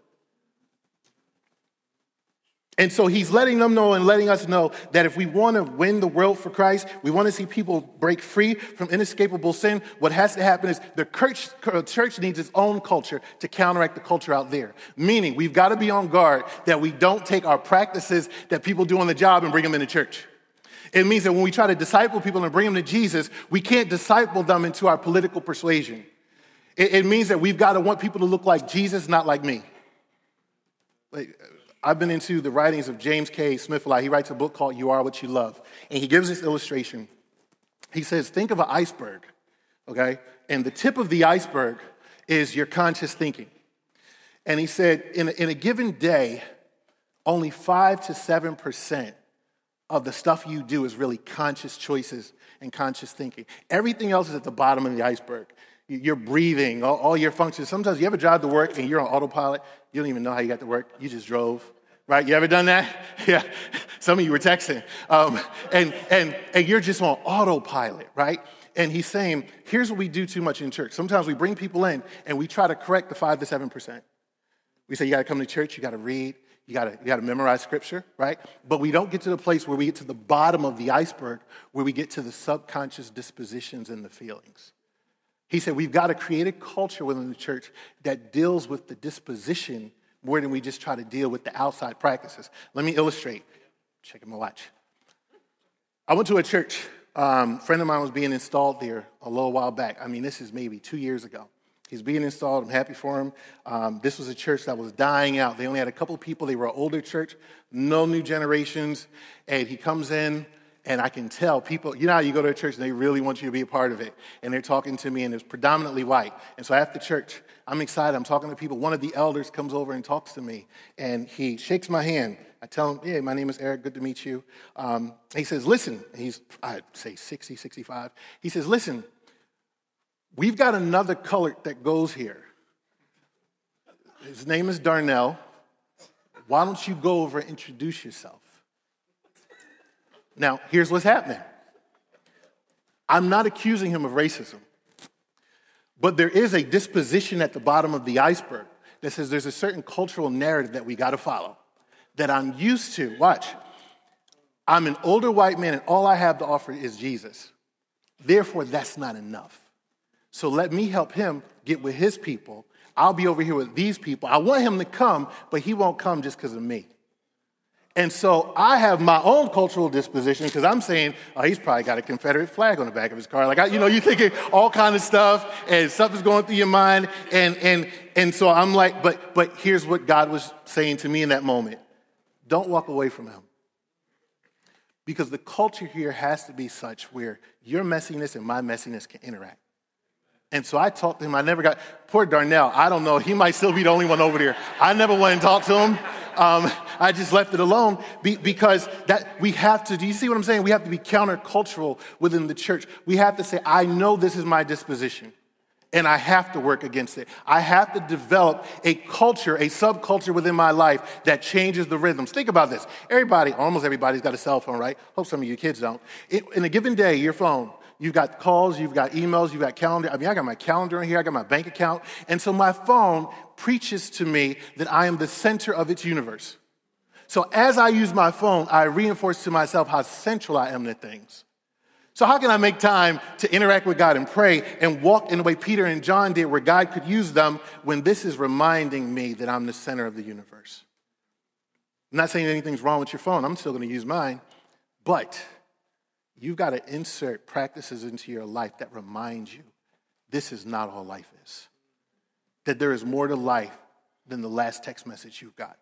And 2.78 2.92
so 2.92 3.06
he's 3.06 3.30
letting 3.30 3.60
them 3.60 3.76
know 3.76 3.94
and 3.94 4.06
letting 4.06 4.30
us 4.30 4.48
know 4.48 4.72
that 4.94 5.06
if 5.06 5.16
we 5.16 5.28
want 5.28 5.58
to 5.58 5.64
win 5.64 6.00
the 6.00 6.08
world 6.08 6.40
for 6.40 6.50
Christ, 6.50 6.88
we 7.04 7.12
want 7.12 7.28
to 7.28 7.32
see 7.32 7.46
people 7.46 7.82
break 8.00 8.20
free 8.20 8.56
from 8.56 8.90
inescapable 8.90 9.54
sin, 9.54 9.84
what 10.00 10.12
has 10.12 10.36
to 10.36 10.44
happen 10.44 10.72
is 10.72 10.82
the 10.96 11.06
church, 11.06 11.50
church 11.86 12.20
needs 12.20 12.40
its 12.40 12.50
own 12.56 12.82
culture 12.82 13.22
to 13.40 13.48
counteract 13.48 13.94
the 13.94 14.02
culture 14.02 14.34
out 14.34 14.50
there. 14.50 14.74
Meaning, 14.98 15.36
we've 15.36 15.54
got 15.54 15.70
to 15.70 15.76
be 15.76 15.92
on 15.92 16.08
guard 16.08 16.46
that 16.66 16.82
we 16.82 16.92
don't 16.92 17.24
take 17.24 17.46
our 17.46 17.60
practices 17.60 18.28
that 18.50 18.64
people 18.64 18.86
do 18.86 18.98
on 19.00 19.06
the 19.06 19.14
job 19.14 19.44
and 19.44 19.52
bring 19.52 19.64
them 19.64 19.76
into 19.76 19.86
church. 19.86 20.26
It 20.94 21.06
means 21.06 21.26
that 21.26 21.34
when 21.34 21.44
we 21.44 21.52
try 21.52 21.68
to 21.68 21.76
disciple 21.76 22.22
people 22.22 22.44
and 22.44 22.52
bring 22.52 22.66
them 22.66 22.76
to 22.76 22.82
Jesus, 22.82 23.30
we 23.52 23.62
can't 23.62 23.90
disciple 23.90 24.42
them 24.42 24.66
into 24.66 24.88
our 24.88 24.98
political 24.98 25.42
persuasion. 25.42 26.06
It, 26.76 26.94
it 26.94 27.06
means 27.06 27.28
that 27.28 27.40
we've 27.40 27.58
got 27.58 27.74
to 27.74 27.80
want 27.80 28.00
people 28.00 28.20
to 28.20 28.26
look 28.26 28.46
like 28.46 28.68
Jesus, 28.68 29.08
not 29.08 29.28
like 29.28 29.44
me. 29.44 29.62
Like, 31.12 31.40
I've 31.84 32.00
been 32.00 32.12
into 32.12 32.40
the 32.40 32.52
writings 32.52 32.88
of 32.88 32.98
James 32.98 33.30
K. 33.30 33.58
Smith 33.58 33.86
a 33.86 33.90
lot. 33.90 34.04
He 34.04 34.10
writes 34.10 34.32
a 34.32 34.36
book 34.36 34.54
called 34.54 34.78
You 34.78 34.92
Are 34.92 35.04
What 35.04 35.22
You 35.22 35.28
Love. 35.28 35.60
And 35.92 36.00
he 36.00 36.08
gives 36.08 36.30
this 36.30 36.42
illustration. 36.42 37.10
He 37.94 38.04
says, 38.04 38.30
Think 38.30 38.52
of 38.52 38.60
an 38.60 38.68
iceberg, 38.70 39.26
okay? 39.90 40.20
And 40.48 40.64
the 40.64 40.72
tip 40.72 40.98
of 40.98 41.10
the 41.10 41.26
iceberg 41.26 41.80
is 42.28 42.56
your 42.56 42.66
conscious 42.66 43.14
thinking. 43.14 43.48
And 44.46 44.60
he 44.60 44.66
said, 44.66 45.04
in 45.14 45.28
a, 45.28 45.32
in 45.32 45.50
a 45.50 45.54
given 45.54 45.92
day, 45.92 46.42
only 47.26 47.50
5 47.50 48.08
to 48.08 48.14
7% 48.14 49.14
of 49.90 50.06
the 50.06 50.12
stuff 50.12 50.46
you 50.48 50.64
do 50.64 50.86
is 50.86 50.96
really 50.96 51.18
conscious 51.18 51.78
choices 51.78 52.34
and 52.62 52.72
conscious 52.72 53.12
thinking. 53.12 53.46
Everything 53.70 54.12
else 54.12 54.30
is 54.30 54.36
at 54.36 54.44
the 54.44 54.52
bottom 54.52 54.86
of 54.86 54.96
the 54.96 55.04
iceberg. 55.04 55.48
You're 55.88 56.16
breathing, 56.16 56.84
all, 56.84 56.96
all 56.96 57.18
your 57.18 57.32
functions. 57.32 57.68
Sometimes 57.68 58.00
you 58.00 58.06
ever 58.06 58.18
drive 58.18 58.42
to 58.42 58.48
work 58.48 58.78
and 58.78 58.90
you're 58.90 59.02
on 59.02 59.08
autopilot, 59.08 59.62
you 59.92 60.02
don't 60.02 60.10
even 60.10 60.24
know 60.24 60.32
how 60.32 60.40
you 60.40 60.48
got 60.48 60.62
to 60.62 60.66
work, 60.66 60.90
you 61.00 61.10
just 61.10 61.28
drove 61.28 61.73
right? 62.08 62.28
You 62.28 62.36
ever 62.36 62.48
done 62.48 62.66
that? 62.66 62.96
Yeah. 63.28 63.44
Some 64.00 64.20
of 64.20 64.26
you 64.26 64.32
were 64.32 64.40
texting. 64.40 64.84
Um, 65.10 65.40
and, 65.72 65.94
and, 66.10 66.36
and 66.54 66.68
you're 66.68 66.82
just 66.82 67.02
on 67.02 67.18
autopilot, 67.24 68.10
right? 68.16 68.42
And 68.76 68.92
he's 68.92 69.06
saying, 69.06 69.46
here's 69.64 69.90
what 69.90 69.98
we 69.98 70.10
do 70.10 70.26
too 70.26 70.42
much 70.42 70.62
in 70.62 70.72
church. 70.72 70.92
Sometimes 70.92 71.26
we 71.26 71.34
bring 71.34 71.56
people 71.56 71.86
in 71.86 72.04
and 72.26 72.38
we 72.38 72.48
try 72.48 72.68
to 72.68 72.76
correct 72.76 73.08
the 73.08 73.16
five 73.16 73.40
to 73.40 73.46
seven 73.46 73.70
percent. 73.70 74.04
We 74.90 74.98
say, 74.98 75.06
you 75.06 75.12
got 75.12 75.20
to 75.20 75.24
come 75.24 75.40
to 75.40 75.46
church, 75.46 75.78
you 75.78 75.84
got 75.84 75.92
to 75.92 75.98
read, 75.98 76.36
you 76.66 76.74
got 76.74 76.86
to 76.86 76.92
you 76.92 77.06
got 77.06 77.18
to 77.18 77.22
memorize 77.22 77.62
scripture, 77.62 78.04
right? 78.18 78.40
But 78.68 78.80
we 78.80 78.92
don't 78.92 79.10
get 79.10 79.22
to 79.22 79.30
the 79.30 79.38
place 79.38 79.68
where 79.68 79.78
we 79.78 79.86
get 79.86 79.96
to 79.98 80.04
the 80.04 80.14
bottom 80.14 80.66
of 80.66 80.78
the 80.78 80.92
iceberg, 80.92 81.40
where 81.72 81.86
we 81.86 81.94
get 81.94 82.12
to 82.12 82.22
the 82.22 82.32
subconscious 82.32 83.10
dispositions 83.10 83.90
and 83.90 84.04
the 84.04 84.10
feelings. 84.10 84.74
He 85.48 85.60
said, 85.60 85.76
we've 85.76 85.92
got 85.92 86.08
to 86.08 86.16
create 86.16 86.48
a 86.48 86.52
culture 86.52 87.06
within 87.06 87.30
the 87.30 87.36
church 87.36 87.72
that 88.04 88.34
deals 88.34 88.68
with 88.68 88.88
the 88.88 88.96
disposition 88.96 89.92
more 90.24 90.40
than 90.42 90.50
we 90.50 90.62
just 90.62 90.82
try 90.82 90.96
to 90.96 91.04
deal 91.04 91.30
with 91.30 91.44
the 91.44 91.56
outside 91.60 92.00
practices. 92.00 92.50
Let 92.74 92.86
me 92.86 92.96
illustrate. 92.96 93.44
Checking 94.02 94.30
my 94.30 94.36
watch. 94.36 94.64
I 96.08 96.14
went 96.14 96.28
to 96.28 96.38
a 96.38 96.44
church. 96.44 96.86
Um, 97.16 97.58
a 97.58 97.60
friend 97.60 97.82
of 97.82 97.88
mine 97.88 98.02
was 98.02 98.12
being 98.12 98.34
installed 98.34 98.80
there 98.82 99.08
a 99.22 99.30
little 99.30 99.52
while 99.52 99.72
back. 99.72 99.98
I 100.02 100.08
mean, 100.08 100.24
this 100.24 100.42
is 100.42 100.52
maybe 100.52 100.80
two 100.80 100.98
years 100.98 101.24
ago. 101.24 101.48
He's 101.90 102.02
being 102.02 102.24
installed. 102.24 102.64
I'm 102.64 102.70
happy 102.72 102.94
for 102.94 103.22
him. 103.22 103.34
Um, 103.66 104.00
this 104.02 104.18
was 104.18 104.28
a 104.28 104.34
church 104.34 104.66
that 104.66 104.78
was 104.78 104.92
dying 104.92 105.38
out. 105.38 105.58
They 105.58 105.68
only 105.68 105.80
had 105.80 105.88
a 105.88 105.92
couple 105.92 106.18
people. 106.18 106.48
They 106.48 106.56
were 106.56 106.66
an 106.66 106.74
older 106.76 107.02
church, 107.02 107.36
no 107.72 108.06
new 108.06 108.24
generations. 108.24 109.08
And 109.48 109.68
he 109.68 109.78
comes 109.78 110.10
in, 110.10 110.46
and 110.86 111.00
I 111.00 111.08
can 111.08 111.30
tell 111.30 111.62
people, 111.62 111.96
you 111.96 112.08
know 112.08 112.14
how 112.14 112.20
you 112.20 112.34
go 112.34 112.42
to 112.42 112.50
a 112.50 112.54
church 112.54 112.76
and 112.76 112.84
they 112.84 112.92
really 112.92 113.22
want 113.22 113.42
you 113.42 113.48
to 113.48 113.52
be 113.52 113.62
a 113.62 113.66
part 113.66 113.94
of 113.94 114.02
it. 114.02 114.14
And 114.42 114.54
they're 114.54 114.62
talking 114.62 114.98
to 114.98 115.12
me, 115.12 115.24
and 115.24 115.34
it's 115.34 115.44
predominantly 115.44 116.04
white. 116.04 116.34
And 116.58 116.66
so 116.66 116.74
after 116.74 117.00
church, 117.00 117.42
I'm 117.66 117.80
excited. 117.80 118.18
I'm 118.18 118.26
talking 118.26 118.50
to 118.50 118.56
people. 118.56 118.78
One 118.78 118.92
of 118.92 119.00
the 119.00 119.14
elders 119.16 119.50
comes 119.50 119.74
over 119.74 119.94
and 119.94 120.04
talks 120.04 120.34
to 120.34 120.42
me, 120.42 120.68
and 120.98 121.28
he 121.28 121.56
shakes 121.56 121.90
my 121.90 122.04
hand. 122.04 122.38
I 122.62 122.66
tell 122.66 122.92
him, 122.92 123.00
Yeah, 123.04 123.22
my 123.22 123.34
name 123.34 123.50
is 123.50 123.60
Eric. 123.60 123.84
Good 123.84 123.94
to 123.94 124.02
meet 124.02 124.26
you. 124.26 124.44
Um, 124.76 125.14
he 125.34 125.46
says, 125.46 125.66
Listen, 125.66 126.04
he's, 126.16 126.42
I'd 126.62 126.84
say 126.92 127.16
60, 127.16 127.56
65. 127.56 128.12
He 128.42 128.50
says, 128.50 128.68
Listen, 128.68 129.06
we've 130.36 130.58
got 130.58 130.76
another 130.76 131.16
color 131.16 131.56
that 131.64 131.82
goes 131.82 132.14
here. 132.14 132.44
His 134.26 134.46
name 134.46 134.68
is 134.68 134.80
Darnell. 134.80 135.38
Why 136.48 136.66
don't 136.66 136.88
you 136.88 136.96
go 136.96 137.22
over 137.22 137.40
and 137.40 137.50
introduce 137.50 138.04
yourself? 138.04 138.43
Now, 140.36 140.60
here's 140.70 140.92
what's 140.92 141.04
happening 141.04 141.40
I'm 143.08 143.30
not 143.30 143.46
accusing 143.46 143.92
him 143.92 144.06
of 144.06 144.14
racism, 144.14 144.60
but 146.00 146.18
there 146.18 146.30
is 146.30 146.54
a 146.54 146.64
disposition 146.64 147.42
at 147.42 147.54
the 147.54 147.60
bottom 147.60 147.94
of 147.94 148.06
the 148.06 148.20
iceberg 148.20 148.66
that 149.02 149.12
says 149.12 149.30
there's 149.30 149.46
a 149.46 149.52
certain 149.52 149.84
cultural 149.84 150.30
narrative 150.30 150.74
that 150.74 150.86
we 150.86 150.96
got 150.96 151.12
to 151.12 151.18
follow 151.18 151.58
that 152.16 152.30
I'm 152.30 152.58
used 152.58 152.96
to. 152.96 153.18
Watch. 153.18 153.48
I'm 154.68 154.88
an 154.88 154.96
older 155.04 155.30
white 155.30 155.60
man, 155.60 155.74
and 155.74 155.84
all 155.88 156.08
I 156.08 156.16
have 156.16 156.38
to 156.40 156.46
offer 156.46 156.72
is 156.72 156.96
Jesus. 156.96 157.52
Therefore, 158.24 158.64
that's 158.64 158.98
not 158.98 159.16
enough. 159.16 159.60
So 160.32 160.50
let 160.50 160.72
me 160.72 160.88
help 160.88 161.12
him 161.12 161.44
get 161.66 161.82
with 161.82 161.96
his 161.96 162.18
people. 162.18 162.66
I'll 162.96 163.14
be 163.14 163.28
over 163.28 163.42
here 163.42 163.56
with 163.56 163.76
these 163.76 163.98
people. 163.98 164.30
I 164.30 164.38
want 164.38 164.62
him 164.62 164.80
to 164.80 164.86
come, 164.86 165.28
but 165.52 165.62
he 165.62 165.74
won't 165.74 165.98
come 166.00 166.22
just 166.22 166.38
because 166.38 166.54
of 166.54 166.62
me. 166.62 166.88
And 167.96 168.12
so 168.12 168.54
I 168.56 168.78
have 168.78 169.02
my 169.02 169.22
own 169.22 169.50
cultural 169.50 169.88
disposition 169.88 170.48
because 170.48 170.64
I'm 170.64 170.82
saying, 170.82 171.14
oh, 171.36 171.44
he's 171.44 171.60
probably 171.60 171.84
got 171.84 172.00
a 172.00 172.02
Confederate 172.02 172.50
flag 172.50 172.80
on 172.80 172.88
the 172.88 172.92
back 172.92 173.12
of 173.12 173.18
his 173.18 173.28
car. 173.28 173.46
Like, 173.46 173.60
I, 173.60 173.68
you 173.68 173.78
know, 173.78 173.86
you're 173.86 174.02
thinking 174.02 174.32
all 174.52 174.72
kind 174.72 174.96
of 174.96 175.02
stuff 175.02 175.64
and 175.70 175.92
stuff 175.92 176.16
is 176.16 176.24
going 176.24 176.46
through 176.46 176.56
your 176.56 176.66
mind. 176.66 177.08
And, 177.32 177.56
and, 177.58 177.88
and 178.16 178.34
so 178.34 178.50
I'm 178.50 178.74
like, 178.74 179.04
but, 179.04 179.36
but 179.36 179.58
here's 179.58 179.86
what 179.86 180.08
God 180.08 180.32
was 180.32 180.52
saying 180.66 180.98
to 180.98 181.10
me 181.10 181.22
in 181.22 181.30
that 181.30 181.44
moment. 181.44 181.80
Don't 182.48 182.68
walk 182.68 182.88
away 182.88 183.10
from 183.10 183.28
him. 183.28 183.42
Because 185.06 185.30
the 185.30 185.38
culture 185.38 185.86
here 185.86 186.12
has 186.12 186.46
to 186.46 186.54
be 186.54 186.70
such 186.70 187.14
where 187.14 187.40
your 187.64 187.84
messiness 187.84 188.36
and 188.36 188.44
my 188.44 188.62
messiness 188.62 189.08
can 189.08 189.20
interact. 189.22 189.60
And 190.52 190.66
so 190.66 190.78
I 190.78 190.92
talked 190.92 191.20
to 191.20 191.26
him. 191.26 191.34
I 191.34 191.42
never 191.42 191.62
got, 191.62 191.80
poor 192.08 192.26
Darnell, 192.28 192.72
I 192.74 192.88
don't 192.88 193.04
know. 193.04 193.18
He 193.18 193.34
might 193.34 193.56
still 193.56 193.74
be 193.74 193.84
the 193.84 193.90
only 193.90 194.06
one 194.06 194.22
over 194.22 194.38
there. 194.38 194.56
I 194.80 194.94
never 194.94 195.14
went 195.14 195.34
and 195.34 195.42
talked 195.42 195.66
to 195.66 195.78
him. 195.78 195.98
Um, 196.38 196.72
I 197.00 197.12
just 197.12 197.34
left 197.34 197.54
it 197.54 197.60
alone 197.60 198.04
be, 198.22 198.38
because 198.38 198.88
that 199.08 199.40
we 199.40 199.52
have 199.52 199.84
to, 199.86 199.98
do 199.98 200.06
you 200.06 200.14
see 200.14 200.30
what 200.30 200.36
I'm 200.36 200.44
saying? 200.44 200.64
We 200.64 200.72
have 200.72 200.84
to 200.84 200.90
be 200.90 200.98
countercultural 200.98 202.00
within 202.20 202.48
the 202.48 202.54
church. 202.54 202.86
We 203.06 203.18
have 203.18 203.38
to 203.38 203.44
say, 203.44 203.60
I 203.66 203.86
know 203.86 204.16
this 204.16 204.36
is 204.36 204.46
my 204.46 204.64
disposition 204.64 205.34
and 205.94 206.08
I 206.08 206.18
have 206.18 206.52
to 206.54 206.60
work 206.60 206.84
against 206.84 207.18
it. 207.18 207.28
I 207.46 207.60
have 207.60 207.94
to 207.94 208.00
develop 208.00 208.66
a 208.84 208.96
culture, 208.96 209.56
a 209.56 209.68
subculture 209.68 210.34
within 210.34 210.56
my 210.56 210.72
life 210.72 211.22
that 211.24 211.42
changes 211.42 211.88
the 211.88 211.98
rhythms. 211.98 212.32
Think 212.32 212.50
about 212.50 212.70
this. 212.72 212.86
Everybody, 213.10 213.54
almost 213.54 213.86
everybody's 213.86 214.22
got 214.22 214.34
a 214.34 214.38
cell 214.38 214.60
phone, 214.60 214.80
right? 214.80 214.98
Hope 215.16 215.28
some 215.28 215.42
of 215.42 215.48
you 215.48 215.56
kids 215.56 215.80
don't. 215.80 216.02
It, 216.30 216.46
in 216.56 216.66
a 216.66 216.70
given 216.70 216.96
day, 216.96 217.16
your 217.16 217.34
phone, 217.34 217.72
You've 218.00 218.14
got 218.14 218.40
calls, 218.40 218.80
you've 218.80 218.94
got 218.94 219.12
emails, 219.12 219.52
you've 219.52 219.62
got 219.62 219.76
calendar. 219.76 220.10
I 220.12 220.18
mean, 220.18 220.28
I 220.28 220.34
got 220.34 220.46
my 220.46 220.56
calendar 220.56 221.02
in 221.02 221.08
here, 221.08 221.20
I 221.20 221.24
got 221.24 221.34
my 221.34 221.44
bank 221.44 221.68
account. 221.68 222.04
And 222.28 222.42
so 222.42 222.52
my 222.52 222.74
phone 222.74 223.28
preaches 223.56 224.10
to 224.12 224.26
me 224.26 224.58
that 224.78 224.92
I 224.92 225.08
am 225.08 225.18
the 225.18 225.28
center 225.28 225.74
of 225.74 225.90
its 225.90 226.04
universe. 226.04 226.58
So 227.28 227.48
as 227.52 227.78
I 227.78 227.90
use 227.90 228.14
my 228.14 228.32
phone, 228.32 228.68
I 228.70 228.84
reinforce 228.84 229.44
to 229.46 229.52
myself 229.52 229.88
how 229.88 230.02
central 230.02 230.58
I 230.58 230.70
am 230.70 230.86
to 230.86 230.94
things. 230.94 231.46
So, 232.16 232.28
how 232.28 232.38
can 232.38 232.52
I 232.52 232.58
make 232.58 232.78
time 232.78 233.20
to 233.40 233.52
interact 233.52 233.88
with 233.88 233.98
God 233.98 234.18
and 234.18 234.28
pray 234.28 234.62
and 234.80 235.02
walk 235.02 235.32
in 235.32 235.40
the 235.40 235.44
way 235.44 235.56
Peter 235.56 235.86
and 235.86 236.04
John 236.04 236.34
did, 236.34 236.46
where 236.46 236.62
God 236.62 236.92
could 236.92 237.06
use 237.06 237.34
them 237.34 237.60
when 237.82 238.04
this 238.04 238.24
is 238.24 238.38
reminding 238.38 239.12
me 239.12 239.34
that 239.34 239.50
I'm 239.50 239.66
the 239.66 239.74
center 239.74 240.06
of 240.06 240.16
the 240.16 240.22
universe? 240.22 240.84
I'm 242.12 242.18
not 242.18 242.30
saying 242.30 242.46
anything's 242.46 242.82
wrong 242.82 243.00
with 243.00 243.12
your 243.12 243.20
phone, 243.20 243.44
I'm 243.44 243.56
still 243.56 243.72
going 243.72 243.88
to 243.88 243.92
use 243.92 244.06
mine, 244.06 244.42
but 245.04 245.44
you've 246.44 246.58
got 246.58 246.72
to 246.72 246.94
insert 246.94 247.48
practices 247.48 248.04
into 248.04 248.32
your 248.32 248.46
life 248.46 248.78
that 248.80 248.94
remind 248.94 249.52
you 249.52 249.64
this 250.30 250.52
is 250.52 250.66
not 250.66 250.90
all 250.90 251.06
life 251.06 251.32
is. 251.44 251.68
That 252.66 252.80
there 252.80 252.92
is 252.92 253.06
more 253.06 253.28
to 253.28 253.36
life 253.36 253.72
than 254.28 254.42
the 254.42 254.50
last 254.50 254.84
text 254.84 255.08
message 255.08 255.42
you've 255.42 255.56
got. 255.56 255.78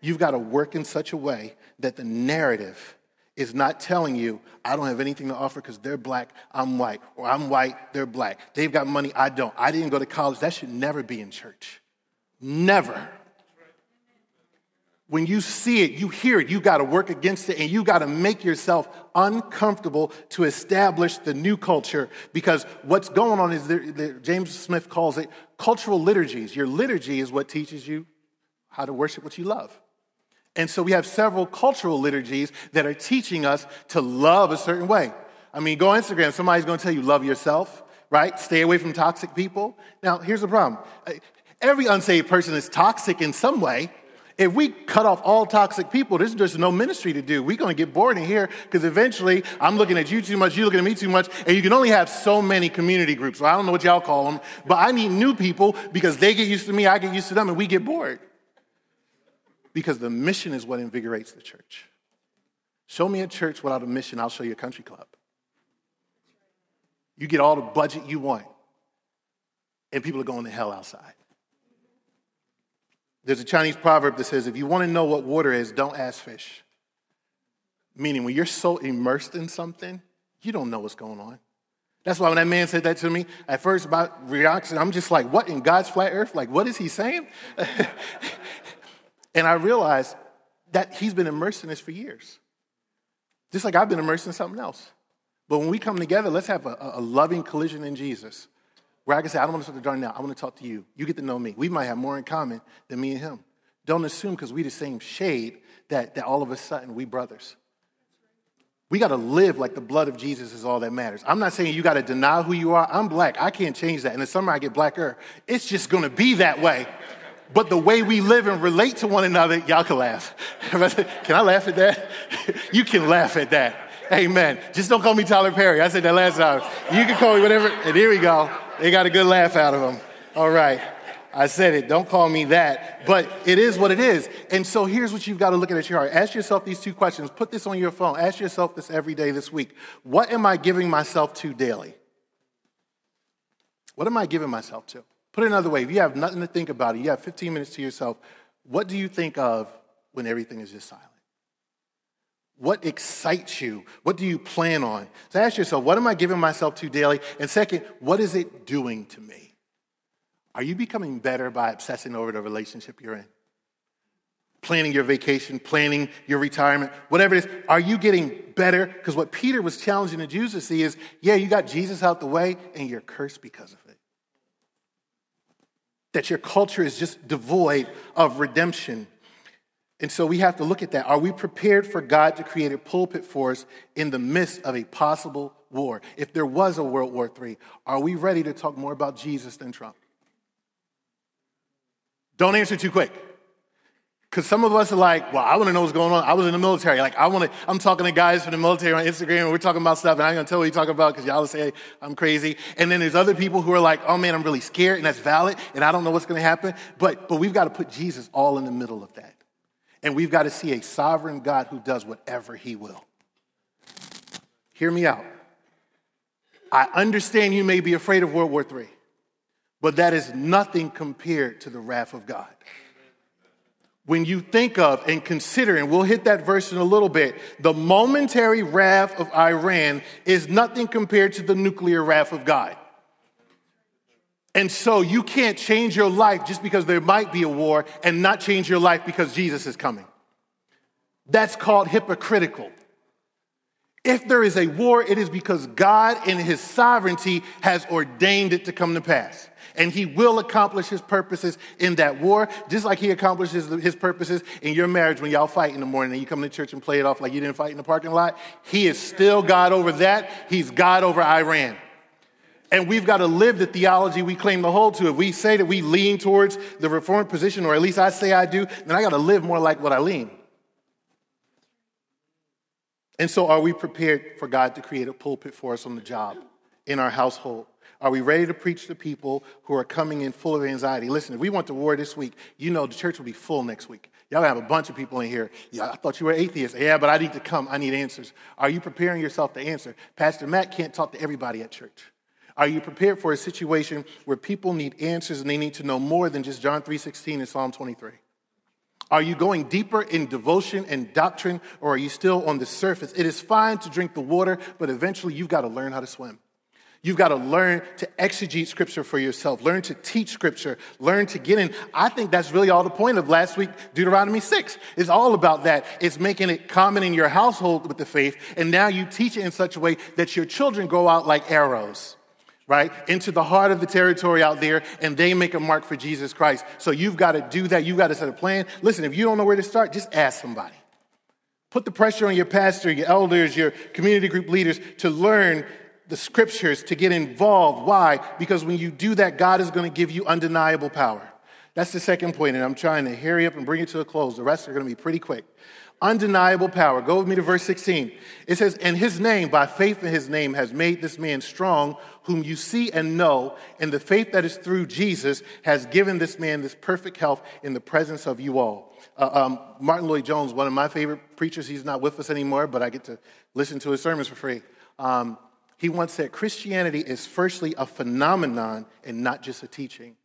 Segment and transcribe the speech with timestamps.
[0.00, 2.96] You've got to work in such a way that the narrative
[3.36, 7.00] is not telling you, I don't have anything to offer because they're black, I'm white,
[7.16, 8.54] or I'm white, they're black.
[8.54, 9.54] They've got money, I don't.
[9.56, 10.40] I didn't go to college.
[10.40, 11.80] That should never be in church.
[12.40, 13.08] Never.
[15.08, 17.84] When you see it, you hear it, you got to work against it and you
[17.84, 23.68] got to make yourself uncomfortable to establish the new culture because what's going on is
[23.68, 26.56] there, there, James Smith calls it cultural liturgies.
[26.56, 28.06] Your liturgy is what teaches you
[28.68, 29.80] how to worship what you love.
[30.54, 34.86] And so we have several cultural liturgies that are teaching us to love a certain
[34.86, 35.12] way.
[35.54, 38.38] I mean, go on Instagram, somebody's going to tell you, love yourself, right?
[38.38, 39.78] Stay away from toxic people.
[40.02, 40.82] Now, here's the problem
[41.62, 43.90] every unsaved person is toxic in some way.
[44.38, 47.42] If we cut off all toxic people, there's just no ministry to do.
[47.42, 50.54] We're going to get bored in here because eventually I'm looking at you too much,
[50.56, 53.38] you're looking at me too much, and you can only have so many community groups.
[53.38, 56.34] So I don't know what y'all call them, but I need new people because they
[56.34, 58.20] get used to me, I get used to them, and we get bored.
[59.72, 61.86] Because the mission is what invigorates the church.
[62.86, 65.06] Show me a church without a mission, I'll show you a country club.
[67.16, 68.44] You get all the budget you want,
[69.92, 71.14] and people are going to hell outside.
[73.26, 75.98] There's a Chinese proverb that says, if you want to know what water is, don't
[75.98, 76.62] ask fish.
[77.96, 80.00] Meaning, when you're so immersed in something,
[80.42, 81.40] you don't know what's going on.
[82.04, 85.10] That's why when that man said that to me, at first about reaction, I'm just
[85.10, 86.36] like, what in God's flat earth?
[86.36, 87.26] Like, what is he saying?
[89.34, 90.14] and I realized
[90.70, 92.38] that he's been immersed in this for years.
[93.50, 94.92] Just like I've been immersed in something else.
[95.48, 98.46] But when we come together, let's have a, a loving collision in Jesus.
[99.06, 100.12] Where I can say, I don't want to talk to Jordan now.
[100.16, 100.84] I want to talk to you.
[100.96, 101.54] You get to know me.
[101.56, 103.40] We might have more in common than me and him.
[103.84, 105.58] Don't assume because we the same shade
[105.90, 107.54] that, that all of a sudden we brothers.
[108.90, 111.22] We got to live like the blood of Jesus is all that matters.
[111.24, 112.88] I'm not saying you got to deny who you are.
[112.90, 113.40] I'm black.
[113.40, 114.12] I can't change that.
[114.12, 115.16] In the summer, I get blacker.
[115.46, 116.88] It's just going to be that way.
[117.54, 120.34] But the way we live and relate to one another, y'all can laugh.
[120.70, 122.10] can I laugh at that?
[122.72, 123.88] you can laugh at that.
[124.12, 124.58] Amen.
[124.72, 125.80] Just don't call me Tyler Perry.
[125.80, 126.60] I said that last time.
[126.92, 127.68] You can call me whatever.
[127.68, 128.50] And here we go.
[128.80, 130.00] They got a good laugh out of him.
[130.34, 130.80] All right.
[131.32, 131.88] I said it.
[131.88, 133.06] Don't call me that.
[133.06, 134.28] But it is what it is.
[134.50, 136.12] And so here's what you've got to look at at your heart.
[136.12, 137.30] Ask yourself these two questions.
[137.30, 138.18] Put this on your phone.
[138.18, 139.74] Ask yourself this every day this week.
[140.02, 141.94] What am I giving myself to daily?
[143.94, 145.04] What am I giving myself to?
[145.32, 145.82] Put it another way.
[145.82, 148.18] If you have nothing to think about, it, you have 15 minutes to yourself,
[148.64, 149.70] what do you think of
[150.12, 151.15] when everything is just silent?
[152.58, 153.84] What excites you?
[154.02, 155.08] What do you plan on?
[155.28, 157.20] So ask yourself, what am I giving myself to daily?
[157.38, 159.54] And second, what is it doing to me?
[160.54, 163.26] Are you becoming better by obsessing over the relationship you're in?
[164.62, 167.50] Planning your vacation, planning your retirement, whatever it is.
[167.68, 168.86] Are you getting better?
[168.86, 172.20] Because what Peter was challenging the Jews to see is yeah, you got Jesus out
[172.20, 173.98] the way and you're cursed because of it.
[176.14, 179.06] That your culture is just devoid of redemption.
[179.98, 181.06] And so we have to look at that.
[181.06, 184.76] Are we prepared for God to create a pulpit for us in the midst of
[184.76, 186.02] a possible war?
[186.16, 187.56] If there was a World War III,
[187.86, 189.96] are we ready to talk more about Jesus than Trump?
[192.36, 193.10] Don't answer too quick.
[194.28, 196.22] Because some of us are like, well, I want to know what's going on.
[196.22, 197.00] I was in the military.
[197.00, 199.56] Like, I want to, I'm talking to guys from the military on Instagram and we're
[199.56, 201.46] talking about stuff and I'm going to tell what you talk about because y'all will
[201.46, 202.58] say I'm crazy.
[202.76, 205.20] And then there's other people who are like, oh man, I'm really scared and that's
[205.20, 206.74] valid and I don't know what's going to happen.
[206.98, 209.35] But, but we've got to put Jesus all in the middle of that.
[210.06, 213.04] And we've got to see a sovereign God who does whatever he will.
[214.72, 215.24] Hear me out.
[216.70, 218.86] I understand you may be afraid of World War III.
[219.80, 222.46] But that is nothing compared to the wrath of God.
[224.04, 227.34] When you think of and consider, and we'll hit that verse in a little bit,
[227.58, 232.76] the momentary wrath of Iran is nothing compared to the nuclear wrath of God.
[234.56, 238.22] And so you can't change your life just because there might be a war and
[238.22, 240.06] not change your life because Jesus is coming.
[241.28, 242.70] That's called hypocritical.
[244.02, 248.64] If there is a war, it is because God in his sovereignty has ordained it
[248.64, 252.98] to come to pass and he will accomplish his purposes in that war, just like
[252.98, 256.26] he accomplishes his purposes in your marriage when y'all fight in the morning and you
[256.26, 258.38] come to church and play it off like you didn't fight in the parking lot.
[258.62, 260.30] He is still God over that.
[260.48, 261.76] He's God over Iran.
[262.72, 265.08] And we've got to live the theology we claim to hold to.
[265.08, 268.32] If we say that we lean towards the reformed position, or at least I say
[268.32, 270.30] I do, then I got to live more like what I lean.
[273.18, 276.02] And so, are we prepared for God to create a pulpit for us on the
[276.02, 276.36] job,
[276.86, 277.66] in our household,
[278.00, 281.08] are we ready to preach to people who are coming in full of anxiety?
[281.08, 283.62] Listen, if we went to war this week, you know the church will be full
[283.62, 284.12] next week.
[284.30, 285.50] Y'all have a bunch of people in here.
[285.70, 286.76] Yeah, I thought you were atheists.
[286.78, 287.68] Yeah, but I need to come.
[287.70, 288.32] I need answers.
[288.58, 289.94] Are you preparing yourself to answer?
[290.16, 292.04] Pastor Matt can't talk to everybody at church.
[292.56, 295.98] Are you prepared for a situation where people need answers and they need to know
[295.98, 298.12] more than just John 3:16 and Psalm 23?
[299.10, 303.12] Are you going deeper in devotion and doctrine or are you still on the surface?
[303.12, 306.06] It is fine to drink the water, but eventually you've got to learn how to
[306.06, 306.40] swim.
[307.02, 311.38] You've got to learn to exegete scripture for yourself, learn to teach scripture, learn to
[311.38, 311.72] get in.
[311.94, 314.76] I think that's really all the point of last week, Deuteronomy 6.
[314.96, 315.84] It's all about that.
[316.00, 319.42] It's making it common in your household with the faith, and now you teach it
[319.42, 322.16] in such a way that your children go out like arrows,
[322.66, 322.92] right?
[323.08, 326.32] Into the heart of the territory out there, and they make a mark for Jesus
[326.32, 326.64] Christ.
[326.78, 327.84] So you've got to do that.
[327.84, 328.66] You've got to set a plan.
[328.82, 330.74] Listen, if you don't know where to start, just ask somebody.
[331.70, 335.64] Put the pressure on your pastor, your elders, your community group leaders to learn
[336.08, 337.86] the scriptures to get involved.
[337.86, 338.20] Why?
[338.38, 341.28] Because when you do that, God is going to give you undeniable power.
[341.74, 344.04] That's the second point, and I'm trying to hurry up and bring it to a
[344.04, 344.36] close.
[344.36, 345.44] The rest are going to be pretty quick.
[346.00, 347.02] Undeniable power.
[347.02, 348.12] Go with me to verse 16.
[348.46, 351.96] It says, And his name, by faith in his name, has made this man strong
[352.26, 356.40] whom you see and know, and the faith that is through Jesus has given this
[356.40, 358.92] man this perfect health in the presence of you all.
[359.16, 362.82] Uh, um, Martyn Lloyd-Jones, one of my favorite preachers, he's not with us anymore, but
[362.82, 363.18] I get to
[363.54, 364.62] listen to his sermons for free.
[364.98, 365.38] Um,
[365.78, 370.16] he once said Christianity is firstly a phenomenon and not just a teaching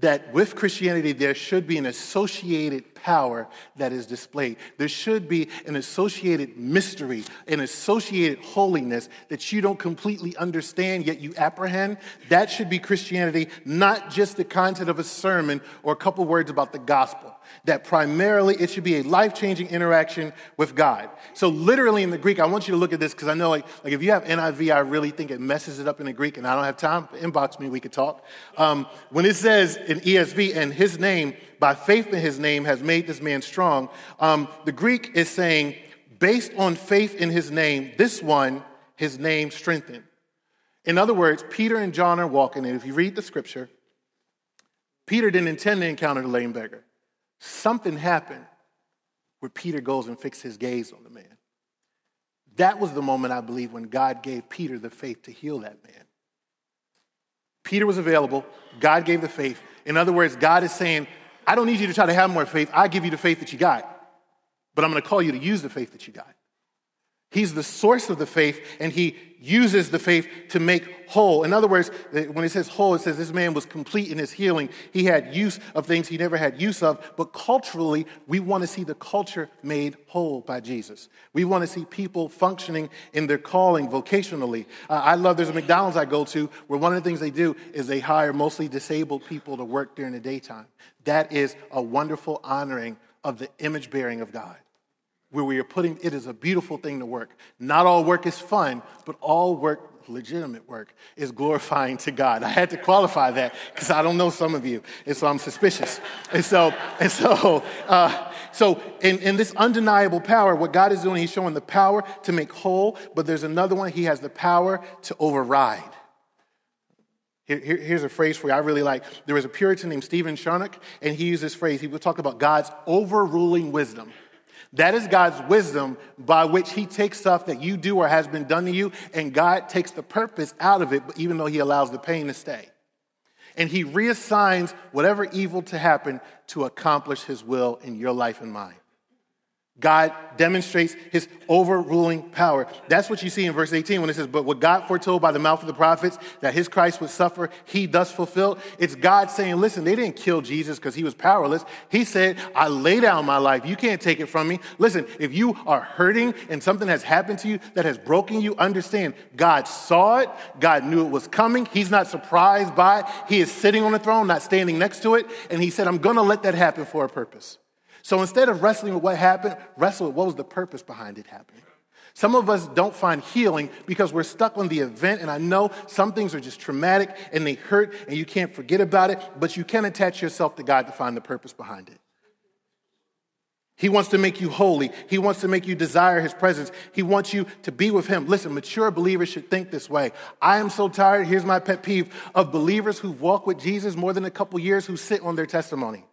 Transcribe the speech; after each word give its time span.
that 0.00 0.32
with 0.32 0.54
Christianity, 0.54 1.12
there 1.12 1.34
should 1.34 1.66
be 1.66 1.78
an 1.78 1.86
associated 1.86 2.94
power 2.94 3.48
that 3.76 3.92
is 3.92 4.06
displayed. 4.06 4.56
There 4.76 4.88
should 4.88 5.28
be 5.28 5.48
an 5.66 5.76
associated 5.76 6.58
mystery, 6.58 7.24
an 7.46 7.60
associated 7.60 8.40
holiness 8.44 9.08
that 9.28 9.52
you 9.52 9.60
don't 9.60 9.78
completely 9.78 10.36
understand, 10.36 11.06
yet 11.06 11.20
you 11.20 11.34
apprehend. 11.36 11.98
That 12.28 12.50
should 12.50 12.68
be 12.68 12.78
Christianity, 12.78 13.48
not 13.64 14.10
just 14.10 14.36
the 14.36 14.44
content 14.44 14.90
of 14.90 14.98
a 14.98 15.04
sermon 15.04 15.62
or 15.82 15.92
a 15.92 15.96
couple 15.96 16.24
words 16.24 16.50
about 16.50 16.72
the 16.72 16.78
gospel 16.78 17.35
that 17.64 17.84
primarily 17.84 18.54
it 18.56 18.70
should 18.70 18.84
be 18.84 18.96
a 18.96 19.02
life 19.02 19.34
changing 19.34 19.68
interaction 19.68 20.32
with 20.56 20.74
God. 20.74 21.10
So, 21.34 21.48
literally 21.48 22.02
in 22.02 22.10
the 22.10 22.18
Greek, 22.18 22.38
I 22.38 22.46
want 22.46 22.68
you 22.68 22.72
to 22.72 22.78
look 22.78 22.92
at 22.92 23.00
this 23.00 23.12
because 23.12 23.28
I 23.28 23.34
know, 23.34 23.50
like, 23.50 23.66
like, 23.84 23.92
if 23.92 24.02
you 24.02 24.10
have 24.12 24.24
NIV, 24.24 24.74
I 24.74 24.78
really 24.80 25.10
think 25.10 25.30
it 25.30 25.40
messes 25.40 25.78
it 25.78 25.88
up 25.88 26.00
in 26.00 26.06
the 26.06 26.12
Greek, 26.12 26.36
and 26.38 26.46
I 26.46 26.54
don't 26.54 26.64
have 26.64 26.76
time. 26.76 27.08
Inbox 27.18 27.58
me, 27.60 27.68
we 27.68 27.80
could 27.80 27.92
talk. 27.92 28.24
Um, 28.56 28.86
when 29.10 29.24
it 29.26 29.36
says 29.36 29.76
in 29.76 30.00
ESV, 30.00 30.56
and 30.56 30.72
his 30.72 30.98
name, 30.98 31.34
by 31.58 31.74
faith 31.74 32.08
in 32.08 32.20
his 32.20 32.38
name, 32.38 32.64
has 32.64 32.82
made 32.82 33.06
this 33.06 33.20
man 33.20 33.42
strong, 33.42 33.88
um, 34.20 34.48
the 34.64 34.72
Greek 34.72 35.12
is 35.14 35.28
saying, 35.28 35.74
based 36.18 36.52
on 36.56 36.74
faith 36.74 37.14
in 37.14 37.30
his 37.30 37.50
name, 37.50 37.92
this 37.96 38.22
one, 38.22 38.62
his 38.96 39.18
name 39.18 39.50
strengthened. 39.50 40.04
In 40.84 40.98
other 40.98 41.14
words, 41.14 41.44
Peter 41.50 41.76
and 41.76 41.92
John 41.92 42.20
are 42.20 42.26
walking, 42.26 42.64
and 42.64 42.76
if 42.76 42.86
you 42.86 42.94
read 42.94 43.16
the 43.16 43.22
scripture, 43.22 43.68
Peter 45.06 45.30
didn't 45.30 45.48
intend 45.48 45.80
to 45.80 45.86
encounter 45.86 46.22
the 46.22 46.28
lame 46.28 46.52
beggar. 46.52 46.84
Something 47.38 47.96
happened 47.96 48.46
where 49.40 49.50
Peter 49.50 49.80
goes 49.80 50.06
and 50.08 50.18
fixes 50.18 50.42
his 50.42 50.56
gaze 50.56 50.92
on 50.92 51.04
the 51.04 51.10
man. 51.10 51.36
That 52.56 52.80
was 52.80 52.92
the 52.92 53.02
moment, 53.02 53.32
I 53.32 53.40
believe, 53.40 53.72
when 53.72 53.84
God 53.84 54.22
gave 54.22 54.48
Peter 54.48 54.78
the 54.78 54.90
faith 54.90 55.22
to 55.22 55.30
heal 55.30 55.60
that 55.60 55.82
man. 55.84 56.04
Peter 57.64 57.84
was 57.86 57.98
available, 57.98 58.46
God 58.80 59.04
gave 59.04 59.20
the 59.20 59.28
faith. 59.28 59.60
In 59.84 59.96
other 59.96 60.12
words, 60.12 60.36
God 60.36 60.62
is 60.62 60.72
saying, 60.72 61.06
I 61.46 61.54
don't 61.54 61.66
need 61.66 61.80
you 61.80 61.86
to 61.88 61.94
try 61.94 62.06
to 62.06 62.14
have 62.14 62.30
more 62.30 62.46
faith. 62.46 62.70
I 62.72 62.88
give 62.88 63.04
you 63.04 63.10
the 63.10 63.18
faith 63.18 63.40
that 63.40 63.52
you 63.52 63.58
got, 63.58 63.84
but 64.74 64.84
I'm 64.84 64.90
going 64.90 65.02
to 65.02 65.08
call 65.08 65.20
you 65.20 65.32
to 65.32 65.38
use 65.38 65.62
the 65.62 65.68
faith 65.68 65.92
that 65.92 66.06
you 66.06 66.12
got. 66.12 66.35
He's 67.36 67.52
the 67.52 67.62
source 67.62 68.08
of 68.08 68.16
the 68.16 68.24
faith, 68.24 68.64
and 68.80 68.90
he 68.90 69.14
uses 69.38 69.90
the 69.90 69.98
faith 69.98 70.26
to 70.48 70.58
make 70.58 71.06
whole. 71.06 71.44
In 71.44 71.52
other 71.52 71.68
words, 71.68 71.90
when 72.10 72.44
it 72.44 72.48
says 72.48 72.66
whole, 72.66 72.94
it 72.94 73.02
says 73.02 73.18
this 73.18 73.30
man 73.30 73.52
was 73.52 73.66
complete 73.66 74.10
in 74.10 74.16
his 74.16 74.32
healing. 74.32 74.70
He 74.90 75.04
had 75.04 75.34
use 75.34 75.60
of 75.74 75.84
things 75.84 76.08
he 76.08 76.16
never 76.16 76.38
had 76.38 76.58
use 76.58 76.82
of. 76.82 77.12
But 77.14 77.34
culturally, 77.34 78.06
we 78.26 78.40
want 78.40 78.62
to 78.62 78.66
see 78.66 78.84
the 78.84 78.94
culture 78.94 79.50
made 79.62 79.98
whole 80.06 80.40
by 80.40 80.60
Jesus. 80.60 81.10
We 81.34 81.44
want 81.44 81.60
to 81.60 81.66
see 81.66 81.84
people 81.84 82.30
functioning 82.30 82.88
in 83.12 83.26
their 83.26 83.36
calling 83.36 83.90
vocationally. 83.90 84.64
Uh, 84.88 84.94
I 84.94 85.16
love 85.16 85.36
there's 85.36 85.50
a 85.50 85.52
McDonald's 85.52 85.98
I 85.98 86.06
go 86.06 86.24
to 86.24 86.48
where 86.68 86.80
one 86.80 86.96
of 86.96 87.04
the 87.04 87.06
things 87.06 87.20
they 87.20 87.28
do 87.28 87.54
is 87.74 87.86
they 87.86 88.00
hire 88.00 88.32
mostly 88.32 88.66
disabled 88.66 89.26
people 89.26 89.58
to 89.58 89.64
work 89.64 89.94
during 89.94 90.12
the 90.12 90.20
daytime. 90.20 90.68
That 91.04 91.34
is 91.34 91.54
a 91.70 91.82
wonderful 91.82 92.40
honoring 92.42 92.96
of 93.22 93.38
the 93.38 93.50
image 93.58 93.90
bearing 93.90 94.22
of 94.22 94.32
God 94.32 94.56
where 95.36 95.44
we 95.44 95.58
are 95.58 95.64
putting 95.64 95.98
it 96.02 96.14
is 96.14 96.26
a 96.26 96.32
beautiful 96.32 96.78
thing 96.78 96.98
to 96.98 97.04
work. 97.04 97.28
Not 97.60 97.84
all 97.84 98.02
work 98.04 98.24
is 98.24 98.38
fun, 98.38 98.80
but 99.04 99.16
all 99.20 99.54
work, 99.54 100.08
legitimate 100.08 100.66
work, 100.66 100.94
is 101.14 101.30
glorifying 101.30 101.98
to 101.98 102.10
God. 102.10 102.42
I 102.42 102.48
had 102.48 102.70
to 102.70 102.78
qualify 102.78 103.32
that 103.32 103.54
because 103.74 103.90
I 103.90 104.00
don't 104.00 104.16
know 104.16 104.30
some 104.30 104.54
of 104.54 104.64
you, 104.64 104.82
and 105.04 105.14
so 105.14 105.26
I'm 105.26 105.36
suspicious. 105.36 106.00
And 106.32 106.42
so, 106.42 106.72
and 106.98 107.12
so, 107.12 107.62
uh, 107.86 108.32
so 108.50 108.80
in, 109.02 109.18
in 109.18 109.36
this 109.36 109.54
undeniable 109.56 110.22
power, 110.22 110.56
what 110.56 110.72
God 110.72 110.90
is 110.90 111.02
doing, 111.02 111.20
He's 111.20 111.32
showing 111.32 111.52
the 111.52 111.60
power 111.60 112.02
to 112.22 112.32
make 112.32 112.50
whole, 112.50 112.96
but 113.14 113.26
there's 113.26 113.42
another 113.42 113.74
one. 113.74 113.92
He 113.92 114.04
has 114.04 114.20
the 114.20 114.30
power 114.30 114.82
to 115.02 115.16
override. 115.18 115.82
Here, 117.44 117.58
here, 117.58 117.76
here's 117.76 118.04
a 118.04 118.08
phrase 118.08 118.38
for 118.38 118.48
you 118.48 118.54
I 118.54 118.58
really 118.58 118.82
like. 118.82 119.04
There 119.26 119.34
was 119.34 119.44
a 119.44 119.50
Puritan 119.50 119.90
named 119.90 120.02
Stephen 120.02 120.34
Charnock, 120.34 120.82
and 121.02 121.14
he 121.14 121.26
used 121.26 121.42
this 121.42 121.54
phrase. 121.54 121.82
He 121.82 121.88
would 121.88 122.00
talk 122.00 122.18
about 122.18 122.38
God's 122.38 122.70
overruling 122.86 123.70
wisdom. 123.70 124.12
That 124.76 124.94
is 124.94 125.08
God's 125.08 125.40
wisdom 125.48 125.96
by 126.18 126.44
which 126.44 126.72
He 126.72 126.84
takes 126.84 127.18
stuff 127.18 127.46
that 127.46 127.62
you 127.62 127.78
do 127.78 127.96
or 127.96 128.08
has 128.08 128.28
been 128.28 128.44
done 128.44 128.66
to 128.66 128.70
you, 128.70 128.92
and 129.14 129.32
God 129.32 129.70
takes 129.70 129.90
the 129.90 130.02
purpose 130.02 130.54
out 130.60 130.82
of 130.82 130.92
it, 130.92 131.02
even 131.16 131.38
though 131.38 131.46
He 131.46 131.58
allows 131.58 131.90
the 131.90 131.98
pain 131.98 132.26
to 132.26 132.34
stay. 132.34 132.68
And 133.56 133.70
He 133.70 133.84
reassigns 133.84 134.72
whatever 134.92 135.24
evil 135.24 135.62
to 135.62 135.78
happen 135.78 136.20
to 136.48 136.64
accomplish 136.64 137.22
His 137.22 137.42
will 137.42 137.80
in 137.82 137.98
your 137.98 138.12
life 138.12 138.42
and 138.42 138.52
mine. 138.52 138.74
God 139.78 140.14
demonstrates 140.38 140.94
his 141.12 141.28
overruling 141.48 142.30
power. 142.30 142.66
That's 142.88 143.10
what 143.10 143.22
you 143.22 143.28
see 143.28 143.44
in 143.44 143.52
verse 143.52 143.72
18 143.74 144.00
when 144.00 144.08
it 144.08 144.16
says, 144.16 144.26
But 144.26 144.44
what 144.44 144.58
God 144.58 144.86
foretold 144.88 145.20
by 145.20 145.32
the 145.32 145.38
mouth 145.38 145.60
of 145.60 145.66
the 145.66 145.74
prophets 145.74 146.18
that 146.40 146.54
his 146.54 146.66
Christ 146.66 147.00
would 147.00 147.10
suffer, 147.10 147.50
he 147.66 147.84
thus 147.86 148.10
fulfilled. 148.10 148.58
It's 148.78 148.94
God 148.94 149.30
saying, 149.30 149.56
Listen, 149.56 149.84
they 149.84 149.94
didn't 149.94 150.16
kill 150.16 150.40
Jesus 150.40 150.78
because 150.78 150.94
he 150.94 151.04
was 151.04 151.14
powerless. 151.14 151.64
He 151.90 152.04
said, 152.04 152.38
I 152.54 152.68
lay 152.68 153.00
down 153.00 153.26
my 153.26 153.36
life. 153.36 153.66
You 153.66 153.76
can't 153.76 154.00
take 154.00 154.18
it 154.18 154.26
from 154.26 154.48
me. 154.48 154.60
Listen, 154.78 155.06
if 155.18 155.34
you 155.34 155.56
are 155.66 155.80
hurting 155.80 156.34
and 156.48 156.62
something 156.62 156.88
has 156.88 157.02
happened 157.02 157.38
to 157.40 157.48
you 157.48 157.60
that 157.74 157.84
has 157.84 157.98
broken 157.98 158.40
you, 158.40 158.56
understand 158.56 159.14
God 159.36 159.68
saw 159.68 160.18
it. 160.18 160.30
God 160.58 160.84
knew 160.84 161.04
it 161.04 161.10
was 161.10 161.28
coming. 161.28 161.66
He's 161.66 161.90
not 161.90 162.06
surprised 162.06 162.74
by 162.74 163.00
it. 163.00 163.06
He 163.28 163.40
is 163.40 163.50
sitting 163.50 163.84
on 163.84 163.92
the 163.92 163.98
throne, 163.98 164.26
not 164.26 164.40
standing 164.40 164.78
next 164.78 165.02
to 165.02 165.16
it. 165.16 165.26
And 165.50 165.62
he 165.62 165.68
said, 165.68 165.86
I'm 165.86 165.98
going 165.98 166.16
to 166.16 166.22
let 166.22 166.44
that 166.44 166.54
happen 166.54 166.86
for 166.86 167.04
a 167.04 167.08
purpose. 167.08 167.58
So 168.06 168.20
instead 168.20 168.48
of 168.48 168.62
wrestling 168.62 168.94
with 168.94 169.02
what 169.02 169.16
happened, 169.16 169.56
wrestle 169.76 170.06
with 170.06 170.14
what 170.14 170.26
was 170.26 170.36
the 170.36 170.44
purpose 170.44 170.80
behind 170.80 171.18
it 171.18 171.26
happening. 171.26 171.64
Some 172.14 172.36
of 172.36 172.48
us 172.48 172.68
don't 172.68 172.94
find 172.94 173.20
healing 173.20 173.68
because 173.84 174.12
we're 174.12 174.22
stuck 174.22 174.56
on 174.56 174.68
the 174.68 174.78
event, 174.78 175.22
and 175.22 175.28
I 175.28 175.38
know 175.38 175.72
some 175.88 176.12
things 176.12 176.32
are 176.32 176.38
just 176.38 176.60
traumatic 176.60 177.16
and 177.32 177.44
they 177.44 177.54
hurt 177.54 177.96
and 178.06 178.16
you 178.16 178.24
can't 178.24 178.54
forget 178.54 178.80
about 178.80 179.10
it, 179.10 179.20
but 179.40 179.56
you 179.56 179.64
can 179.64 179.84
attach 179.86 180.22
yourself 180.22 180.54
to 180.54 180.62
God 180.62 180.86
to 180.86 180.92
find 180.92 181.16
the 181.16 181.20
purpose 181.20 181.52
behind 181.52 181.88
it. 181.88 181.98
He 183.74 183.88
wants 183.88 184.10
to 184.10 184.18
make 184.18 184.40
you 184.40 184.50
holy. 184.50 184.92
He 185.10 185.18
wants 185.18 185.40
to 185.40 185.48
make 185.48 185.66
you 185.66 185.74
desire 185.74 186.20
his 186.20 186.32
presence. 186.32 186.70
He 186.92 187.02
wants 187.02 187.34
you 187.34 187.44
to 187.62 187.72
be 187.72 187.90
with 187.90 188.06
him. 188.06 188.28
Listen, 188.28 188.54
mature 188.54 188.92
believers 188.92 189.30
should 189.30 189.50
think 189.50 189.72
this 189.72 189.90
way. 189.90 190.12
I 190.40 190.58
am 190.58 190.70
so 190.70 190.88
tired, 190.88 191.26
here's 191.26 191.44
my 191.44 191.58
pet 191.58 191.82
peeve, 191.82 192.14
of 192.36 192.52
believers 192.52 193.00
who've 193.00 193.20
walked 193.20 193.48
with 193.48 193.58
Jesus 193.58 193.96
more 193.96 194.12
than 194.12 194.26
a 194.26 194.30
couple 194.30 194.60
years 194.60 194.86
who 194.86 194.96
sit 194.96 195.22
on 195.22 195.34
their 195.34 195.44
testimony. 195.44 196.04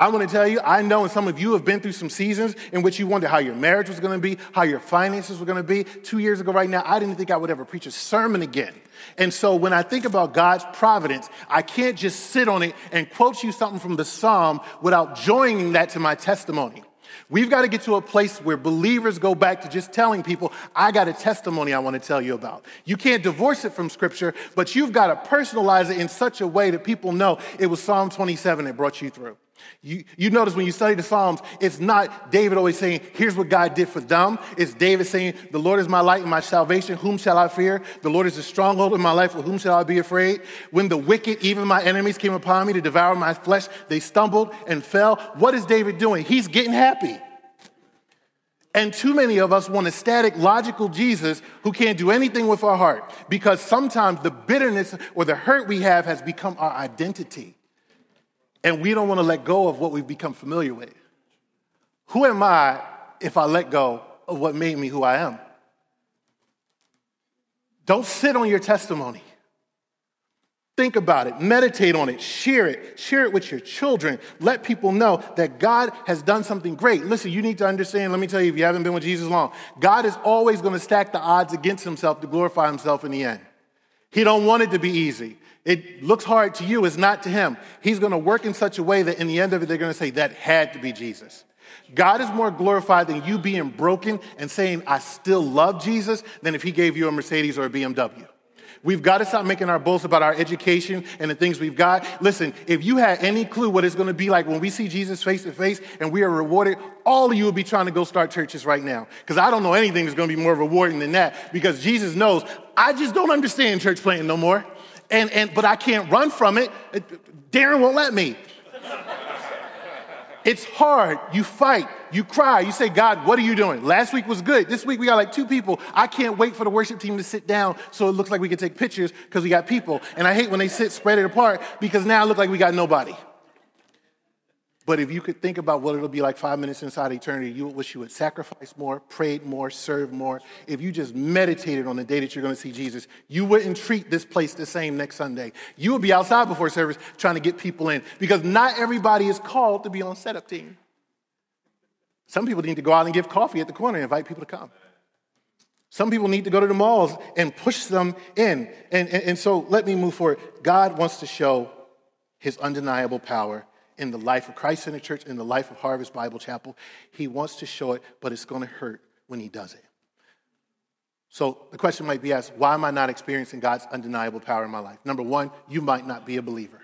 I 0.00 0.10
want 0.10 0.28
to 0.28 0.32
tell 0.32 0.46
you, 0.46 0.60
I 0.62 0.80
know, 0.82 1.02
and 1.02 1.10
some 1.10 1.26
of 1.26 1.40
you 1.40 1.54
have 1.54 1.64
been 1.64 1.80
through 1.80 1.90
some 1.90 2.08
seasons 2.08 2.54
in 2.70 2.82
which 2.82 3.00
you 3.00 3.08
wondered 3.08 3.30
how 3.30 3.38
your 3.38 3.56
marriage 3.56 3.88
was 3.88 3.98
going 3.98 4.12
to 4.12 4.20
be, 4.20 4.38
how 4.52 4.62
your 4.62 4.78
finances 4.78 5.40
were 5.40 5.44
going 5.44 5.56
to 5.56 5.64
be. 5.64 5.82
Two 5.82 6.18
years 6.18 6.40
ago, 6.40 6.52
right 6.52 6.70
now, 6.70 6.84
I 6.86 7.00
didn't 7.00 7.16
think 7.16 7.32
I 7.32 7.36
would 7.36 7.50
ever 7.50 7.64
preach 7.64 7.84
a 7.86 7.90
sermon 7.90 8.42
again. 8.42 8.74
And 9.16 9.34
so 9.34 9.56
when 9.56 9.72
I 9.72 9.82
think 9.82 10.04
about 10.04 10.34
God's 10.34 10.64
providence, 10.72 11.28
I 11.48 11.62
can't 11.62 11.98
just 11.98 12.30
sit 12.30 12.46
on 12.46 12.62
it 12.62 12.76
and 12.92 13.10
quote 13.10 13.42
you 13.42 13.50
something 13.50 13.80
from 13.80 13.96
the 13.96 14.04
Psalm 14.04 14.60
without 14.82 15.16
joining 15.16 15.72
that 15.72 15.88
to 15.90 15.98
my 15.98 16.14
testimony. 16.14 16.84
We've 17.28 17.50
got 17.50 17.62
to 17.62 17.68
get 17.68 17.82
to 17.82 17.96
a 17.96 18.00
place 18.00 18.38
where 18.38 18.56
believers 18.56 19.18
go 19.18 19.34
back 19.34 19.62
to 19.62 19.68
just 19.68 19.92
telling 19.92 20.22
people, 20.22 20.52
I 20.76 20.92
got 20.92 21.08
a 21.08 21.12
testimony 21.12 21.72
I 21.72 21.80
want 21.80 22.00
to 22.00 22.06
tell 22.06 22.22
you 22.22 22.34
about. 22.34 22.64
You 22.84 22.96
can't 22.96 23.24
divorce 23.24 23.64
it 23.64 23.72
from 23.72 23.90
Scripture, 23.90 24.32
but 24.54 24.76
you've 24.76 24.92
got 24.92 25.08
to 25.08 25.28
personalize 25.28 25.90
it 25.90 25.98
in 25.98 26.08
such 26.08 26.40
a 26.40 26.46
way 26.46 26.70
that 26.70 26.84
people 26.84 27.10
know 27.10 27.40
it 27.58 27.66
was 27.66 27.82
Psalm 27.82 28.10
27 28.10 28.66
that 28.66 28.76
brought 28.76 29.02
you 29.02 29.10
through. 29.10 29.36
You, 29.82 30.04
you 30.16 30.30
notice 30.30 30.54
when 30.54 30.66
you 30.66 30.72
study 30.72 30.94
the 30.94 31.02
Psalms, 31.02 31.40
it's 31.60 31.80
not 31.80 32.30
David 32.30 32.58
always 32.58 32.78
saying, 32.78 33.00
Here's 33.14 33.36
what 33.36 33.48
God 33.48 33.74
did 33.74 33.88
for 33.88 34.00
them. 34.00 34.38
It's 34.56 34.74
David 34.74 35.06
saying, 35.06 35.34
The 35.50 35.58
Lord 35.58 35.80
is 35.80 35.88
my 35.88 36.00
light 36.00 36.22
and 36.22 36.30
my 36.30 36.40
salvation. 36.40 36.96
Whom 36.96 37.18
shall 37.18 37.38
I 37.38 37.48
fear? 37.48 37.82
The 38.02 38.10
Lord 38.10 38.26
is 38.26 38.36
the 38.36 38.42
stronghold 38.42 38.92
of 38.92 39.00
my 39.00 39.12
life. 39.12 39.34
With 39.34 39.44
whom 39.44 39.58
shall 39.58 39.74
I 39.74 39.84
be 39.84 39.98
afraid? 39.98 40.42
When 40.70 40.88
the 40.88 40.96
wicked, 40.96 41.42
even 41.42 41.66
my 41.66 41.82
enemies, 41.82 42.18
came 42.18 42.34
upon 42.34 42.66
me 42.66 42.72
to 42.74 42.80
devour 42.80 43.14
my 43.14 43.34
flesh, 43.34 43.68
they 43.88 44.00
stumbled 44.00 44.54
and 44.66 44.84
fell. 44.84 45.16
What 45.34 45.54
is 45.54 45.64
David 45.64 45.98
doing? 45.98 46.24
He's 46.24 46.48
getting 46.48 46.72
happy. 46.72 47.18
And 48.74 48.94
too 48.94 49.12
many 49.12 49.38
of 49.38 49.52
us 49.52 49.68
want 49.68 49.88
a 49.88 49.90
static, 49.90 50.36
logical 50.36 50.88
Jesus 50.88 51.42
who 51.64 51.72
can't 51.72 51.98
do 51.98 52.12
anything 52.12 52.46
with 52.46 52.62
our 52.62 52.76
heart 52.76 53.12
because 53.28 53.60
sometimes 53.60 54.20
the 54.20 54.30
bitterness 54.30 54.94
or 55.16 55.24
the 55.24 55.34
hurt 55.34 55.66
we 55.66 55.80
have 55.80 56.04
has 56.04 56.22
become 56.22 56.54
our 56.60 56.70
identity. 56.70 57.57
And 58.64 58.80
we 58.80 58.94
don't 58.94 59.08
want 59.08 59.18
to 59.18 59.24
let 59.24 59.44
go 59.44 59.68
of 59.68 59.78
what 59.78 59.92
we've 59.92 60.06
become 60.06 60.34
familiar 60.34 60.74
with. 60.74 60.92
Who 62.08 62.24
am 62.24 62.42
I 62.42 62.80
if 63.20 63.36
I 63.36 63.44
let 63.44 63.70
go 63.70 64.02
of 64.26 64.38
what 64.38 64.54
made 64.54 64.76
me 64.78 64.88
who 64.88 65.02
I 65.02 65.18
am? 65.18 65.38
Don't 67.86 68.04
sit 68.04 68.36
on 68.36 68.48
your 68.48 68.58
testimony. 68.58 69.22
Think 70.76 70.94
about 70.94 71.26
it, 71.26 71.40
meditate 71.40 71.96
on 71.96 72.08
it, 72.08 72.20
share 72.20 72.68
it, 72.68 73.00
share 73.00 73.24
it 73.24 73.32
with 73.32 73.50
your 73.50 73.58
children. 73.58 74.20
Let 74.38 74.62
people 74.62 74.92
know 74.92 75.24
that 75.34 75.58
God 75.58 75.90
has 76.06 76.22
done 76.22 76.44
something 76.44 76.76
great. 76.76 77.04
Listen, 77.04 77.32
you 77.32 77.42
need 77.42 77.58
to 77.58 77.66
understand, 77.66 78.12
let 78.12 78.20
me 78.20 78.28
tell 78.28 78.40
you, 78.40 78.52
if 78.52 78.56
you 78.56 78.62
haven't 78.62 78.84
been 78.84 78.92
with 78.92 79.02
Jesus 79.02 79.26
long, 79.26 79.50
God 79.80 80.06
is 80.06 80.16
always 80.22 80.60
going 80.60 80.74
to 80.74 80.78
stack 80.78 81.10
the 81.10 81.18
odds 81.18 81.52
against 81.52 81.82
himself 81.82 82.20
to 82.20 82.28
glorify 82.28 82.68
himself 82.68 83.02
in 83.02 83.10
the 83.10 83.24
end. 83.24 83.40
He 84.10 84.22
don't 84.22 84.46
want 84.46 84.62
it 84.62 84.70
to 84.70 84.78
be 84.78 84.90
easy. 84.90 85.38
It 85.64 86.02
looks 86.02 86.24
hard 86.24 86.54
to 86.56 86.64
you, 86.64 86.84
it's 86.84 86.96
not 86.96 87.24
to 87.24 87.28
him. 87.28 87.56
He's 87.82 87.98
going 87.98 88.12
to 88.12 88.18
work 88.18 88.44
in 88.46 88.54
such 88.54 88.78
a 88.78 88.82
way 88.82 89.02
that 89.02 89.18
in 89.18 89.26
the 89.26 89.40
end 89.40 89.52
of 89.52 89.62
it, 89.62 89.66
they're 89.66 89.76
going 89.76 89.92
to 89.92 89.98
say, 89.98 90.10
that 90.10 90.32
had 90.32 90.72
to 90.72 90.78
be 90.78 90.92
Jesus. 90.92 91.44
God 91.94 92.20
is 92.20 92.30
more 92.30 92.50
glorified 92.50 93.06
than 93.06 93.24
you 93.24 93.38
being 93.38 93.70
broken 93.70 94.20
and 94.38 94.50
saying, 94.50 94.82
I 94.86 94.98
still 94.98 95.42
love 95.42 95.82
Jesus, 95.82 96.22
than 96.42 96.54
if 96.54 96.62
he 96.62 96.70
gave 96.70 96.96
you 96.96 97.08
a 97.08 97.12
Mercedes 97.12 97.58
or 97.58 97.66
a 97.66 97.70
BMW. 97.70 98.26
We've 98.84 99.02
got 99.02 99.18
to 99.18 99.24
stop 99.24 99.44
making 99.44 99.68
our 99.70 99.78
boasts 99.78 100.04
about 100.04 100.22
our 100.22 100.32
education 100.34 101.04
and 101.18 101.30
the 101.30 101.34
things 101.34 101.58
we've 101.58 101.74
got. 101.74 102.06
Listen, 102.22 102.54
if 102.66 102.84
you 102.84 102.96
had 102.98 103.18
any 103.18 103.44
clue 103.44 103.68
what 103.70 103.84
it's 103.84 103.96
going 103.96 104.06
to 104.06 104.14
be 104.14 104.30
like 104.30 104.46
when 104.46 104.60
we 104.60 104.70
see 104.70 104.86
Jesus 104.86 105.22
face 105.22 105.42
to 105.42 105.52
face 105.52 105.80
and 105.98 106.12
we 106.12 106.22
are 106.22 106.30
rewarded, 106.30 106.78
all 107.04 107.30
of 107.30 107.36
you 107.36 107.44
will 107.44 107.52
be 107.52 107.64
trying 107.64 107.86
to 107.86 107.92
go 107.92 108.04
start 108.04 108.30
churches 108.30 108.64
right 108.64 108.82
now. 108.82 109.08
Because 109.20 109.36
I 109.36 109.50
don't 109.50 109.64
know 109.64 109.72
anything 109.74 110.04
that's 110.04 110.14
going 110.14 110.28
to 110.28 110.36
be 110.36 110.40
more 110.40 110.54
rewarding 110.54 111.00
than 111.00 111.12
that. 111.12 111.52
Because 111.52 111.82
Jesus 111.82 112.14
knows, 112.14 112.44
I 112.76 112.92
just 112.92 113.14
don't 113.14 113.32
understand 113.32 113.80
church 113.80 114.00
planting 114.00 114.28
no 114.28 114.36
more. 114.36 114.64
And, 115.10 115.30
and, 115.30 115.52
but 115.54 115.64
I 115.64 115.76
can't 115.76 116.10
run 116.10 116.30
from 116.30 116.58
it. 116.58 116.70
Darren 117.50 117.80
won't 117.80 117.94
let 117.94 118.12
me. 118.12 118.36
It's 120.44 120.64
hard. 120.64 121.18
You 121.32 121.44
fight. 121.44 121.88
You 122.10 122.24
cry. 122.24 122.60
You 122.60 122.72
say, 122.72 122.88
God, 122.88 123.26
what 123.26 123.38
are 123.38 123.42
you 123.42 123.54
doing? 123.54 123.84
Last 123.84 124.14
week 124.14 124.26
was 124.26 124.40
good. 124.40 124.68
This 124.68 124.86
week 124.86 124.98
we 124.98 125.04
got 125.04 125.16
like 125.16 125.30
two 125.30 125.46
people. 125.46 125.78
I 125.92 126.06
can't 126.06 126.38
wait 126.38 126.56
for 126.56 126.64
the 126.64 126.70
worship 126.70 127.00
team 127.00 127.18
to 127.18 127.22
sit 127.22 127.46
down 127.46 127.76
so 127.90 128.08
it 128.08 128.12
looks 128.12 128.30
like 128.30 128.40
we 128.40 128.48
can 128.48 128.56
take 128.56 128.76
pictures 128.76 129.12
because 129.12 129.44
we 129.44 129.50
got 129.50 129.66
people. 129.66 130.00
And 130.16 130.26
I 130.26 130.32
hate 130.32 130.48
when 130.48 130.58
they 130.58 130.68
sit 130.68 130.92
spread 130.92 131.18
it 131.18 131.26
apart 131.26 131.60
because 131.80 132.06
now 132.06 132.22
it 132.22 132.26
looks 132.28 132.38
like 132.38 132.50
we 132.50 132.56
got 132.56 132.72
nobody. 132.72 133.14
But 134.88 135.00
if 135.00 135.12
you 135.12 135.20
could 135.20 135.42
think 135.42 135.58
about 135.58 135.82
what 135.82 135.96
it'll 135.96 136.08
be 136.08 136.22
like 136.22 136.38
five 136.38 136.58
minutes 136.58 136.82
inside 136.82 137.12
eternity, 137.12 137.50
you 137.50 137.66
would 137.66 137.76
wish 137.76 137.92
you 137.92 138.00
would 138.00 138.10
sacrifice 138.10 138.74
more, 138.78 139.00
prayed 139.00 139.44
more, 139.44 139.68
served 139.68 140.14
more. 140.14 140.40
If 140.66 140.80
you 140.80 140.92
just 140.92 141.14
meditated 141.14 141.86
on 141.86 141.96
the 141.96 142.04
day 142.04 142.20
that 142.20 142.34
you're 142.34 142.42
going 142.42 142.54
to 142.54 142.60
see 142.60 142.72
Jesus, 142.72 143.06
you 143.28 143.44
wouldn't 143.44 143.76
treat 143.76 144.10
this 144.10 144.24
place 144.24 144.54
the 144.54 144.64
same 144.64 144.96
next 144.96 145.16
Sunday. 145.16 145.52
You 145.76 145.92
would 145.92 146.00
be 146.00 146.10
outside 146.10 146.48
before 146.48 146.70
service 146.70 146.96
trying 147.18 147.34
to 147.34 147.40
get 147.40 147.58
people 147.58 147.90
in 147.90 148.02
because 148.18 148.42
not 148.42 148.78
everybody 148.78 149.26
is 149.26 149.38
called 149.38 149.84
to 149.84 149.90
be 149.90 150.00
on 150.00 150.16
setup 150.16 150.48
team. 150.48 150.78
Some 152.26 152.46
people 152.46 152.62
need 152.62 152.76
to 152.76 152.82
go 152.82 152.94
out 152.94 153.04
and 153.04 153.12
give 153.12 153.28
coffee 153.28 153.60
at 153.60 153.66
the 153.66 153.74
corner 153.74 153.98
and 153.98 154.04
invite 154.04 154.26
people 154.26 154.40
to 154.40 154.56
come. 154.56 154.70
Some 155.90 156.10
people 156.10 156.28
need 156.28 156.44
to 156.44 156.50
go 156.50 156.60
to 156.60 156.66
the 156.66 156.72
malls 156.72 157.14
and 157.36 157.54
push 157.54 157.84
them 157.84 158.16
in. 158.36 158.72
And, 158.90 159.10
and, 159.10 159.22
and 159.22 159.38
so 159.38 159.66
let 159.68 159.84
me 159.84 159.94
move 159.94 160.14
forward. 160.14 160.38
God 160.62 160.96
wants 160.96 161.20
to 161.20 161.26
show 161.26 161.70
his 162.38 162.56
undeniable 162.56 163.18
power 163.18 163.66
in 163.98 164.10
the 164.10 164.18
life 164.18 164.48
of 164.48 164.54
Christ 164.54 164.84
Center 164.84 164.98
Church, 164.98 165.24
in 165.24 165.36
the 165.36 165.44
life 165.44 165.70
of 165.70 165.78
Harvest 165.78 166.12
Bible 166.12 166.38
Chapel. 166.38 166.76
He 167.10 167.26
wants 167.28 167.56
to 167.56 167.66
show 167.66 167.92
it, 167.92 168.02
but 168.20 168.32
it's 168.32 168.44
going 168.44 168.62
to 168.62 168.68
hurt 168.68 169.02
when 169.26 169.40
he 169.40 169.48
does 169.48 169.74
it. 169.74 169.84
So 171.30 171.66
the 171.70 171.78
question 171.78 172.06
might 172.06 172.22
be 172.22 172.32
asked 172.32 172.54
why 172.56 172.74
am 172.74 172.84
I 172.84 172.90
not 172.90 173.10
experiencing 173.10 173.60
God's 173.60 173.86
undeniable 173.92 174.40
power 174.40 174.64
in 174.64 174.70
my 174.70 174.78
life? 174.78 174.98
Number 175.04 175.22
one, 175.22 175.50
you 175.68 175.80
might 175.80 176.06
not 176.06 176.24
be 176.24 176.36
a 176.36 176.42
believer. 176.42 176.80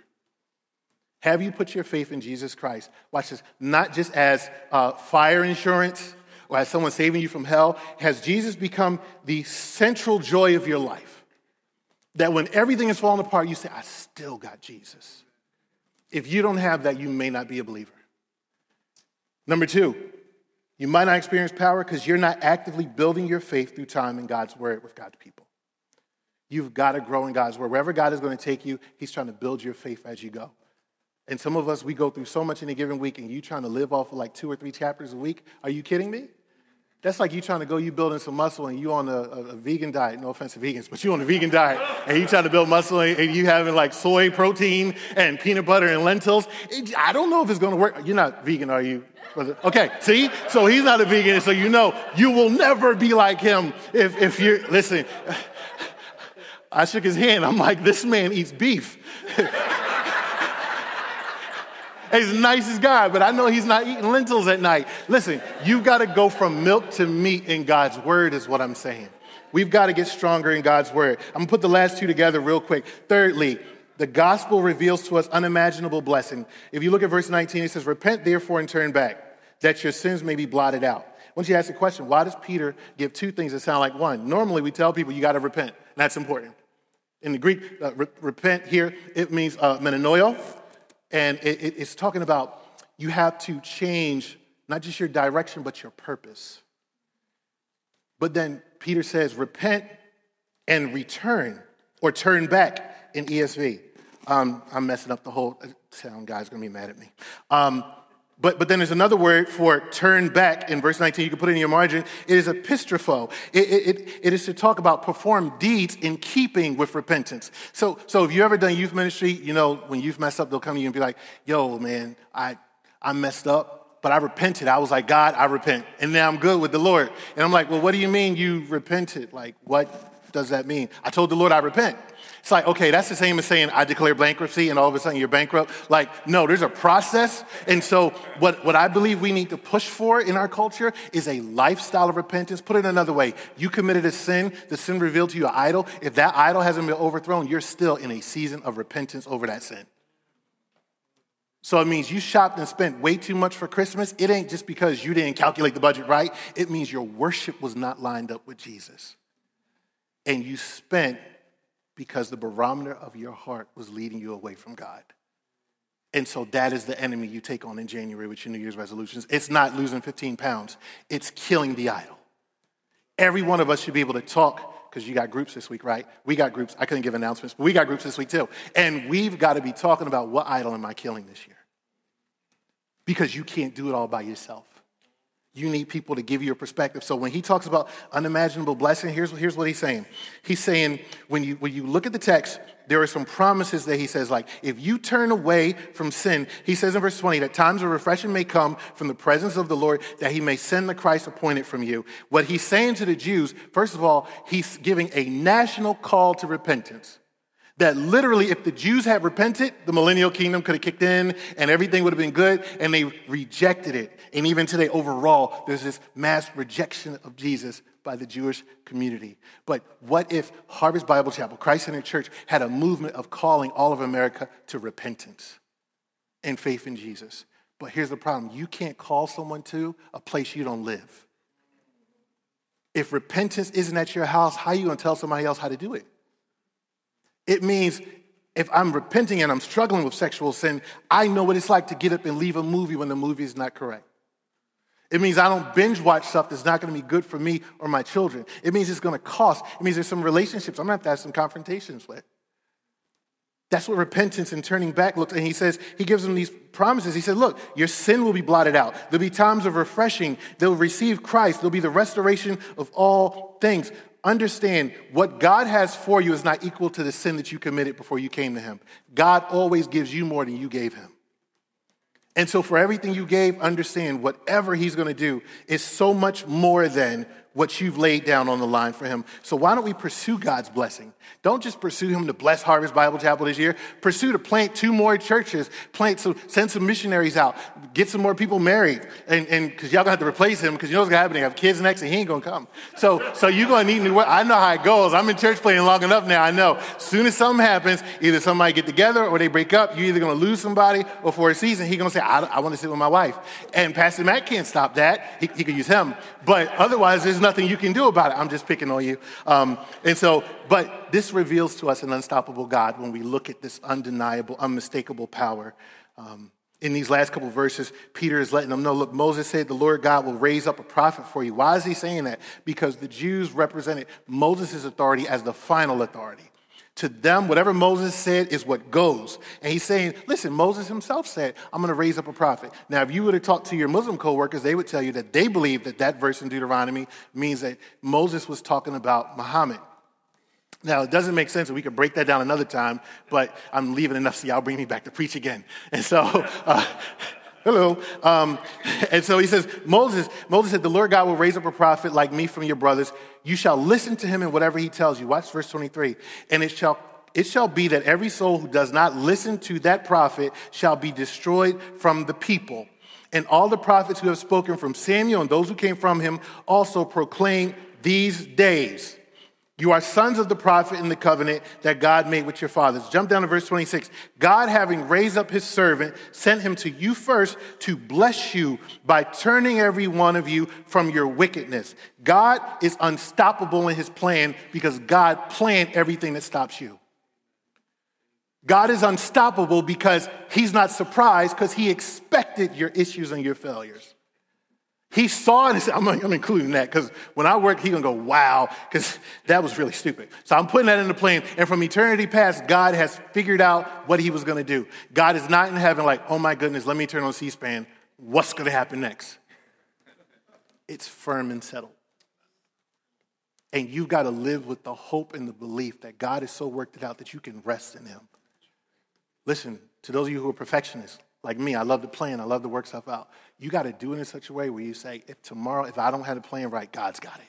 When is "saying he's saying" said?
189.78-190.98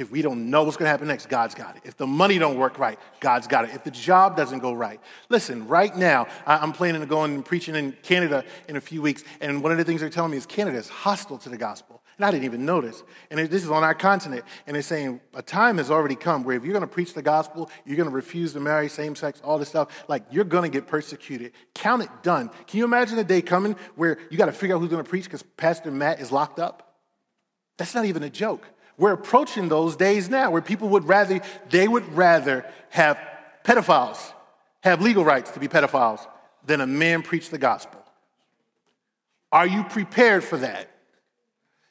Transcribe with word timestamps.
If 0.00 0.12
we 0.12 0.22
don't 0.22 0.48
know 0.48 0.62
what's 0.62 0.76
going 0.76 0.86
to 0.86 0.90
happen 0.90 1.08
next, 1.08 1.28
God's 1.28 1.56
got 1.56 1.76
it. 1.76 1.82
If 1.84 1.96
the 1.96 2.06
money 2.06 2.38
don't 2.38 2.56
work 2.56 2.78
right, 2.78 2.98
God's 3.18 3.48
got 3.48 3.64
it. 3.64 3.74
If 3.74 3.82
the 3.82 3.90
job 3.90 4.36
doesn't 4.36 4.60
go 4.60 4.72
right, 4.72 5.00
listen. 5.28 5.66
Right 5.66 5.94
now, 5.96 6.28
I'm 6.46 6.72
planning 6.72 7.00
to 7.00 7.06
go 7.06 7.24
and 7.24 7.44
preaching 7.44 7.74
in 7.74 7.92
Canada 8.02 8.44
in 8.68 8.76
a 8.76 8.80
few 8.80 9.02
weeks, 9.02 9.24
and 9.40 9.60
one 9.60 9.72
of 9.72 9.78
the 9.78 9.84
things 9.84 10.00
they're 10.00 10.08
telling 10.08 10.30
me 10.30 10.36
is 10.36 10.46
Canada 10.46 10.78
is 10.78 10.88
hostile 10.88 11.38
to 11.38 11.48
the 11.48 11.58
gospel. 11.58 12.00
And 12.18 12.24
I 12.24 12.32
didn't 12.32 12.46
even 12.46 12.66
notice. 12.66 13.04
And 13.30 13.38
this 13.38 13.62
is 13.62 13.70
on 13.70 13.84
our 13.84 13.94
continent. 13.94 14.44
And 14.66 14.74
they're 14.74 14.82
saying 14.82 15.20
a 15.34 15.42
time 15.42 15.78
has 15.78 15.88
already 15.88 16.16
come 16.16 16.42
where 16.42 16.56
if 16.56 16.64
you're 16.64 16.72
going 16.72 16.80
to 16.80 16.88
preach 16.88 17.14
the 17.14 17.22
gospel, 17.22 17.70
you're 17.86 17.96
going 17.96 18.08
to 18.08 18.14
refuse 18.14 18.52
to 18.54 18.60
marry, 18.60 18.88
same 18.88 19.14
sex, 19.14 19.40
all 19.44 19.56
this 19.56 19.68
stuff, 19.68 20.04
like 20.08 20.24
you're 20.32 20.44
going 20.44 20.68
to 20.68 20.76
get 20.76 20.88
persecuted. 20.88 21.52
Count 21.74 22.02
it 22.02 22.10
done. 22.24 22.50
Can 22.66 22.78
you 22.78 22.84
imagine 22.84 23.20
a 23.20 23.24
day 23.24 23.40
coming 23.40 23.76
where 23.94 24.18
you 24.30 24.36
got 24.36 24.46
to 24.46 24.52
figure 24.52 24.74
out 24.74 24.80
who's 24.80 24.90
going 24.90 25.02
to 25.02 25.08
preach 25.08 25.24
because 25.24 25.44
Pastor 25.56 25.92
Matt 25.92 26.20
is 26.20 26.32
locked 26.32 26.58
up? 26.58 26.96
That's 27.76 27.94
not 27.94 28.04
even 28.04 28.24
a 28.24 28.30
joke. 28.30 28.66
We're 28.96 29.12
approaching 29.12 29.68
those 29.68 29.94
days 29.94 30.28
now 30.28 30.50
where 30.50 30.60
people 30.60 30.88
would 30.88 31.04
rather, 31.04 31.40
they 31.70 31.86
would 31.86 32.12
rather 32.14 32.66
have 32.90 33.16
pedophiles, 33.62 34.18
have 34.82 35.00
legal 35.00 35.24
rights 35.24 35.52
to 35.52 35.60
be 35.60 35.68
pedophiles, 35.68 36.26
than 36.66 36.80
a 36.80 36.86
man 36.86 37.22
preach 37.22 37.50
the 37.50 37.58
gospel. 37.58 38.04
Are 39.52 39.68
you 39.68 39.84
prepared 39.84 40.42
for 40.42 40.56
that? 40.58 40.90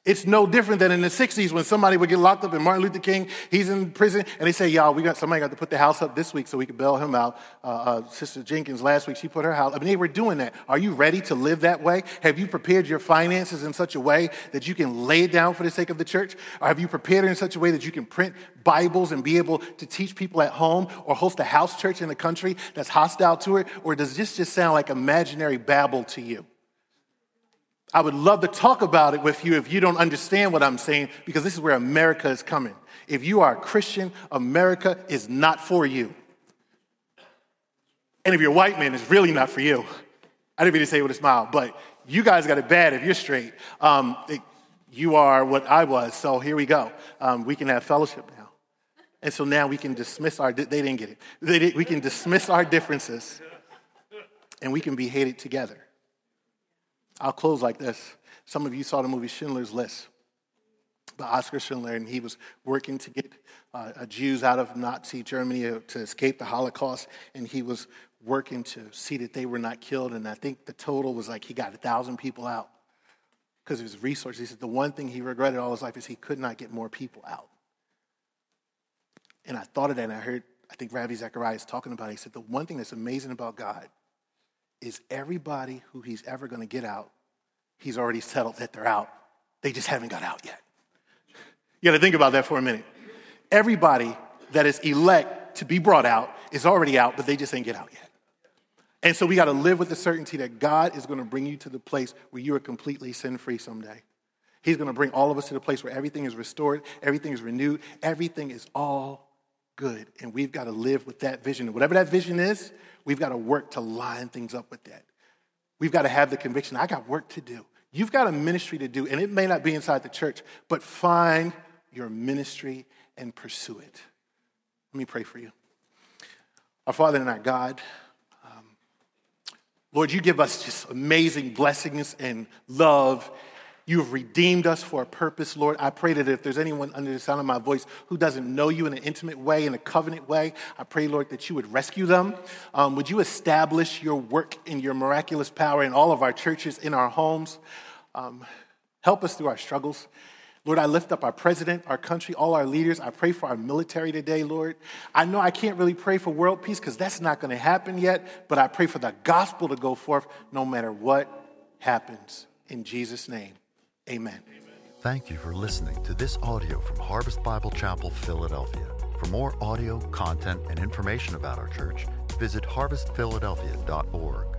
It's 0.08 0.26
no 0.26 0.48
different 0.48 0.80
than 0.80 0.94
in 0.94 1.02
the 1.02 1.10
60s 1.10 1.52
when 1.52 1.66
somebody 1.66 1.98
would 1.98 2.08
get 2.08 2.18
locked 2.18 2.46
up 2.46 2.54
and 2.54 2.64
Martin 2.64 2.82
Luther 2.82 3.00
King, 3.00 3.28
he's 3.52 3.68
in 3.68 3.92
prison, 3.92 4.24
and 4.40 4.48
they 4.48 4.54
say, 4.54 4.70
y'all, 4.70 4.94
we 4.94 5.04
got 5.04 5.18
somebody 5.18 5.42
got 5.42 5.52
to 5.52 5.58
put 5.58 5.70
the 5.70 5.78
house 5.78 6.02
up 6.02 6.16
this 6.16 6.34
week 6.34 6.48
so 6.48 6.58
we 6.58 6.66
could 6.66 6.78
bail 6.78 6.96
him 6.96 7.14
out. 7.14 7.38
Uh, 7.62 7.68
uh, 7.68 8.08
Sister 8.08 8.42
Jenkins 8.42 8.82
last 8.82 9.06
week, 9.06 9.18
she 9.18 9.28
put 9.28 9.44
her 9.44 9.54
house. 9.54 9.74
I 9.76 9.80
mean, 9.80 9.90
they 9.90 9.98
were 9.98 10.08
doing 10.08 10.38
that. 10.38 10.54
Are 10.70 10.78
you 10.78 10.94
ready 10.94 11.20
to 11.24 11.36
live 11.36 11.60
that 11.62 11.84
way? 11.84 12.04
Have 12.22 12.40
you 12.40 12.48
prepared 12.48 12.88
your 12.88 13.00
finances 13.00 13.64
in 13.64 13.74
such 13.74 13.96
a 13.96 14.00
way 14.00 14.30
that 14.54 14.66
you 14.66 14.76
can 14.76 15.06
lay 15.06 15.24
it 15.24 15.34
down 15.34 15.54
for 15.54 15.64
the 15.64 15.72
sake 15.72 15.90
of 15.90 15.98
the 15.98 16.06
church? 16.06 16.38
Or 16.62 16.70
have 16.70 16.80
you 16.80 16.88
prepared 16.88 17.26
it 17.26 17.28
in 17.28 17.36
such 17.36 17.58
a 17.58 17.60
way 17.60 17.72
that 17.72 17.86
you 17.86 17.92
can 17.92 18.06
print 18.06 18.34
Bibles 18.64 19.12
and 19.12 19.26
be 19.26 19.36
able 19.36 19.60
to 19.60 19.86
teach 19.86 20.16
people 20.16 20.42
at 20.42 20.54
home 20.54 20.88
or 21.04 21.16
host 21.16 21.38
a 21.42 21.44
house 21.44 21.82
church 21.82 22.02
in 22.02 22.08
the 22.08 22.16
country 22.16 22.56
that's 22.76 22.88
hostile 22.88 23.36
to 23.40 23.58
it? 23.58 23.68
Or 23.84 23.94
does 23.94 24.16
this 24.16 24.38
just 24.38 24.54
sound 24.54 24.72
like 24.72 24.90
imaginary 24.90 25.58
babble 25.58 26.06
to 26.06 26.22
you? 26.22 26.46
I 27.94 28.02
would 28.02 28.14
love 28.14 28.42
to 28.42 28.48
talk 28.48 28.82
about 28.82 29.14
it 29.14 29.22
with 29.22 29.46
you 29.46 29.56
if 29.56 29.72
you 29.72 29.80
don't 29.80 29.98
understand 29.98 30.52
what 30.52 30.62
I'm 30.62 30.78
saying, 30.78 31.10
because 31.26 31.44
this 31.44 31.54
is 31.54 31.60
where 31.60 31.76
America 31.76 32.30
is 32.30 32.44
coming. 32.44 32.76
If 33.08 33.24
you 33.24 33.40
are 33.42 33.58
a 33.58 33.60
Christian, 33.60 34.12
America 34.32 34.98
is 35.08 35.30
not 35.30 35.62
for 35.62 35.86
you. 35.86 36.14
And 38.26 38.36
if 38.36 38.42
you're 38.42 38.52
a 38.52 38.54
white 38.56 38.78
man, 38.78 38.94
it's 38.94 39.10
really 39.10 39.32
not 39.32 39.50
for 39.50 39.62
you. 39.62 39.86
I 40.58 40.64
didn't 40.64 40.74
mean 40.74 40.82
to 40.82 40.86
say 40.86 41.00
it 41.00 41.02
with 41.02 41.12
a 41.12 41.16
smile, 41.16 41.48
but 41.50 41.80
you 42.06 42.24
guys 42.24 42.46
got 42.46 42.58
it 42.58 42.68
bad 42.68 42.94
if 42.94 43.04
you're 43.04 43.14
straight. 43.14 43.54
Um, 43.80 44.18
it, 44.28 44.42
you 44.92 45.16
are 45.16 45.46
what 45.46 45.66
I 45.68 45.86
was, 45.86 46.14
so 46.14 46.40
here 46.40 46.56
we 46.56 46.66
go. 46.66 46.92
Um, 47.22 47.46
we 47.46 47.56
can 47.56 47.70
have 47.70 47.84
fellowship 47.84 48.30
now. 48.38 48.50
And 49.22 49.34
so 49.34 49.46
now 49.46 49.68
we 49.68 49.78
can 49.78 49.94
dismiss 49.94 50.40
our, 50.40 50.52
they 50.52 50.66
didn't 50.66 50.98
get 50.98 51.10
it. 51.10 51.18
Did, 51.44 51.76
we 51.76 51.86
can 51.86 52.02
dismiss 52.02 52.50
our 52.50 52.66
differences 52.66 53.42
and 54.62 54.74
we 54.74 54.82
can 54.82 54.96
be 54.96 55.08
hated 55.08 55.40
together. 55.40 55.87
I'll 57.20 57.32
close 57.32 57.62
like 57.62 57.78
this. 57.78 58.16
Some 58.46 58.66
of 58.66 58.74
you 58.74 58.84
saw 58.84 59.02
the 59.02 59.08
movie 59.08 59.28
Schindler's 59.28 59.74
List 59.74 60.08
by 61.18 61.26
Oskar 61.26 61.60
Schindler, 61.60 61.96
and 61.96 62.08
he 62.08 62.20
was 62.20 62.38
working 62.64 62.98
to 63.00 63.10
get 63.10 63.34
uh, 63.74 64.06
Jews 64.06 64.44
out 64.44 64.60
of 64.60 64.76
Nazi 64.76 65.24
Germany 65.24 65.62
to 65.88 66.00
escape 66.00 66.38
the 66.38 66.46
Holocaust, 66.46 67.08
and 67.34 67.48
he 67.48 67.62
was 67.62 67.88
working 68.24 68.64
to 68.64 68.88
see 68.92 69.18
that 69.18 69.34
they 69.34 69.46
were 69.46 69.60
not 69.60 69.82
killed. 69.82 70.14
And 70.14 70.28
I 70.28 70.36
think 70.36 70.66
the 70.66 70.74
total 70.74 71.14
was 71.14 71.28
like 71.28 71.44
he 71.44 71.54
got 71.54 71.74
a 71.74 71.78
thousand 71.78 72.18
people 72.18 72.46
out 72.46 72.70
because 73.64 73.80
of 73.80 73.86
his 73.86 74.02
resources. 74.02 74.40
He 74.40 74.46
said 74.46 74.60
the 74.60 74.68
one 74.68 74.92
thing 74.92 75.08
he 75.08 75.22
regretted 75.22 75.60
all 75.60 75.72
his 75.72 75.82
life 75.82 75.98
is 75.98 76.06
he 76.06 76.16
could 76.16 76.40
not 76.40 76.58
get 76.58 76.72
more 76.72 76.90
people 76.90 77.24
out. 77.28 77.48
And 79.46 79.58
I 79.58 79.62
thought 79.62 79.90
of 79.90 79.96
that, 79.96 80.04
and 80.04 80.14
I 80.14 80.20
heard, 80.20 80.44
I 80.70 80.76
think 80.76 80.94
Ravi 80.94 81.16
Zacharias 81.16 81.66
talking 81.66 81.94
about 81.94 82.10
it. 82.10 82.12
He 82.12 82.18
said, 82.18 82.34
The 82.34 82.42
one 82.42 82.66
thing 82.66 82.78
that's 82.78 82.92
amazing 82.92 83.32
about 83.32 83.56
God 83.56 83.88
is 84.82 85.02
everybody 85.10 85.84
who 85.92 86.02
he's 86.02 86.24
ever 86.26 86.48
going 86.48 86.62
to 86.62 86.68
get 86.68 86.84
out, 86.84 87.12
he's 87.78 87.98
already 87.98 88.22
settled 88.22 88.58
that 88.58 88.74
they're 88.74 88.88
out. 88.88 89.10
They 89.62 89.72
just 89.72 89.88
haven't 89.88 90.10
got 90.10 90.24
out 90.24 90.42
yet. 90.46 90.62
You 91.82 91.92
got 91.92 91.98
to 91.98 92.00
think 92.00 92.16
about 92.16 92.34
that 92.34 92.46
for 92.46 92.58
a 92.58 92.62
minute. 92.62 92.86
Everybody 93.52 94.16
that 94.52 94.66
is 94.66 94.80
elect 94.80 95.58
to 95.58 95.66
be 95.66 95.80
brought 95.80 96.06
out 96.06 96.36
is 96.52 96.66
already 96.66 96.98
out, 96.98 97.18
but 97.18 97.26
they 97.26 97.36
just 97.36 97.54
ain't 97.54 97.66
get 97.66 97.76
out 97.76 97.90
yet. 97.92 98.10
And 99.04 99.16
so 99.16 99.26
we 99.26 99.36
got 99.36 99.46
to 99.46 99.52
live 99.52 99.80
with 99.80 99.90
the 99.90 99.96
certainty 99.96 100.38
that 100.38 100.60
God 100.60 100.98
is 100.98 101.06
going 101.06 101.20
to 101.20 101.26
bring 101.26 101.46
you 101.46 101.58
to 101.58 101.70
the 101.70 101.80
place 101.80 102.14
where 102.32 102.42
you 102.42 102.56
are 102.56 102.60
completely 102.60 103.14
sin 103.14 103.38
free 103.38 103.58
someday. 103.58 104.02
He's 104.62 104.76
going 104.76 104.88
to 104.88 104.94
bring 104.94 105.12
all 105.12 105.32
of 105.32 105.38
us 105.38 105.48
to 105.48 105.54
the 105.54 105.60
place 105.60 105.84
where 105.84 105.94
everything 105.94 106.26
is 106.26 106.36
restored, 106.36 106.82
everything 107.02 107.32
is 107.32 107.42
renewed, 107.42 107.82
everything 108.02 108.52
is 108.52 108.66
all 108.74 109.27
good. 109.78 110.08
And 110.20 110.34
we've 110.34 110.52
got 110.52 110.66
to 110.66 110.72
live 110.72 111.08
with 111.08 111.20
that 111.20 111.44
vision. 111.44 111.68
And 111.68 111.74
whatever 111.74 111.94
that 111.94 112.10
vision 112.10 112.40
is, 112.40 112.74
We've 113.08 113.18
got 113.18 113.30
to 113.30 113.38
work 113.38 113.72
to 113.72 113.80
line 113.80 114.28
things 114.28 114.54
up 114.54 114.70
with 114.70 114.84
that. 114.84 115.06
We've 115.80 115.94
got 115.94 116.02
to 116.02 116.10
have 116.10 116.30
the 116.30 116.36
conviction 116.36 116.76
I 116.76 116.88
got 116.88 117.08
work 117.08 117.30
to 117.30 117.42
do. 117.42 117.66
You've 117.94 118.12
got 118.12 118.28
a 118.28 118.34
ministry 118.34 118.78
to 118.80 118.90
do, 118.90 119.08
and 119.08 119.22
it 119.22 119.32
may 119.32 119.48
not 119.48 119.64
be 119.64 119.74
inside 119.74 120.04
the 120.04 120.10
church, 120.10 120.42
but 120.68 120.84
find 120.84 121.54
your 121.94 122.10
ministry 122.10 122.86
and 123.18 123.34
pursue 123.34 123.80
it. 123.80 124.02
Let 124.94 124.98
me 125.00 125.06
pray 125.06 125.24
for 125.24 125.40
you. 125.40 125.54
Our 126.86 126.92
Father 126.92 127.18
and 127.18 127.30
our 127.30 127.40
God, 127.40 127.80
um, 128.44 128.76
Lord, 129.94 130.12
you 130.12 130.20
give 130.20 130.42
us 130.42 130.66
just 130.66 130.90
amazing 130.90 131.54
blessings 131.54 132.14
and 132.20 132.46
love 132.68 133.32
you 133.88 134.00
have 134.00 134.12
redeemed 134.12 134.68
us 134.68 134.84
for 134.84 135.02
a 135.02 135.06
purpose, 135.06 135.56
Lord. 135.56 135.78
I 135.80 135.92
pray 135.92 136.12
that 136.12 136.28
if 136.28 136.44
there's 136.44 136.58
anyone 136.58 136.92
under 136.94 137.12
the 137.12 137.20
sound 137.20 137.40
of 137.40 137.46
my 137.46 137.58
voice 137.58 137.86
who 138.08 138.18
doesn't 138.18 138.54
know 138.54 138.68
you 138.68 138.86
in 138.86 138.92
an 138.92 139.02
intimate 139.02 139.40
way, 139.40 139.66
in 139.66 139.74
a 139.74 139.78
covenant 139.78 140.28
way, 140.28 140.54
I 140.78 140.84
pray, 140.84 141.08
Lord, 141.08 141.30
that 141.30 141.48
you 141.48 141.56
would 141.56 141.72
rescue 141.72 142.06
them. 142.06 142.36
Um, 142.74 142.98
would 142.98 143.10
you 143.10 143.22
establish 143.22 144.04
your 144.04 144.18
work 144.18 144.58
and 144.68 144.84
your 144.84 144.94
miraculous 144.94 145.50
power 145.50 145.84
in 145.84 145.94
all 145.94 146.12
of 146.12 146.22
our 146.22 146.34
churches, 146.34 146.78
in 146.78 146.94
our 146.94 147.08
homes? 147.08 147.60
Um, 148.14 148.46
help 149.00 149.24
us 149.24 149.36
through 149.36 149.48
our 149.48 149.58
struggles. 149.58 150.10
Lord, 150.66 150.80
I 150.80 150.86
lift 150.86 151.14
up 151.14 151.24
our 151.24 151.32
president, 151.32 151.86
our 151.88 151.98
country, 151.98 152.36
all 152.36 152.56
our 152.56 152.66
leaders. 152.66 153.00
I 153.00 153.10
pray 153.10 153.32
for 153.32 153.48
our 153.48 153.56
military 153.56 154.12
today, 154.12 154.44
Lord. 154.44 154.76
I 155.16 155.24
know 155.24 155.40
I 155.40 155.50
can't 155.50 155.78
really 155.78 155.94
pray 155.94 156.18
for 156.18 156.32
world 156.32 156.62
peace 156.62 156.78
because 156.78 156.98
that's 156.98 157.22
not 157.22 157.40
going 157.40 157.52
to 157.52 157.58
happen 157.58 157.98
yet, 157.98 158.50
but 158.50 158.58
I 158.58 158.68
pray 158.68 158.88
for 158.88 159.00
the 159.00 159.16
gospel 159.24 159.70
to 159.70 159.78
go 159.78 159.96
forth 159.96 160.28
no 160.52 160.66
matter 160.66 160.92
what 160.92 161.32
happens. 161.80 162.48
In 162.68 162.84
Jesus' 162.84 163.30
name. 163.30 163.54
Amen. 164.10 164.40
Thank 165.02 165.30
you 165.30 165.38
for 165.38 165.54
listening 165.54 166.02
to 166.04 166.14
this 166.14 166.38
audio 166.42 166.80
from 166.80 166.98
Harvest 166.98 167.44
Bible 167.44 167.72
Chapel, 167.72 168.10
Philadelphia. 168.10 168.88
For 169.20 169.28
more 169.28 169.56
audio, 169.62 170.00
content, 170.10 170.62
and 170.70 170.80
information 170.80 171.36
about 171.36 171.60
our 171.60 171.68
church, 171.68 172.08
visit 172.40 172.64
harvestphiladelphia.org. 172.64 174.57